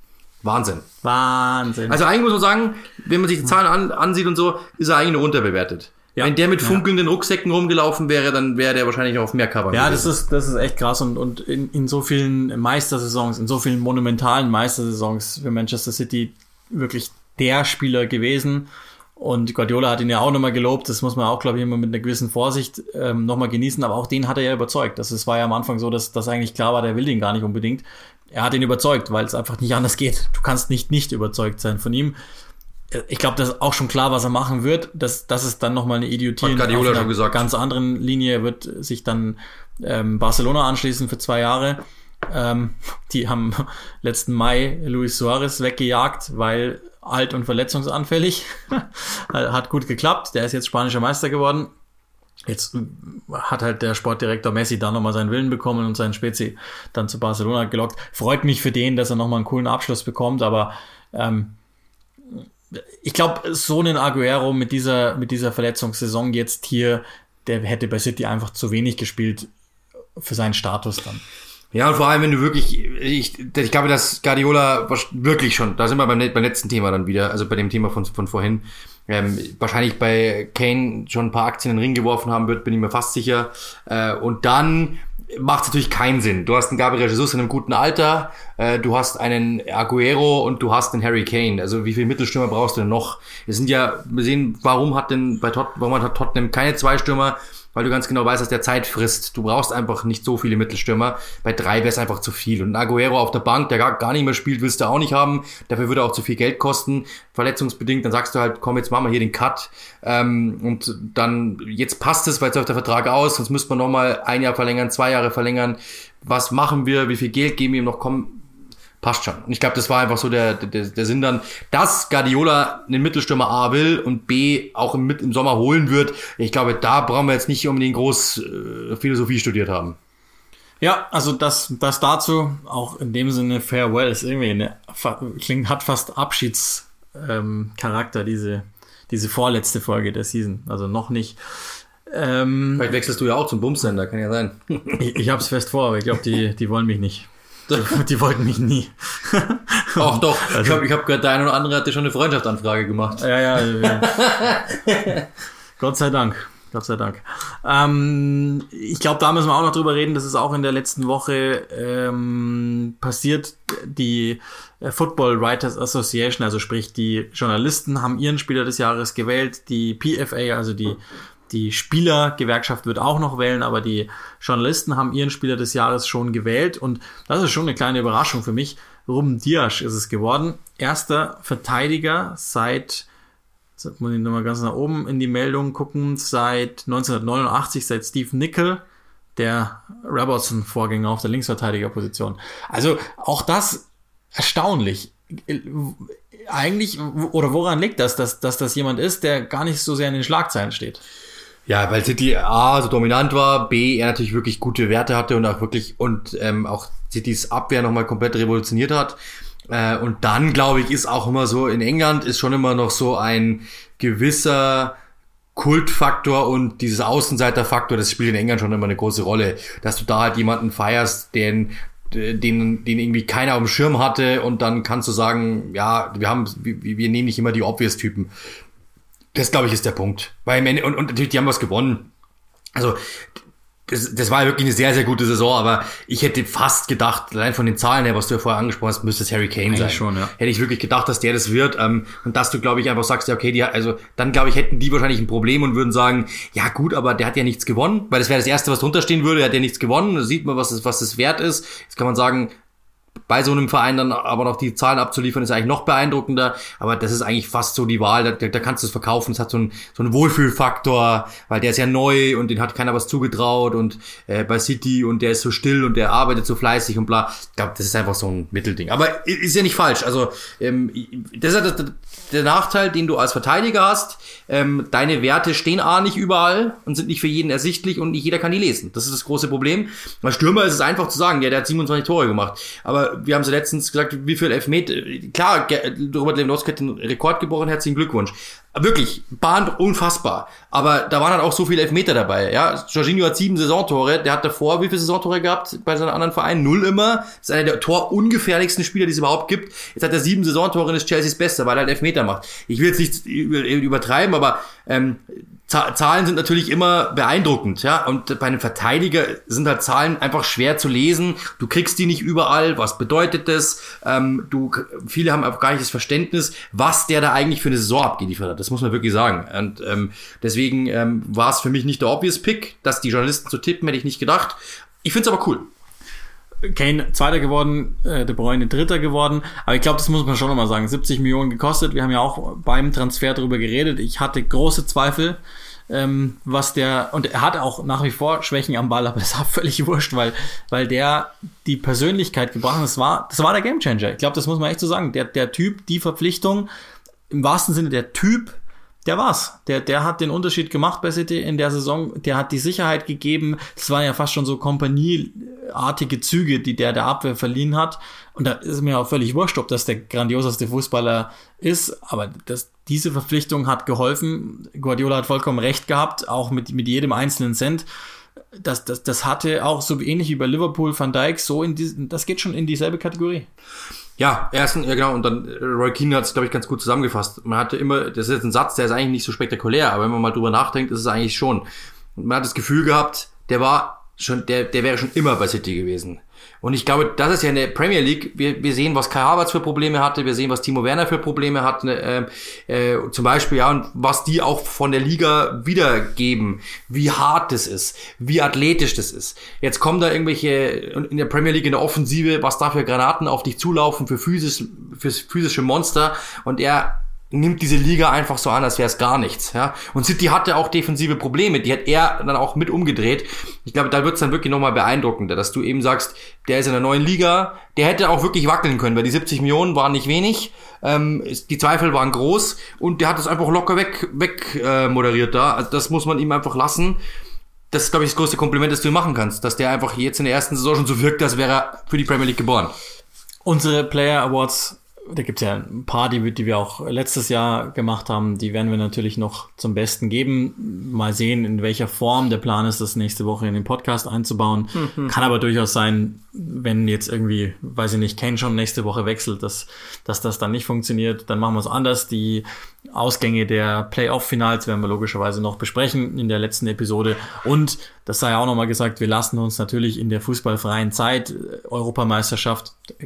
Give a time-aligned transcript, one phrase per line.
[0.42, 0.80] Wahnsinn.
[1.02, 1.90] Wahnsinn.
[1.90, 2.74] Also eigentlich muss man sagen,
[3.06, 5.90] wenn man sich die Zahlen an, ansieht und so, ist er eigentlich nur unterbewertet.
[6.18, 6.24] Ja.
[6.24, 7.12] Wenn der mit funkelnden ja.
[7.12, 9.72] Rucksäcken rumgelaufen wäre, dann wäre der wahrscheinlich auf mehr Cover.
[9.72, 10.08] Ja, gewesen.
[10.08, 13.60] das ist, das ist echt krass und, und in, in so vielen Meistersaisons, in so
[13.60, 16.32] vielen monumentalen Meistersaisons für Manchester City
[16.70, 18.66] wirklich der Spieler gewesen.
[19.14, 20.88] Und Guardiola hat ihn ja auch nochmal gelobt.
[20.88, 23.84] Das muss man auch, glaube ich, immer mit einer gewissen Vorsicht ähm, nochmal genießen.
[23.84, 24.98] Aber auch den hat er ja überzeugt.
[24.98, 27.20] Das, das war ja am Anfang so, dass das eigentlich klar war, der will den
[27.20, 27.84] gar nicht unbedingt.
[28.30, 30.28] Er hat ihn überzeugt, weil es einfach nicht anders geht.
[30.34, 32.16] Du kannst nicht nicht überzeugt sein von ihm
[33.08, 34.88] ich glaube, das ist auch schon klar, was er machen wird.
[34.94, 36.46] Das, das ist dann nochmal eine Idiotie.
[36.46, 37.34] Hat Guardiola schon gesagt.
[37.34, 39.38] ganz anderen Linie wird sich dann
[39.82, 41.84] ähm, Barcelona anschließen für zwei Jahre.
[42.32, 42.74] Ähm,
[43.12, 43.54] die haben
[44.02, 48.46] letzten Mai Luis Suarez weggejagt, weil alt und verletzungsanfällig.
[49.32, 50.34] Hat gut geklappt.
[50.34, 51.68] Der ist jetzt spanischer Meister geworden.
[52.46, 52.78] Jetzt
[53.32, 56.56] hat halt der Sportdirektor Messi da nochmal seinen Willen bekommen und seinen Spezi
[56.92, 57.98] dann zu Barcelona gelockt.
[58.12, 60.72] Freut mich für den, dass er nochmal einen coolen Abschluss bekommt, aber
[61.12, 61.57] ähm,
[63.02, 67.02] ich glaube, so einen Aguero mit dieser, mit dieser Verletzungssaison jetzt hier,
[67.46, 69.48] der hätte bei City einfach zu wenig gespielt
[70.18, 71.20] für seinen Status dann.
[71.72, 75.86] Ja, und vor allem, wenn du wirklich, ich, ich glaube, dass Guardiola wirklich schon, da
[75.86, 78.62] sind wir beim, beim letzten Thema dann wieder, also bei dem Thema von, von vorhin,
[79.06, 82.74] ähm, wahrscheinlich bei Kane schon ein paar Aktien in den Ring geworfen haben wird, bin
[82.74, 83.50] ich mir fast sicher.
[83.86, 84.98] Äh, und dann
[85.38, 86.46] macht es natürlich keinen Sinn.
[86.46, 90.62] Du hast einen Gabriel Jesus in einem guten Alter, äh, du hast einen Aguero und
[90.62, 91.60] du hast einen Harry Kane.
[91.60, 93.18] Also wie viele Mittelstürmer brauchst du denn noch?
[93.44, 96.98] Wir sind ja, wir sehen, warum hat denn bei Tot warum hat Tottenham keine zwei
[96.98, 97.36] Stürmer?
[97.74, 99.36] Weil du ganz genau weißt, dass der Zeit frisst.
[99.36, 101.18] Du brauchst einfach nicht so viele Mittelstürmer.
[101.42, 102.62] Bei drei wäre es einfach zu viel.
[102.62, 105.12] Und Aguero auf der Bank, der gar, gar nicht mehr spielt, willst du auch nicht
[105.12, 105.44] haben.
[105.68, 107.04] Dafür würde auch zu viel Geld kosten,
[107.34, 108.04] verletzungsbedingt.
[108.04, 109.70] Dann sagst du halt, komm, jetzt machen wir hier den Cut.
[110.02, 113.78] Ähm, und dann, jetzt passt es, weil jetzt läuft der Vertrag aus, sonst müsste man
[113.78, 115.76] nochmal ein Jahr verlängern, zwei Jahre verlängern.
[116.22, 117.08] Was machen wir?
[117.08, 118.00] Wie viel Geld geben wir ihm noch?
[118.00, 118.37] Komm,
[119.00, 119.34] passt schon.
[119.46, 121.40] Und ich glaube, das war einfach so der, der, der Sinn dann,
[121.70, 126.12] dass Guardiola einen Mittelstürmer A will und B auch im, im Sommer holen wird.
[126.36, 129.96] Ich glaube, da brauchen wir jetzt nicht unbedingt groß äh, Philosophie studiert haben.
[130.80, 134.76] Ja, also das, das dazu, auch in dem Sinne Farewell ist irgendwie eine,
[135.40, 138.62] klingt, hat fast Abschiedscharakter, ähm, diese,
[139.10, 140.62] diese vorletzte Folge der Season.
[140.68, 141.36] Also noch nicht.
[142.12, 144.52] Ähm, Vielleicht wechselst du ja auch zum Bumsender, kann ja sein.
[145.00, 147.28] ich ich habe es fest vor, aber ich glaube, die, die wollen mich nicht.
[148.08, 148.88] Die, wollten mich nie.
[149.96, 152.04] Ach doch, also, ich habe ich hab gehört, der eine oder andere hat dir schon
[152.04, 153.20] eine Freundschaftsanfrage gemacht.
[153.20, 153.60] Ja, ja.
[153.60, 154.00] ja.
[155.78, 156.48] Gott sei Dank.
[156.72, 157.22] Gott sei Dank.
[157.64, 160.14] Ähm, ich glaube, da müssen wir auch noch drüber reden.
[160.14, 163.54] Das ist auch in der letzten Woche ähm, passiert.
[163.84, 164.40] Die
[164.80, 169.68] äh, Football Writers Association, also sprich die Journalisten, haben ihren Spieler des Jahres gewählt.
[169.70, 170.96] Die PFA, also die
[171.52, 176.32] die Spielergewerkschaft wird auch noch wählen, aber die Journalisten haben ihren Spieler des Jahres schon
[176.32, 178.76] gewählt und das ist schon eine kleine Überraschung für mich.
[179.06, 180.54] Ruben Diasch ist es geworden.
[180.76, 183.06] Erster Verteidiger seit
[183.84, 186.16] Jetzt muss ich nochmal ganz nach oben in die Meldung gucken.
[186.16, 188.82] Seit 1989, seit Steve Nickel,
[189.36, 192.40] der Robertson-Vorgänger auf der Linksverteidigerposition.
[192.68, 193.88] Also auch das
[194.32, 195.12] erstaunlich.
[196.48, 200.08] Eigentlich, oder woran liegt das, dass, dass das jemand ist, der gar nicht so sehr
[200.08, 201.00] in den Schlagzeilen steht?
[201.68, 205.44] Ja, weil City A so dominant war, B er natürlich wirklich gute Werte hatte und
[205.44, 209.18] auch wirklich und ähm, auch Citys Abwehr nochmal komplett revolutioniert hat.
[209.68, 212.90] Äh, und dann, glaube ich, ist auch immer so, in England ist schon immer noch
[212.90, 214.96] so ein gewisser
[215.52, 220.04] Kultfaktor und dieses Außenseiterfaktor, das spielt in England schon immer eine große Rolle, dass du
[220.06, 221.72] da halt jemanden feierst, den
[222.14, 226.26] den, den irgendwie keiner auf dem Schirm hatte und dann kannst du sagen, ja, wir
[226.26, 228.30] haben, wir, wir nehmen nicht immer die Obvious-Typen.
[229.38, 230.34] Das, glaube ich, ist der Punkt.
[230.44, 232.12] Weil, und, und natürlich, die haben was gewonnen.
[232.74, 232.94] Also,
[233.86, 237.54] das, das war wirklich eine sehr, sehr gute Saison, aber ich hätte fast gedacht, allein
[237.54, 239.78] von den Zahlen her, was du ja vorher angesprochen hast, müsste es Harry Kane Eigentlich
[239.78, 239.90] sein.
[239.90, 240.28] Schon, ja.
[240.36, 243.04] Hätte ich wirklich gedacht, dass der das wird ähm, und dass du, glaube ich, einfach
[243.04, 245.92] sagst, ja, okay, die, also dann, glaube ich, hätten die wahrscheinlich ein Problem und würden
[245.92, 248.80] sagen, ja gut, aber der hat ja nichts gewonnen, weil das wäre das Erste, was
[248.80, 251.16] drunter stehen würde, er hat ja nichts gewonnen, da sieht man, was es, was es
[251.16, 251.66] wert ist.
[251.84, 252.50] Jetzt kann man sagen,
[253.26, 256.54] bei so einem Verein dann aber noch die Zahlen abzuliefern, ist eigentlich noch beeindruckender.
[256.78, 258.24] Aber das ist eigentlich fast so die Wahl.
[258.24, 259.32] Da, da kannst du es verkaufen.
[259.32, 262.74] Es hat so einen, so einen Wohlfühlfaktor, weil der ist ja neu und den hat
[262.74, 266.46] keiner was zugetraut und äh, bei City und der ist so still und der arbeitet
[266.46, 267.32] so fleißig und bla.
[267.40, 268.90] Ich glaube, das ist einfach so ein Mittelding.
[268.90, 270.02] Aber ist ja nicht falsch.
[270.02, 270.92] Also ähm,
[271.36, 271.84] das ist ja
[272.32, 274.18] der Nachteil, den du als Verteidiger hast.
[274.48, 278.24] Ähm, deine Werte stehen A nicht überall und sind nicht für jeden ersichtlich und nicht
[278.24, 278.90] jeder kann die lesen.
[278.92, 279.88] Das ist das große Problem.
[280.22, 282.60] Als Stürmer ist es einfach zu sagen, ja, der hat 27 Tore gemacht.
[282.84, 284.94] Aber wir haben sie letztens gesagt, wie viel Elfmeter,
[285.32, 285.66] klar,
[286.14, 288.32] Robert Lewandowski hat den Rekord gebrochen, herzlichen Glückwunsch.
[288.74, 290.48] Wirklich, bahnt unfassbar.
[290.70, 292.84] Aber da waren halt auch so viele Elfmeter dabei, ja.
[292.88, 296.62] Jorginho hat sieben Saisontore, der hat davor wie viele Saisontore gehabt bei seinen anderen Vereinen?
[296.62, 297.16] Null immer.
[297.16, 299.72] Das ist einer der torungefährlichsten Spieler, die es überhaupt gibt.
[299.94, 302.46] Jetzt hat er sieben Saisontore und ist Chelseas Bester, weil er halt Elfmeter macht.
[302.68, 305.16] Ich will jetzt nicht übertreiben, aber ähm,
[305.68, 308.06] Zahlen sind natürlich immer beeindruckend, ja.
[308.06, 311.34] Und bei einem Verteidiger sind halt Zahlen einfach schwer zu lesen.
[311.58, 312.78] Du kriegst die nicht überall.
[312.78, 313.82] Was bedeutet das?
[314.02, 314.72] Ähm, du,
[315.06, 318.48] viele haben auch gar nicht das Verständnis, was der da eigentlich für eine Saison abgeliefert
[318.48, 318.60] hat.
[318.60, 319.46] Das muss man wirklich sagen.
[319.58, 320.12] Und ähm,
[320.42, 323.88] deswegen ähm, war es für mich nicht der obvious Pick, dass die Journalisten zu tippen,
[323.88, 324.56] hätte ich nicht gedacht.
[325.02, 325.60] Ich finde es aber cool.
[326.74, 329.42] Kane Zweiter geworden, äh, De Bruyne Dritter geworden.
[329.64, 330.88] Aber ich glaube, das muss man schon nochmal sagen.
[330.88, 331.94] 70 Millionen gekostet.
[331.94, 334.00] Wir haben ja auch beim Transfer darüber geredet.
[334.00, 335.36] Ich hatte große Zweifel,
[335.88, 339.38] ähm, was der, und er hat auch nach wie vor Schwächen am Ball, aber das
[339.38, 340.32] war völlig wurscht, weil,
[340.68, 341.30] weil der
[341.66, 342.84] die Persönlichkeit gebracht hat.
[342.84, 344.12] Das war, das war der Gamechanger.
[344.12, 345.12] Ich glaube, das muss man echt so sagen.
[345.12, 346.68] Der, der Typ, die Verpflichtung,
[347.30, 348.54] im wahrsten Sinne der Typ,
[349.08, 349.58] der war's.
[349.66, 352.12] Der, der hat den Unterschied gemacht bei City in der Saison.
[352.22, 353.56] Der hat die Sicherheit gegeben.
[353.74, 357.98] Das waren ja fast schon so kompanieartige Züge, die der der Abwehr verliehen hat.
[358.34, 362.02] Und da ist mir auch völlig wurscht, ob das der grandioseste Fußballer ist.
[362.02, 364.68] Aber das, diese Verpflichtung hat geholfen.
[364.78, 367.86] Guardiola hat vollkommen recht gehabt, auch mit, mit jedem einzelnen Cent.
[368.60, 372.10] Das, das, das hatte auch so ähnlich wie bei Liverpool, Van Dijk, so in diesen,
[372.10, 373.46] das geht schon in dieselbe Kategorie.
[374.18, 376.80] Ja, erstens, ja genau, und dann äh, Roy Keane hat es, glaube ich, ganz gut
[376.80, 377.46] zusammengefasst.
[377.46, 380.04] Man hatte immer, das ist jetzt ein Satz, der ist eigentlich nicht so spektakulär, aber
[380.04, 381.66] wenn man mal drüber nachdenkt, ist es eigentlich schon.
[382.16, 385.76] Man hat das Gefühl gehabt, der war schon, der, der wäre schon immer bei City
[385.76, 386.20] gewesen.
[386.60, 388.32] Und ich glaube, das ist ja in der Premier League.
[388.34, 390.24] Wir, wir sehen, was Kai Havertz für Probleme hatte.
[390.24, 391.84] Wir sehen, was Timo Werner für Probleme hat.
[391.84, 392.26] Äh,
[392.66, 396.60] äh, zum Beispiel, ja, und was die auch von der Liga wiedergeben.
[396.88, 397.96] Wie hart das ist.
[398.18, 399.38] Wie athletisch das ist.
[399.60, 400.48] Jetzt kommen da irgendwelche,
[401.10, 404.18] in der Premier League in der Offensive, was da für Granaten auf dich zulaufen, für,
[404.18, 404.64] physisch,
[404.98, 406.16] für physische Monster.
[406.44, 407.00] Und er
[407.30, 409.52] nimmt diese Liga einfach so an, als wäre es gar nichts.
[409.52, 409.74] Ja?
[409.92, 413.24] Und City hatte auch defensive Probleme, die hat er dann auch mit umgedreht.
[413.64, 416.14] Ich glaube, da wird es dann wirklich nochmal beeindruckender, dass du eben sagst,
[416.48, 419.42] der ist in der neuen Liga, der hätte auch wirklich wackeln können, weil die 70
[419.42, 420.52] Millionen waren nicht wenig,
[420.82, 425.34] ähm, die Zweifel waren groß und der hat es einfach locker weg, weg äh, moderiert
[425.34, 425.52] da.
[425.52, 426.96] Also das muss man ihm einfach lassen.
[427.70, 429.98] Das ist, glaube ich, das größte Kompliment, das du ihm machen kannst, dass der einfach
[429.98, 432.38] jetzt in der ersten Saison schon so wirkt, als wäre er für die Premier League
[432.38, 432.68] geboren.
[433.44, 434.80] Unsere Player Awards
[435.14, 438.70] da gibt's ja ein paar, die, die wir auch letztes Jahr gemacht haben, die werden
[438.70, 440.90] wir natürlich noch zum Besten geben.
[440.92, 444.68] Mal sehen, in welcher Form der Plan ist, das nächste Woche in den Podcast einzubauen.
[444.96, 445.08] Mhm.
[445.08, 449.42] Kann aber durchaus sein, wenn jetzt irgendwie, weiß ich nicht, Ken schon nächste Woche wechselt,
[449.42, 449.66] dass,
[450.04, 452.08] dass das dann nicht funktioniert, dann machen wir es anders.
[452.08, 452.44] Die
[452.92, 457.16] Ausgänge der Playoff-Finals werden wir logischerweise noch besprechen in der letzten Episode.
[457.44, 461.66] Und das sei auch nochmal gesagt, wir lassen uns natürlich in der fußballfreien Zeit äh,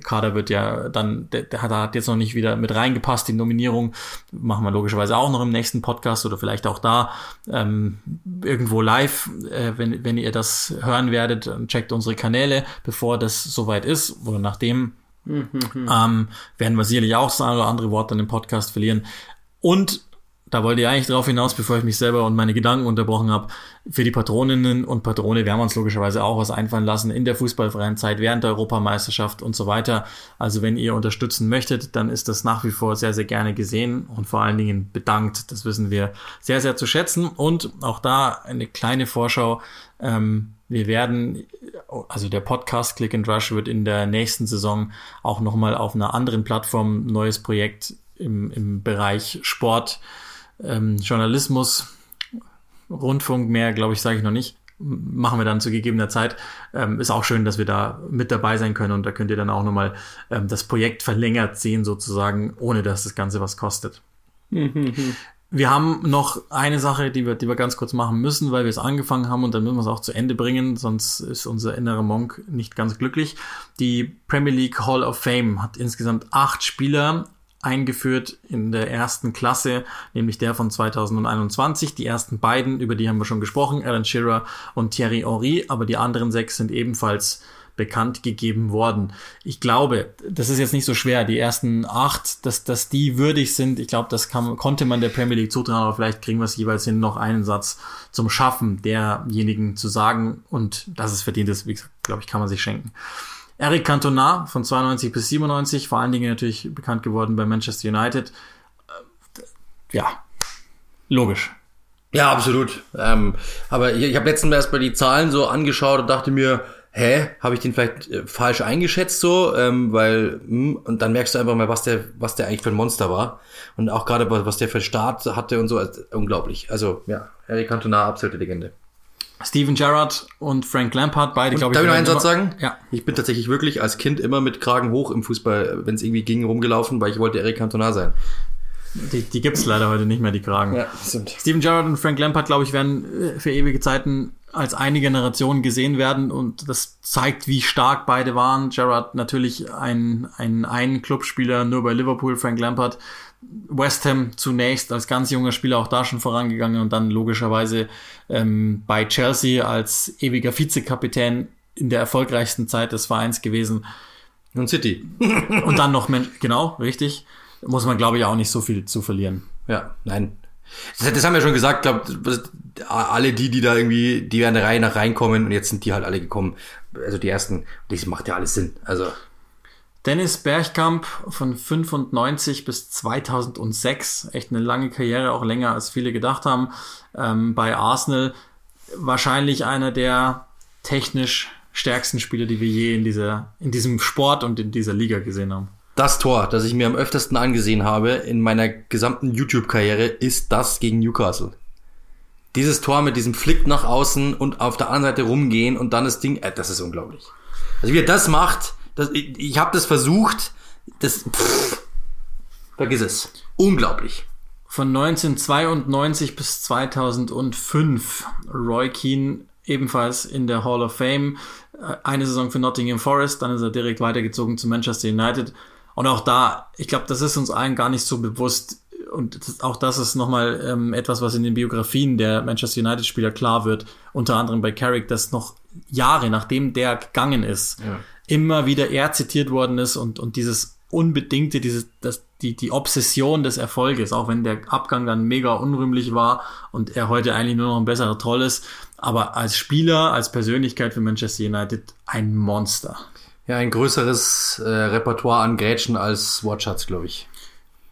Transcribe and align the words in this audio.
Kader 0.02 0.34
wird 0.34 0.50
ja 0.50 0.88
dann, 0.88 1.28
der, 1.30 1.42
der 1.42 1.62
hat 1.62 1.94
jetzt 1.94 2.06
noch 2.06 2.16
nicht 2.16 2.34
wieder 2.34 2.56
mit 2.56 2.74
reingepasst, 2.74 3.28
die 3.28 3.32
Nominierung 3.32 3.94
machen 4.30 4.64
wir 4.64 4.70
logischerweise 4.70 5.16
auch 5.16 5.30
noch 5.30 5.42
im 5.42 5.50
nächsten 5.50 5.82
Podcast 5.82 6.26
oder 6.26 6.38
vielleicht 6.38 6.66
auch 6.66 6.78
da 6.78 7.12
ähm, 7.50 7.98
irgendwo 8.44 8.80
live, 8.80 9.30
äh, 9.50 9.72
wenn, 9.76 10.04
wenn 10.04 10.18
ihr 10.18 10.32
das 10.32 10.74
hören 10.80 11.10
werdet, 11.10 11.50
checkt 11.68 11.92
unsere 11.92 12.14
Kanäle, 12.14 12.64
bevor 12.84 13.18
das 13.18 13.44
soweit 13.44 13.84
ist 13.84 14.26
oder 14.26 14.38
nachdem. 14.38 14.92
Mhm. 15.24 15.48
Ähm, 15.74 16.28
werden 16.58 16.76
wir 16.76 16.84
sicherlich 16.84 17.14
auch 17.14 17.28
das 17.28 17.40
eine 17.40 17.54
oder 17.54 17.66
andere 17.66 17.90
Wort 17.92 18.10
dann 18.10 18.18
im 18.18 18.26
Podcast 18.26 18.72
verlieren. 18.72 19.06
Und 19.60 20.02
da 20.52 20.62
wollte 20.62 20.82
ich 20.82 20.86
eigentlich 20.86 21.06
drauf 21.06 21.24
hinaus, 21.24 21.54
bevor 21.54 21.78
ich 21.78 21.82
mich 21.82 21.96
selber 21.96 22.26
und 22.26 22.36
meine 22.36 22.52
Gedanken 22.52 22.84
unterbrochen 22.84 23.30
habe, 23.30 23.48
für 23.90 24.04
die 24.04 24.10
Patroninnen 24.10 24.84
und 24.84 25.02
Patrone 25.02 25.46
werden 25.46 25.58
wir 25.58 25.62
uns 25.62 25.74
logischerweise 25.74 26.22
auch 26.22 26.36
was 26.36 26.50
einfallen 26.50 26.84
lassen 26.84 27.10
in 27.10 27.24
der 27.24 27.34
fußballfreien 27.34 27.96
Zeit, 27.96 28.18
während 28.18 28.44
der 28.44 28.50
Europameisterschaft 28.50 29.40
und 29.40 29.56
so 29.56 29.66
weiter. 29.66 30.04
Also 30.38 30.60
wenn 30.60 30.76
ihr 30.76 30.94
unterstützen 30.94 31.48
möchtet, 31.48 31.96
dann 31.96 32.10
ist 32.10 32.28
das 32.28 32.44
nach 32.44 32.64
wie 32.64 32.70
vor 32.70 32.96
sehr, 32.96 33.14
sehr 33.14 33.24
gerne 33.24 33.54
gesehen 33.54 34.06
und 34.14 34.26
vor 34.26 34.42
allen 34.42 34.58
Dingen 34.58 34.90
bedankt. 34.92 35.50
Das 35.50 35.64
wissen 35.64 35.90
wir 35.90 36.12
sehr, 36.40 36.60
sehr 36.60 36.76
zu 36.76 36.86
schätzen. 36.86 37.28
Und 37.28 37.72
auch 37.80 37.98
da 37.98 38.42
eine 38.44 38.66
kleine 38.66 39.06
Vorschau. 39.06 39.62
Ähm, 40.00 40.52
wir 40.68 40.86
werden, 40.86 41.44
also 42.10 42.28
der 42.28 42.40
Podcast 42.40 42.96
Click 42.96 43.14
and 43.14 43.26
Rush 43.26 43.52
wird 43.52 43.68
in 43.68 43.86
der 43.86 44.04
nächsten 44.04 44.46
Saison 44.46 44.92
auch 45.22 45.40
nochmal 45.40 45.74
auf 45.74 45.94
einer 45.94 46.12
anderen 46.12 46.44
Plattform 46.44 47.06
neues 47.06 47.42
Projekt 47.42 47.94
im, 48.16 48.50
im 48.50 48.82
Bereich 48.82 49.38
Sport, 49.40 49.98
ähm, 50.62 50.96
Journalismus, 50.96 51.94
Rundfunk 52.90 53.48
mehr, 53.48 53.72
glaube 53.72 53.94
ich, 53.94 54.00
sage 54.00 54.18
ich 54.18 54.22
noch 54.22 54.30
nicht. 54.30 54.56
Machen 54.78 55.38
wir 55.38 55.44
dann 55.44 55.60
zu 55.60 55.70
gegebener 55.70 56.08
Zeit. 56.08 56.36
Ähm, 56.74 57.00
ist 57.00 57.10
auch 57.10 57.24
schön, 57.24 57.44
dass 57.44 57.58
wir 57.58 57.64
da 57.64 58.00
mit 58.10 58.30
dabei 58.30 58.56
sein 58.56 58.74
können 58.74 58.92
und 58.92 59.04
da 59.04 59.12
könnt 59.12 59.30
ihr 59.30 59.36
dann 59.36 59.50
auch 59.50 59.62
nochmal 59.62 59.94
ähm, 60.30 60.48
das 60.48 60.64
Projekt 60.64 61.02
verlängert 61.02 61.56
sehen, 61.58 61.84
sozusagen, 61.84 62.54
ohne 62.58 62.82
dass 62.82 63.04
das 63.04 63.14
Ganze 63.14 63.40
was 63.40 63.56
kostet. 63.56 64.02
wir 65.52 65.70
haben 65.70 66.00
noch 66.02 66.42
eine 66.50 66.78
Sache, 66.80 67.10
die 67.10 67.26
wir, 67.26 67.34
die 67.34 67.46
wir 67.46 67.56
ganz 67.56 67.76
kurz 67.76 67.92
machen 67.92 68.20
müssen, 68.20 68.50
weil 68.52 68.64
wir 68.64 68.70
es 68.70 68.78
angefangen 68.78 69.28
haben 69.28 69.44
und 69.44 69.54
dann 69.54 69.62
müssen 69.62 69.76
wir 69.76 69.82
es 69.82 69.86
auch 69.86 70.00
zu 70.00 70.12
Ende 70.12 70.34
bringen, 70.34 70.76
sonst 70.76 71.20
ist 71.20 71.44
unser 71.44 71.76
innerer 71.76 72.02
Monk 72.02 72.42
nicht 72.48 72.74
ganz 72.74 72.96
glücklich. 72.98 73.36
Die 73.78 74.16
Premier 74.28 74.52
League 74.52 74.80
Hall 74.80 75.02
of 75.02 75.18
Fame 75.18 75.62
hat 75.62 75.76
insgesamt 75.76 76.26
acht 76.30 76.62
Spieler 76.62 77.28
eingeführt 77.62 78.38
in 78.48 78.72
der 78.72 78.90
ersten 78.90 79.32
Klasse, 79.32 79.84
nämlich 80.12 80.38
der 80.38 80.54
von 80.54 80.70
2021. 80.70 81.94
Die 81.94 82.06
ersten 82.06 82.38
beiden, 82.38 82.80
über 82.80 82.96
die 82.96 83.08
haben 83.08 83.18
wir 83.18 83.24
schon 83.24 83.40
gesprochen, 83.40 83.84
Alan 83.84 84.04
Shearer 84.04 84.44
und 84.74 84.90
Thierry 84.90 85.20
Henry, 85.20 85.64
aber 85.68 85.86
die 85.86 85.96
anderen 85.96 86.32
sechs 86.32 86.56
sind 86.56 86.70
ebenfalls 86.70 87.42
bekannt 87.76 88.22
gegeben 88.22 88.70
worden. 88.70 89.12
Ich 89.44 89.60
glaube, 89.60 90.10
das 90.28 90.50
ist 90.50 90.58
jetzt 90.58 90.74
nicht 90.74 90.84
so 90.84 90.94
schwer. 90.94 91.24
Die 91.24 91.38
ersten 91.38 91.86
acht, 91.86 92.44
dass, 92.44 92.64
dass 92.64 92.88
die 92.88 93.16
würdig 93.16 93.54
sind, 93.54 93.78
ich 93.78 93.88
glaube, 93.88 94.08
das 94.10 94.28
kann, 94.28 94.56
konnte 94.56 94.84
man 94.84 95.00
der 95.00 95.08
Premier 95.08 95.36
League 95.36 95.52
zutrauen, 95.52 95.84
aber 95.84 95.94
vielleicht 95.94 96.20
kriegen 96.20 96.38
wir 96.38 96.44
es 96.44 96.56
jeweils 96.56 96.84
hin, 96.84 97.00
noch 97.00 97.16
einen 97.16 97.44
Satz 97.44 97.78
zum 98.10 98.28
Schaffen 98.28 98.82
derjenigen 98.82 99.76
zu 99.76 99.88
sagen. 99.88 100.44
Und 100.50 100.84
das 100.88 101.12
ist 101.12 101.22
verdient 101.22 101.48
ist, 101.48 101.66
wie 101.66 101.74
gesagt, 101.74 101.90
glaube 102.02 102.20
ich, 102.20 102.26
kann 102.26 102.40
man 102.40 102.48
sich 102.48 102.60
schenken. 102.60 102.92
Eric 103.62 103.84
Cantona 103.84 104.44
von 104.46 104.64
92 104.64 105.12
bis 105.12 105.28
97, 105.28 105.86
vor 105.86 106.00
allen 106.00 106.10
Dingen 106.10 106.28
natürlich 106.28 106.74
bekannt 106.74 107.04
geworden 107.04 107.36
bei 107.36 107.46
Manchester 107.46 107.90
United. 107.90 108.32
Äh, 108.88 109.42
ja, 109.92 110.24
logisch. 111.08 111.54
Ja, 112.12 112.32
absolut. 112.32 112.82
Ähm, 112.98 113.36
aber 113.70 113.92
ich, 113.92 114.02
ich 114.02 114.16
habe 114.16 114.28
letztens 114.28 114.52
erst 114.52 114.72
mal 114.72 114.80
die 114.80 114.92
Zahlen 114.94 115.30
so 115.30 115.46
angeschaut 115.46 116.00
und 116.00 116.10
dachte 116.10 116.32
mir, 116.32 116.64
hä, 116.90 117.28
habe 117.38 117.54
ich 117.54 117.60
den 117.60 117.72
vielleicht 117.72 118.10
äh, 118.10 118.26
falsch 118.26 118.62
eingeschätzt 118.62 119.20
so, 119.20 119.56
ähm, 119.56 119.92
weil 119.92 120.40
mh, 120.44 120.48
hm, 120.48 120.76
und 120.82 121.00
dann 121.00 121.12
merkst 121.12 121.36
du 121.36 121.38
einfach 121.38 121.54
mal, 121.54 121.68
was 121.68 121.84
der, 121.84 122.00
was 122.18 122.34
der 122.34 122.48
eigentlich 122.48 122.62
für 122.62 122.70
ein 122.70 122.74
Monster 122.74 123.10
war 123.10 123.40
und 123.76 123.90
auch 123.90 124.06
gerade 124.06 124.28
was 124.28 124.56
der 124.56 124.70
für 124.70 124.80
Start 124.80 125.24
hatte 125.24 125.60
und 125.60 125.68
so, 125.68 125.78
also, 125.78 126.02
unglaublich. 126.10 126.68
Also 126.72 127.04
ja, 127.06 127.28
Eric 127.46 127.68
Cantona 127.68 128.06
absolute 128.06 128.38
Legende. 128.38 128.72
Steven 129.44 129.74
Gerrard 129.74 130.26
und 130.38 130.64
Frank 130.66 130.94
Lampard, 130.94 131.34
beide, 131.34 131.56
glaube 131.56 131.72
ich. 131.72 131.76
Darf 131.76 131.84
ich 131.84 131.88
noch 131.88 131.96
einen 131.96 132.06
Satz 132.06 132.22
sagen? 132.22 132.54
Ja. 132.58 132.76
Ich 132.90 133.04
bin 133.04 133.14
tatsächlich 133.14 133.48
wirklich 133.48 133.82
als 133.82 133.98
Kind 133.98 134.20
immer 134.20 134.40
mit 134.40 134.60
Kragen 134.60 134.90
hoch 134.90 135.10
im 135.10 135.22
Fußball, 135.22 135.82
wenn 135.84 135.94
es 135.94 136.02
irgendwie 136.02 136.22
ging, 136.22 136.44
rumgelaufen, 136.44 137.00
weil 137.00 137.10
ich 137.10 137.18
wollte 137.18 137.40
Eric 137.40 137.58
Cantona 137.58 137.92
sein. 137.92 138.12
Die, 138.94 139.22
die 139.22 139.40
gibt 139.40 139.56
es 139.56 139.64
leider 139.64 139.88
heute 139.88 140.04
nicht 140.04 140.20
mehr, 140.20 140.32
die 140.32 140.42
Kragen. 140.42 140.74
Ja, 140.74 140.86
stimmt. 141.06 141.30
Steven 141.30 141.60
Gerrard 141.60 141.86
und 141.86 141.96
Frank 141.96 142.18
Lampard, 142.18 142.46
glaube 142.46 142.64
ich, 142.64 142.72
werden 142.72 143.36
äh, 143.36 143.40
für 143.40 143.50
ewige 143.50 143.80
Zeiten 143.80 144.32
als 144.52 144.74
eine 144.74 145.00
Generation 145.00 145.62
gesehen 145.62 145.96
werden 145.96 146.30
und 146.30 146.68
das 146.68 147.00
zeigt, 147.00 147.48
wie 147.48 147.62
stark 147.62 148.04
beide 148.04 148.34
waren. 148.34 148.68
Gerrard 148.68 149.14
natürlich 149.14 149.72
ein, 149.72 150.28
ein, 150.36 150.66
ein 150.66 151.00
Clubspieler 151.00 151.64
nur 151.64 151.82
bei 151.82 151.94
Liverpool, 151.94 152.36
Frank 152.36 152.58
Lampard 152.60 152.98
West 153.68 154.04
Ham 154.04 154.36
zunächst 154.36 154.92
als 154.92 155.06
ganz 155.06 155.30
junger 155.30 155.52
Spieler 155.52 155.78
auch 155.78 155.88
da 155.88 156.04
schon 156.04 156.20
vorangegangen 156.20 156.80
und 156.80 156.92
dann 156.92 157.10
logischerweise 157.10 157.88
ähm, 158.28 158.82
bei 158.86 159.04
Chelsea 159.04 159.66
als 159.66 160.14
ewiger 160.20 160.56
Vizekapitän 160.56 161.48
in 161.74 161.90
der 161.90 162.00
erfolgreichsten 162.00 162.68
Zeit 162.68 162.92
des 162.92 163.06
Vereins 163.06 163.42
gewesen. 163.42 163.84
Und 164.54 164.68
City. 164.68 165.06
und 165.64 165.78
dann 165.78 165.92
noch, 165.92 166.10
genau, 166.40 166.76
richtig. 166.78 167.26
Muss 167.62 167.86
man, 167.86 167.96
glaube 167.96 168.18
ich, 168.18 168.24
auch 168.24 168.36
nicht 168.36 168.50
so 168.50 168.60
viel 168.60 168.84
zu 168.84 169.02
verlieren. 169.02 169.44
Ja, 169.66 169.94
nein. 170.04 170.36
Das, 170.98 171.12
das 171.12 171.24
haben 171.24 171.34
wir 171.34 171.40
schon 171.40 171.52
gesagt, 171.52 171.82
glaube 171.82 172.02
alle 172.88 173.32
die, 173.32 173.50
die 173.50 173.60
da 173.60 173.74
irgendwie, 173.74 174.22
die 174.22 174.40
werden 174.40 174.54
der 174.54 174.64
Reihe 174.64 174.80
nach 174.80 174.96
reinkommen 174.96 175.44
und 175.44 175.52
jetzt 175.52 175.68
sind 175.68 175.84
die 175.84 175.92
halt 175.92 176.04
alle 176.04 176.20
gekommen. 176.20 176.56
Also 176.94 177.18
die 177.18 177.28
ersten, 177.28 177.64
das 177.88 178.06
macht 178.06 178.28
ja 178.28 178.34
alles 178.34 178.54
Sinn. 178.54 178.74
Also 178.84 179.06
Dennis 180.04 180.38
Bergkamp 180.38 181.06
von 181.28 181.56
95 181.56 182.64
bis 182.64 182.90
2006, 182.90 184.30
echt 184.32 184.50
eine 184.50 184.58
lange 184.58 184.90
Karriere, 184.90 185.30
auch 185.30 185.44
länger 185.44 185.72
als 185.72 185.90
viele 185.90 186.12
gedacht 186.12 186.44
haben, 186.44 186.70
ähm, 187.16 187.54
bei 187.54 187.76
Arsenal. 187.76 188.34
Wahrscheinlich 188.96 189.64
einer 189.64 189.92
der 189.92 190.46
technisch 190.82 191.50
stärksten 191.72 192.18
Spieler, 192.18 192.46
die 192.46 192.60
wir 192.60 192.68
je 192.68 192.96
in, 192.96 193.04
dieser, 193.04 193.52
in 193.60 193.70
diesem 193.70 194.00
Sport 194.00 194.42
und 194.42 194.58
in 194.58 194.72
dieser 194.72 194.92
Liga 194.92 195.20
gesehen 195.20 195.52
haben. 195.52 195.68
Das 195.94 196.18
Tor, 196.18 196.48
das 196.48 196.64
ich 196.64 196.74
mir 196.74 196.86
am 196.86 196.96
öftesten 196.96 197.36
angesehen 197.36 197.84
habe 197.84 198.10
in 198.10 198.40
meiner 198.40 198.68
gesamten 198.68 199.32
YouTube-Karriere, 199.32 200.06
ist 200.06 200.50
das 200.50 200.80
gegen 200.80 200.98
Newcastle. 200.98 201.52
Dieses 202.56 202.80
Tor 202.80 203.02
mit 203.02 203.16
diesem 203.16 203.34
Flick 203.34 203.66
nach 203.66 203.84
außen 203.84 204.34
und 204.34 204.60
auf 204.60 204.76
der 204.76 204.90
anderen 204.90 205.14
Seite 205.14 205.22
rumgehen 205.28 205.78
und 205.78 205.92
dann 205.92 206.04
das 206.04 206.18
Ding, 206.18 206.38
äh, 206.38 206.52
das 206.52 206.70
ist 206.70 206.80
unglaublich. 206.80 207.24
Also 207.82 207.94
wie 207.94 207.98
er 207.98 208.06
das 208.06 208.28
macht, 208.28 208.74
das, 208.94 209.10
ich 209.12 209.38
ich 209.38 209.58
habe 209.58 209.70
das 209.72 209.86
versucht. 209.86 210.52
Das. 211.00 211.24
Pff, 211.30 211.82
vergiss 212.76 213.00
es. 213.00 213.32
Unglaublich. 213.56 214.26
Von 214.66 214.88
1992 214.88 216.34
bis 216.34 216.62
2005 216.62 218.26
Roy 218.52 218.88
Keane 218.90 219.40
ebenfalls 219.64 220.24
in 220.24 220.46
der 220.46 220.64
Hall 220.64 220.82
of 220.82 220.96
Fame. 220.96 221.36
Äh, 221.80 221.96
eine 222.04 222.26
Saison 222.26 222.50
für 222.50 222.58
Nottingham 222.58 222.98
Forest, 222.98 223.42
dann 223.42 223.54
ist 223.54 223.62
er 223.62 223.70
direkt 223.70 224.00
weitergezogen 224.00 224.58
zu 224.58 224.68
Manchester 224.68 225.08
United. 225.08 225.52
Und 225.94 226.06
auch 226.06 226.20
da, 226.20 226.70
ich 226.78 226.88
glaube, 226.88 227.04
das 227.06 227.20
ist 227.20 227.36
uns 227.36 227.50
allen 227.50 227.76
gar 227.76 227.90
nicht 227.90 228.04
so 228.04 228.18
bewusst. 228.18 228.78
Und 229.12 229.46
das, 229.46 229.60
auch 229.60 229.76
das 229.76 229.98
ist 229.98 230.14
nochmal 230.14 230.64
ähm, 230.66 230.94
etwas, 230.94 231.20
was 231.20 231.34
in 231.34 231.42
den 231.42 231.52
Biografien 231.54 232.16
der 232.16 232.42
Manchester 232.42 232.80
United-Spieler 232.80 233.30
klar 233.30 233.66
wird. 233.66 233.84
Unter 234.14 234.36
anderem 234.36 234.62
bei 234.62 234.72
Carrick, 234.72 235.06
dass 235.08 235.32
noch 235.32 235.54
Jahre 235.90 236.30
nachdem 236.30 236.72
der 236.72 236.96
gegangen 236.96 237.42
ist, 237.42 237.80
ja 237.80 237.98
immer 238.32 238.64
wieder 238.64 238.88
er 238.88 239.12
zitiert 239.12 239.50
worden 239.50 239.76
ist 239.76 239.96
und, 239.96 240.18
und 240.18 240.36
dieses 240.36 240.78
unbedingte, 240.90 241.60
dieses, 241.60 241.86
das, 242.00 242.24
die, 242.40 242.56
die 242.56 242.72
Obsession 242.72 243.42
des 243.42 243.58
Erfolges, 243.58 244.14
auch 244.14 244.26
wenn 244.26 244.42
der 244.42 244.60
Abgang 244.68 245.04
dann 245.04 245.24
mega 245.24 245.52
unrühmlich 245.52 246.14
war 246.14 246.42
und 246.70 246.96
er 246.96 247.10
heute 247.10 247.34
eigentlich 247.34 247.58
nur 247.58 247.68
noch 247.68 247.76
ein 247.76 247.84
besserer 247.84 248.18
Troll 248.18 248.40
ist. 248.40 248.64
Aber 248.96 249.36
als 249.36 249.54
Spieler, 249.54 250.12
als 250.14 250.32
Persönlichkeit 250.32 250.94
für 250.94 251.02
Manchester 251.02 251.44
United 251.44 251.92
ein 252.06 252.34
Monster. 252.34 252.96
Ja, 253.46 253.58
ein 253.58 253.70
größeres 253.70 254.62
äh, 254.64 254.68
Repertoire 254.68 255.42
an 255.42 255.58
Grätschen 255.58 255.98
als 255.98 256.42
Wortschatz, 256.42 256.86
glaube 256.86 257.04
ich. 257.04 257.28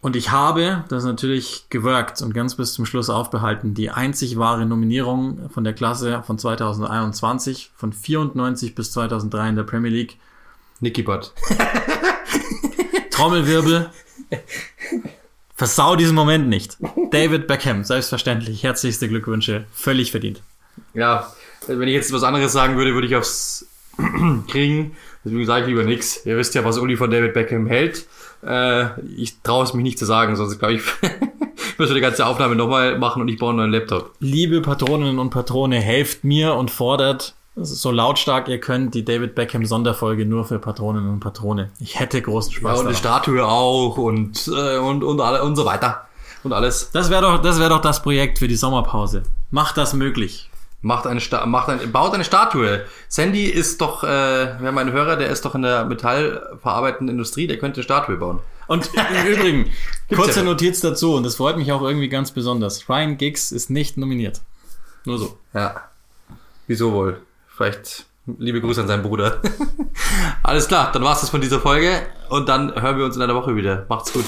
Und 0.01 0.15
ich 0.15 0.31
habe 0.31 0.83
das 0.89 1.03
natürlich 1.03 1.67
gewirkt 1.69 2.23
und 2.23 2.33
ganz 2.33 2.55
bis 2.55 2.73
zum 2.73 2.87
Schluss 2.87 3.11
aufbehalten. 3.11 3.75
Die 3.75 3.91
einzig 3.91 4.39
wahre 4.39 4.65
Nominierung 4.65 5.49
von 5.51 5.63
der 5.63 5.73
Klasse 5.73 6.23
von 6.25 6.39
2021, 6.39 7.69
von 7.75 7.93
94 7.93 8.73
bis 8.73 8.91
2003 8.93 9.49
in 9.49 9.55
der 9.55 9.63
Premier 9.63 9.91
League. 9.91 10.17
Nicky 10.81 11.03
Butt. 11.03 11.31
Trommelwirbel. 13.11 13.91
Versau 15.55 15.95
diesen 15.95 16.15
Moment 16.15 16.49
nicht. 16.49 16.77
David 17.11 17.45
Beckham, 17.47 17.83
selbstverständlich. 17.83 18.63
Herzlichste 18.63 19.07
Glückwünsche. 19.07 19.65
Völlig 19.71 20.09
verdient. 20.09 20.41
Ja, 20.95 21.31
wenn 21.67 21.87
ich 21.87 21.93
jetzt 21.93 22.11
was 22.11 22.23
anderes 22.23 22.51
sagen 22.51 22.77
würde, 22.77 22.95
würde 22.95 23.07
ich 23.07 23.15
aufs 23.15 23.67
kriegen. 24.47 24.97
Deswegen 25.23 25.45
sage 25.45 25.61
ich 25.61 25.67
lieber 25.67 25.83
nichts. 25.83 26.25
Ihr 26.25 26.35
wisst 26.35 26.55
ja, 26.55 26.65
was 26.65 26.79
Uli 26.79 26.97
von 26.97 27.11
David 27.11 27.35
Beckham 27.35 27.67
hält. 27.67 28.07
Äh, 28.43 28.99
ich 29.15 29.39
traue 29.43 29.65
es 29.65 29.75
mich 29.75 29.83
nicht 29.83 29.99
zu 29.99 30.05
sagen, 30.05 30.35
sonst 30.35 30.57
glaube 30.57 30.73
ich, 30.73 30.81
müssen 31.77 31.91
wir 31.91 31.95
die 31.95 32.01
ganze 32.01 32.25
Aufnahme 32.25 32.55
nochmal 32.55 32.97
machen 32.97 33.21
und 33.21 33.27
ich 33.27 33.37
brauche 33.37 33.51
einen 33.51 33.59
neuen 33.59 33.71
Laptop. 33.71 34.13
Liebe 34.19 34.61
Patroninnen 34.61 35.19
und 35.19 35.29
Patrone, 35.29 35.79
helft 35.79 36.23
mir 36.23 36.55
und 36.55 36.71
fordert 36.71 37.35
so 37.55 37.91
lautstark 37.91 38.47
ihr 38.47 38.59
könnt 38.59 38.95
die 38.95 39.03
David 39.03 39.35
Beckham 39.35 39.65
Sonderfolge 39.65 40.25
nur 40.25 40.45
für 40.45 40.59
Patroninnen 40.59 41.09
und 41.09 41.19
Patrone. 41.19 41.71
Ich 41.79 41.99
hätte 41.99 42.21
großen 42.21 42.53
Spaß. 42.53 42.75
Ja, 42.75 42.79
und 42.79 42.87
eine 42.87 42.95
Statue 42.95 43.45
auch 43.45 43.97
und, 43.97 44.47
äh, 44.47 44.77
und, 44.77 45.03
und, 45.03 45.19
alle, 45.19 45.43
und 45.43 45.55
so 45.55 45.65
weiter. 45.65 46.07
Und 46.43 46.53
alles. 46.53 46.91
Das 46.91 47.09
wäre 47.09 47.21
doch, 47.21 47.41
das 47.41 47.59
wäre 47.59 47.69
doch 47.69 47.81
das 47.81 48.01
Projekt 48.01 48.39
für 48.39 48.47
die 48.47 48.55
Sommerpause. 48.55 49.23
Macht 49.51 49.77
das 49.77 49.93
möglich. 49.93 50.49
Macht 50.83 51.05
eine 51.05 51.21
Sta 51.21 51.45
macht 51.45 51.69
ein, 51.69 51.91
baut 51.91 52.13
eine 52.13 52.23
Statue. 52.23 52.85
Sandy 53.07 53.45
ist 53.45 53.81
doch, 53.81 54.03
äh, 54.03 54.07
wir 54.07 54.67
haben 54.67 54.77
einen 54.79 54.91
Hörer, 54.91 55.15
der 55.15 55.29
ist 55.29 55.45
doch 55.45 55.53
in 55.53 55.61
der 55.61 55.85
metallverarbeitenden 55.85 57.09
Industrie, 57.09 57.45
der 57.45 57.59
könnte 57.59 57.81
eine 57.81 57.83
Statue 57.83 58.17
bauen. 58.17 58.39
Und 58.67 58.89
im 59.25 59.27
Übrigen, 59.27 59.71
kurze. 60.15 60.43
Notiz 60.43 60.79
dazu, 60.79 61.13
und 61.13 61.23
das 61.23 61.35
freut 61.35 61.57
mich 61.57 61.71
auch 61.71 61.83
irgendwie 61.83 62.09
ganz 62.09 62.31
besonders. 62.31 62.89
Ryan 62.89 63.17
Giggs 63.17 63.51
ist 63.51 63.69
nicht 63.69 63.97
nominiert. 63.97 64.41
Nur 65.05 65.19
so. 65.19 65.37
Ja. 65.53 65.83
Wieso 66.65 66.93
wohl? 66.93 67.21
Vielleicht 67.61 68.07
liebe 68.39 68.59
Grüße 68.59 68.81
an 68.81 68.87
seinen 68.87 69.03
Bruder. 69.03 69.39
Alles 70.43 70.67
klar, 70.67 70.91
dann 70.91 71.03
war's 71.03 71.21
das 71.21 71.29
von 71.29 71.41
dieser 71.41 71.59
Folge 71.59 71.91
und 72.29 72.49
dann 72.49 72.73
hören 72.81 72.97
wir 72.97 73.05
uns 73.05 73.15
in 73.15 73.21
einer 73.21 73.35
Woche 73.35 73.55
wieder. 73.55 73.85
Macht's 73.87 74.11
gut. 74.11 74.25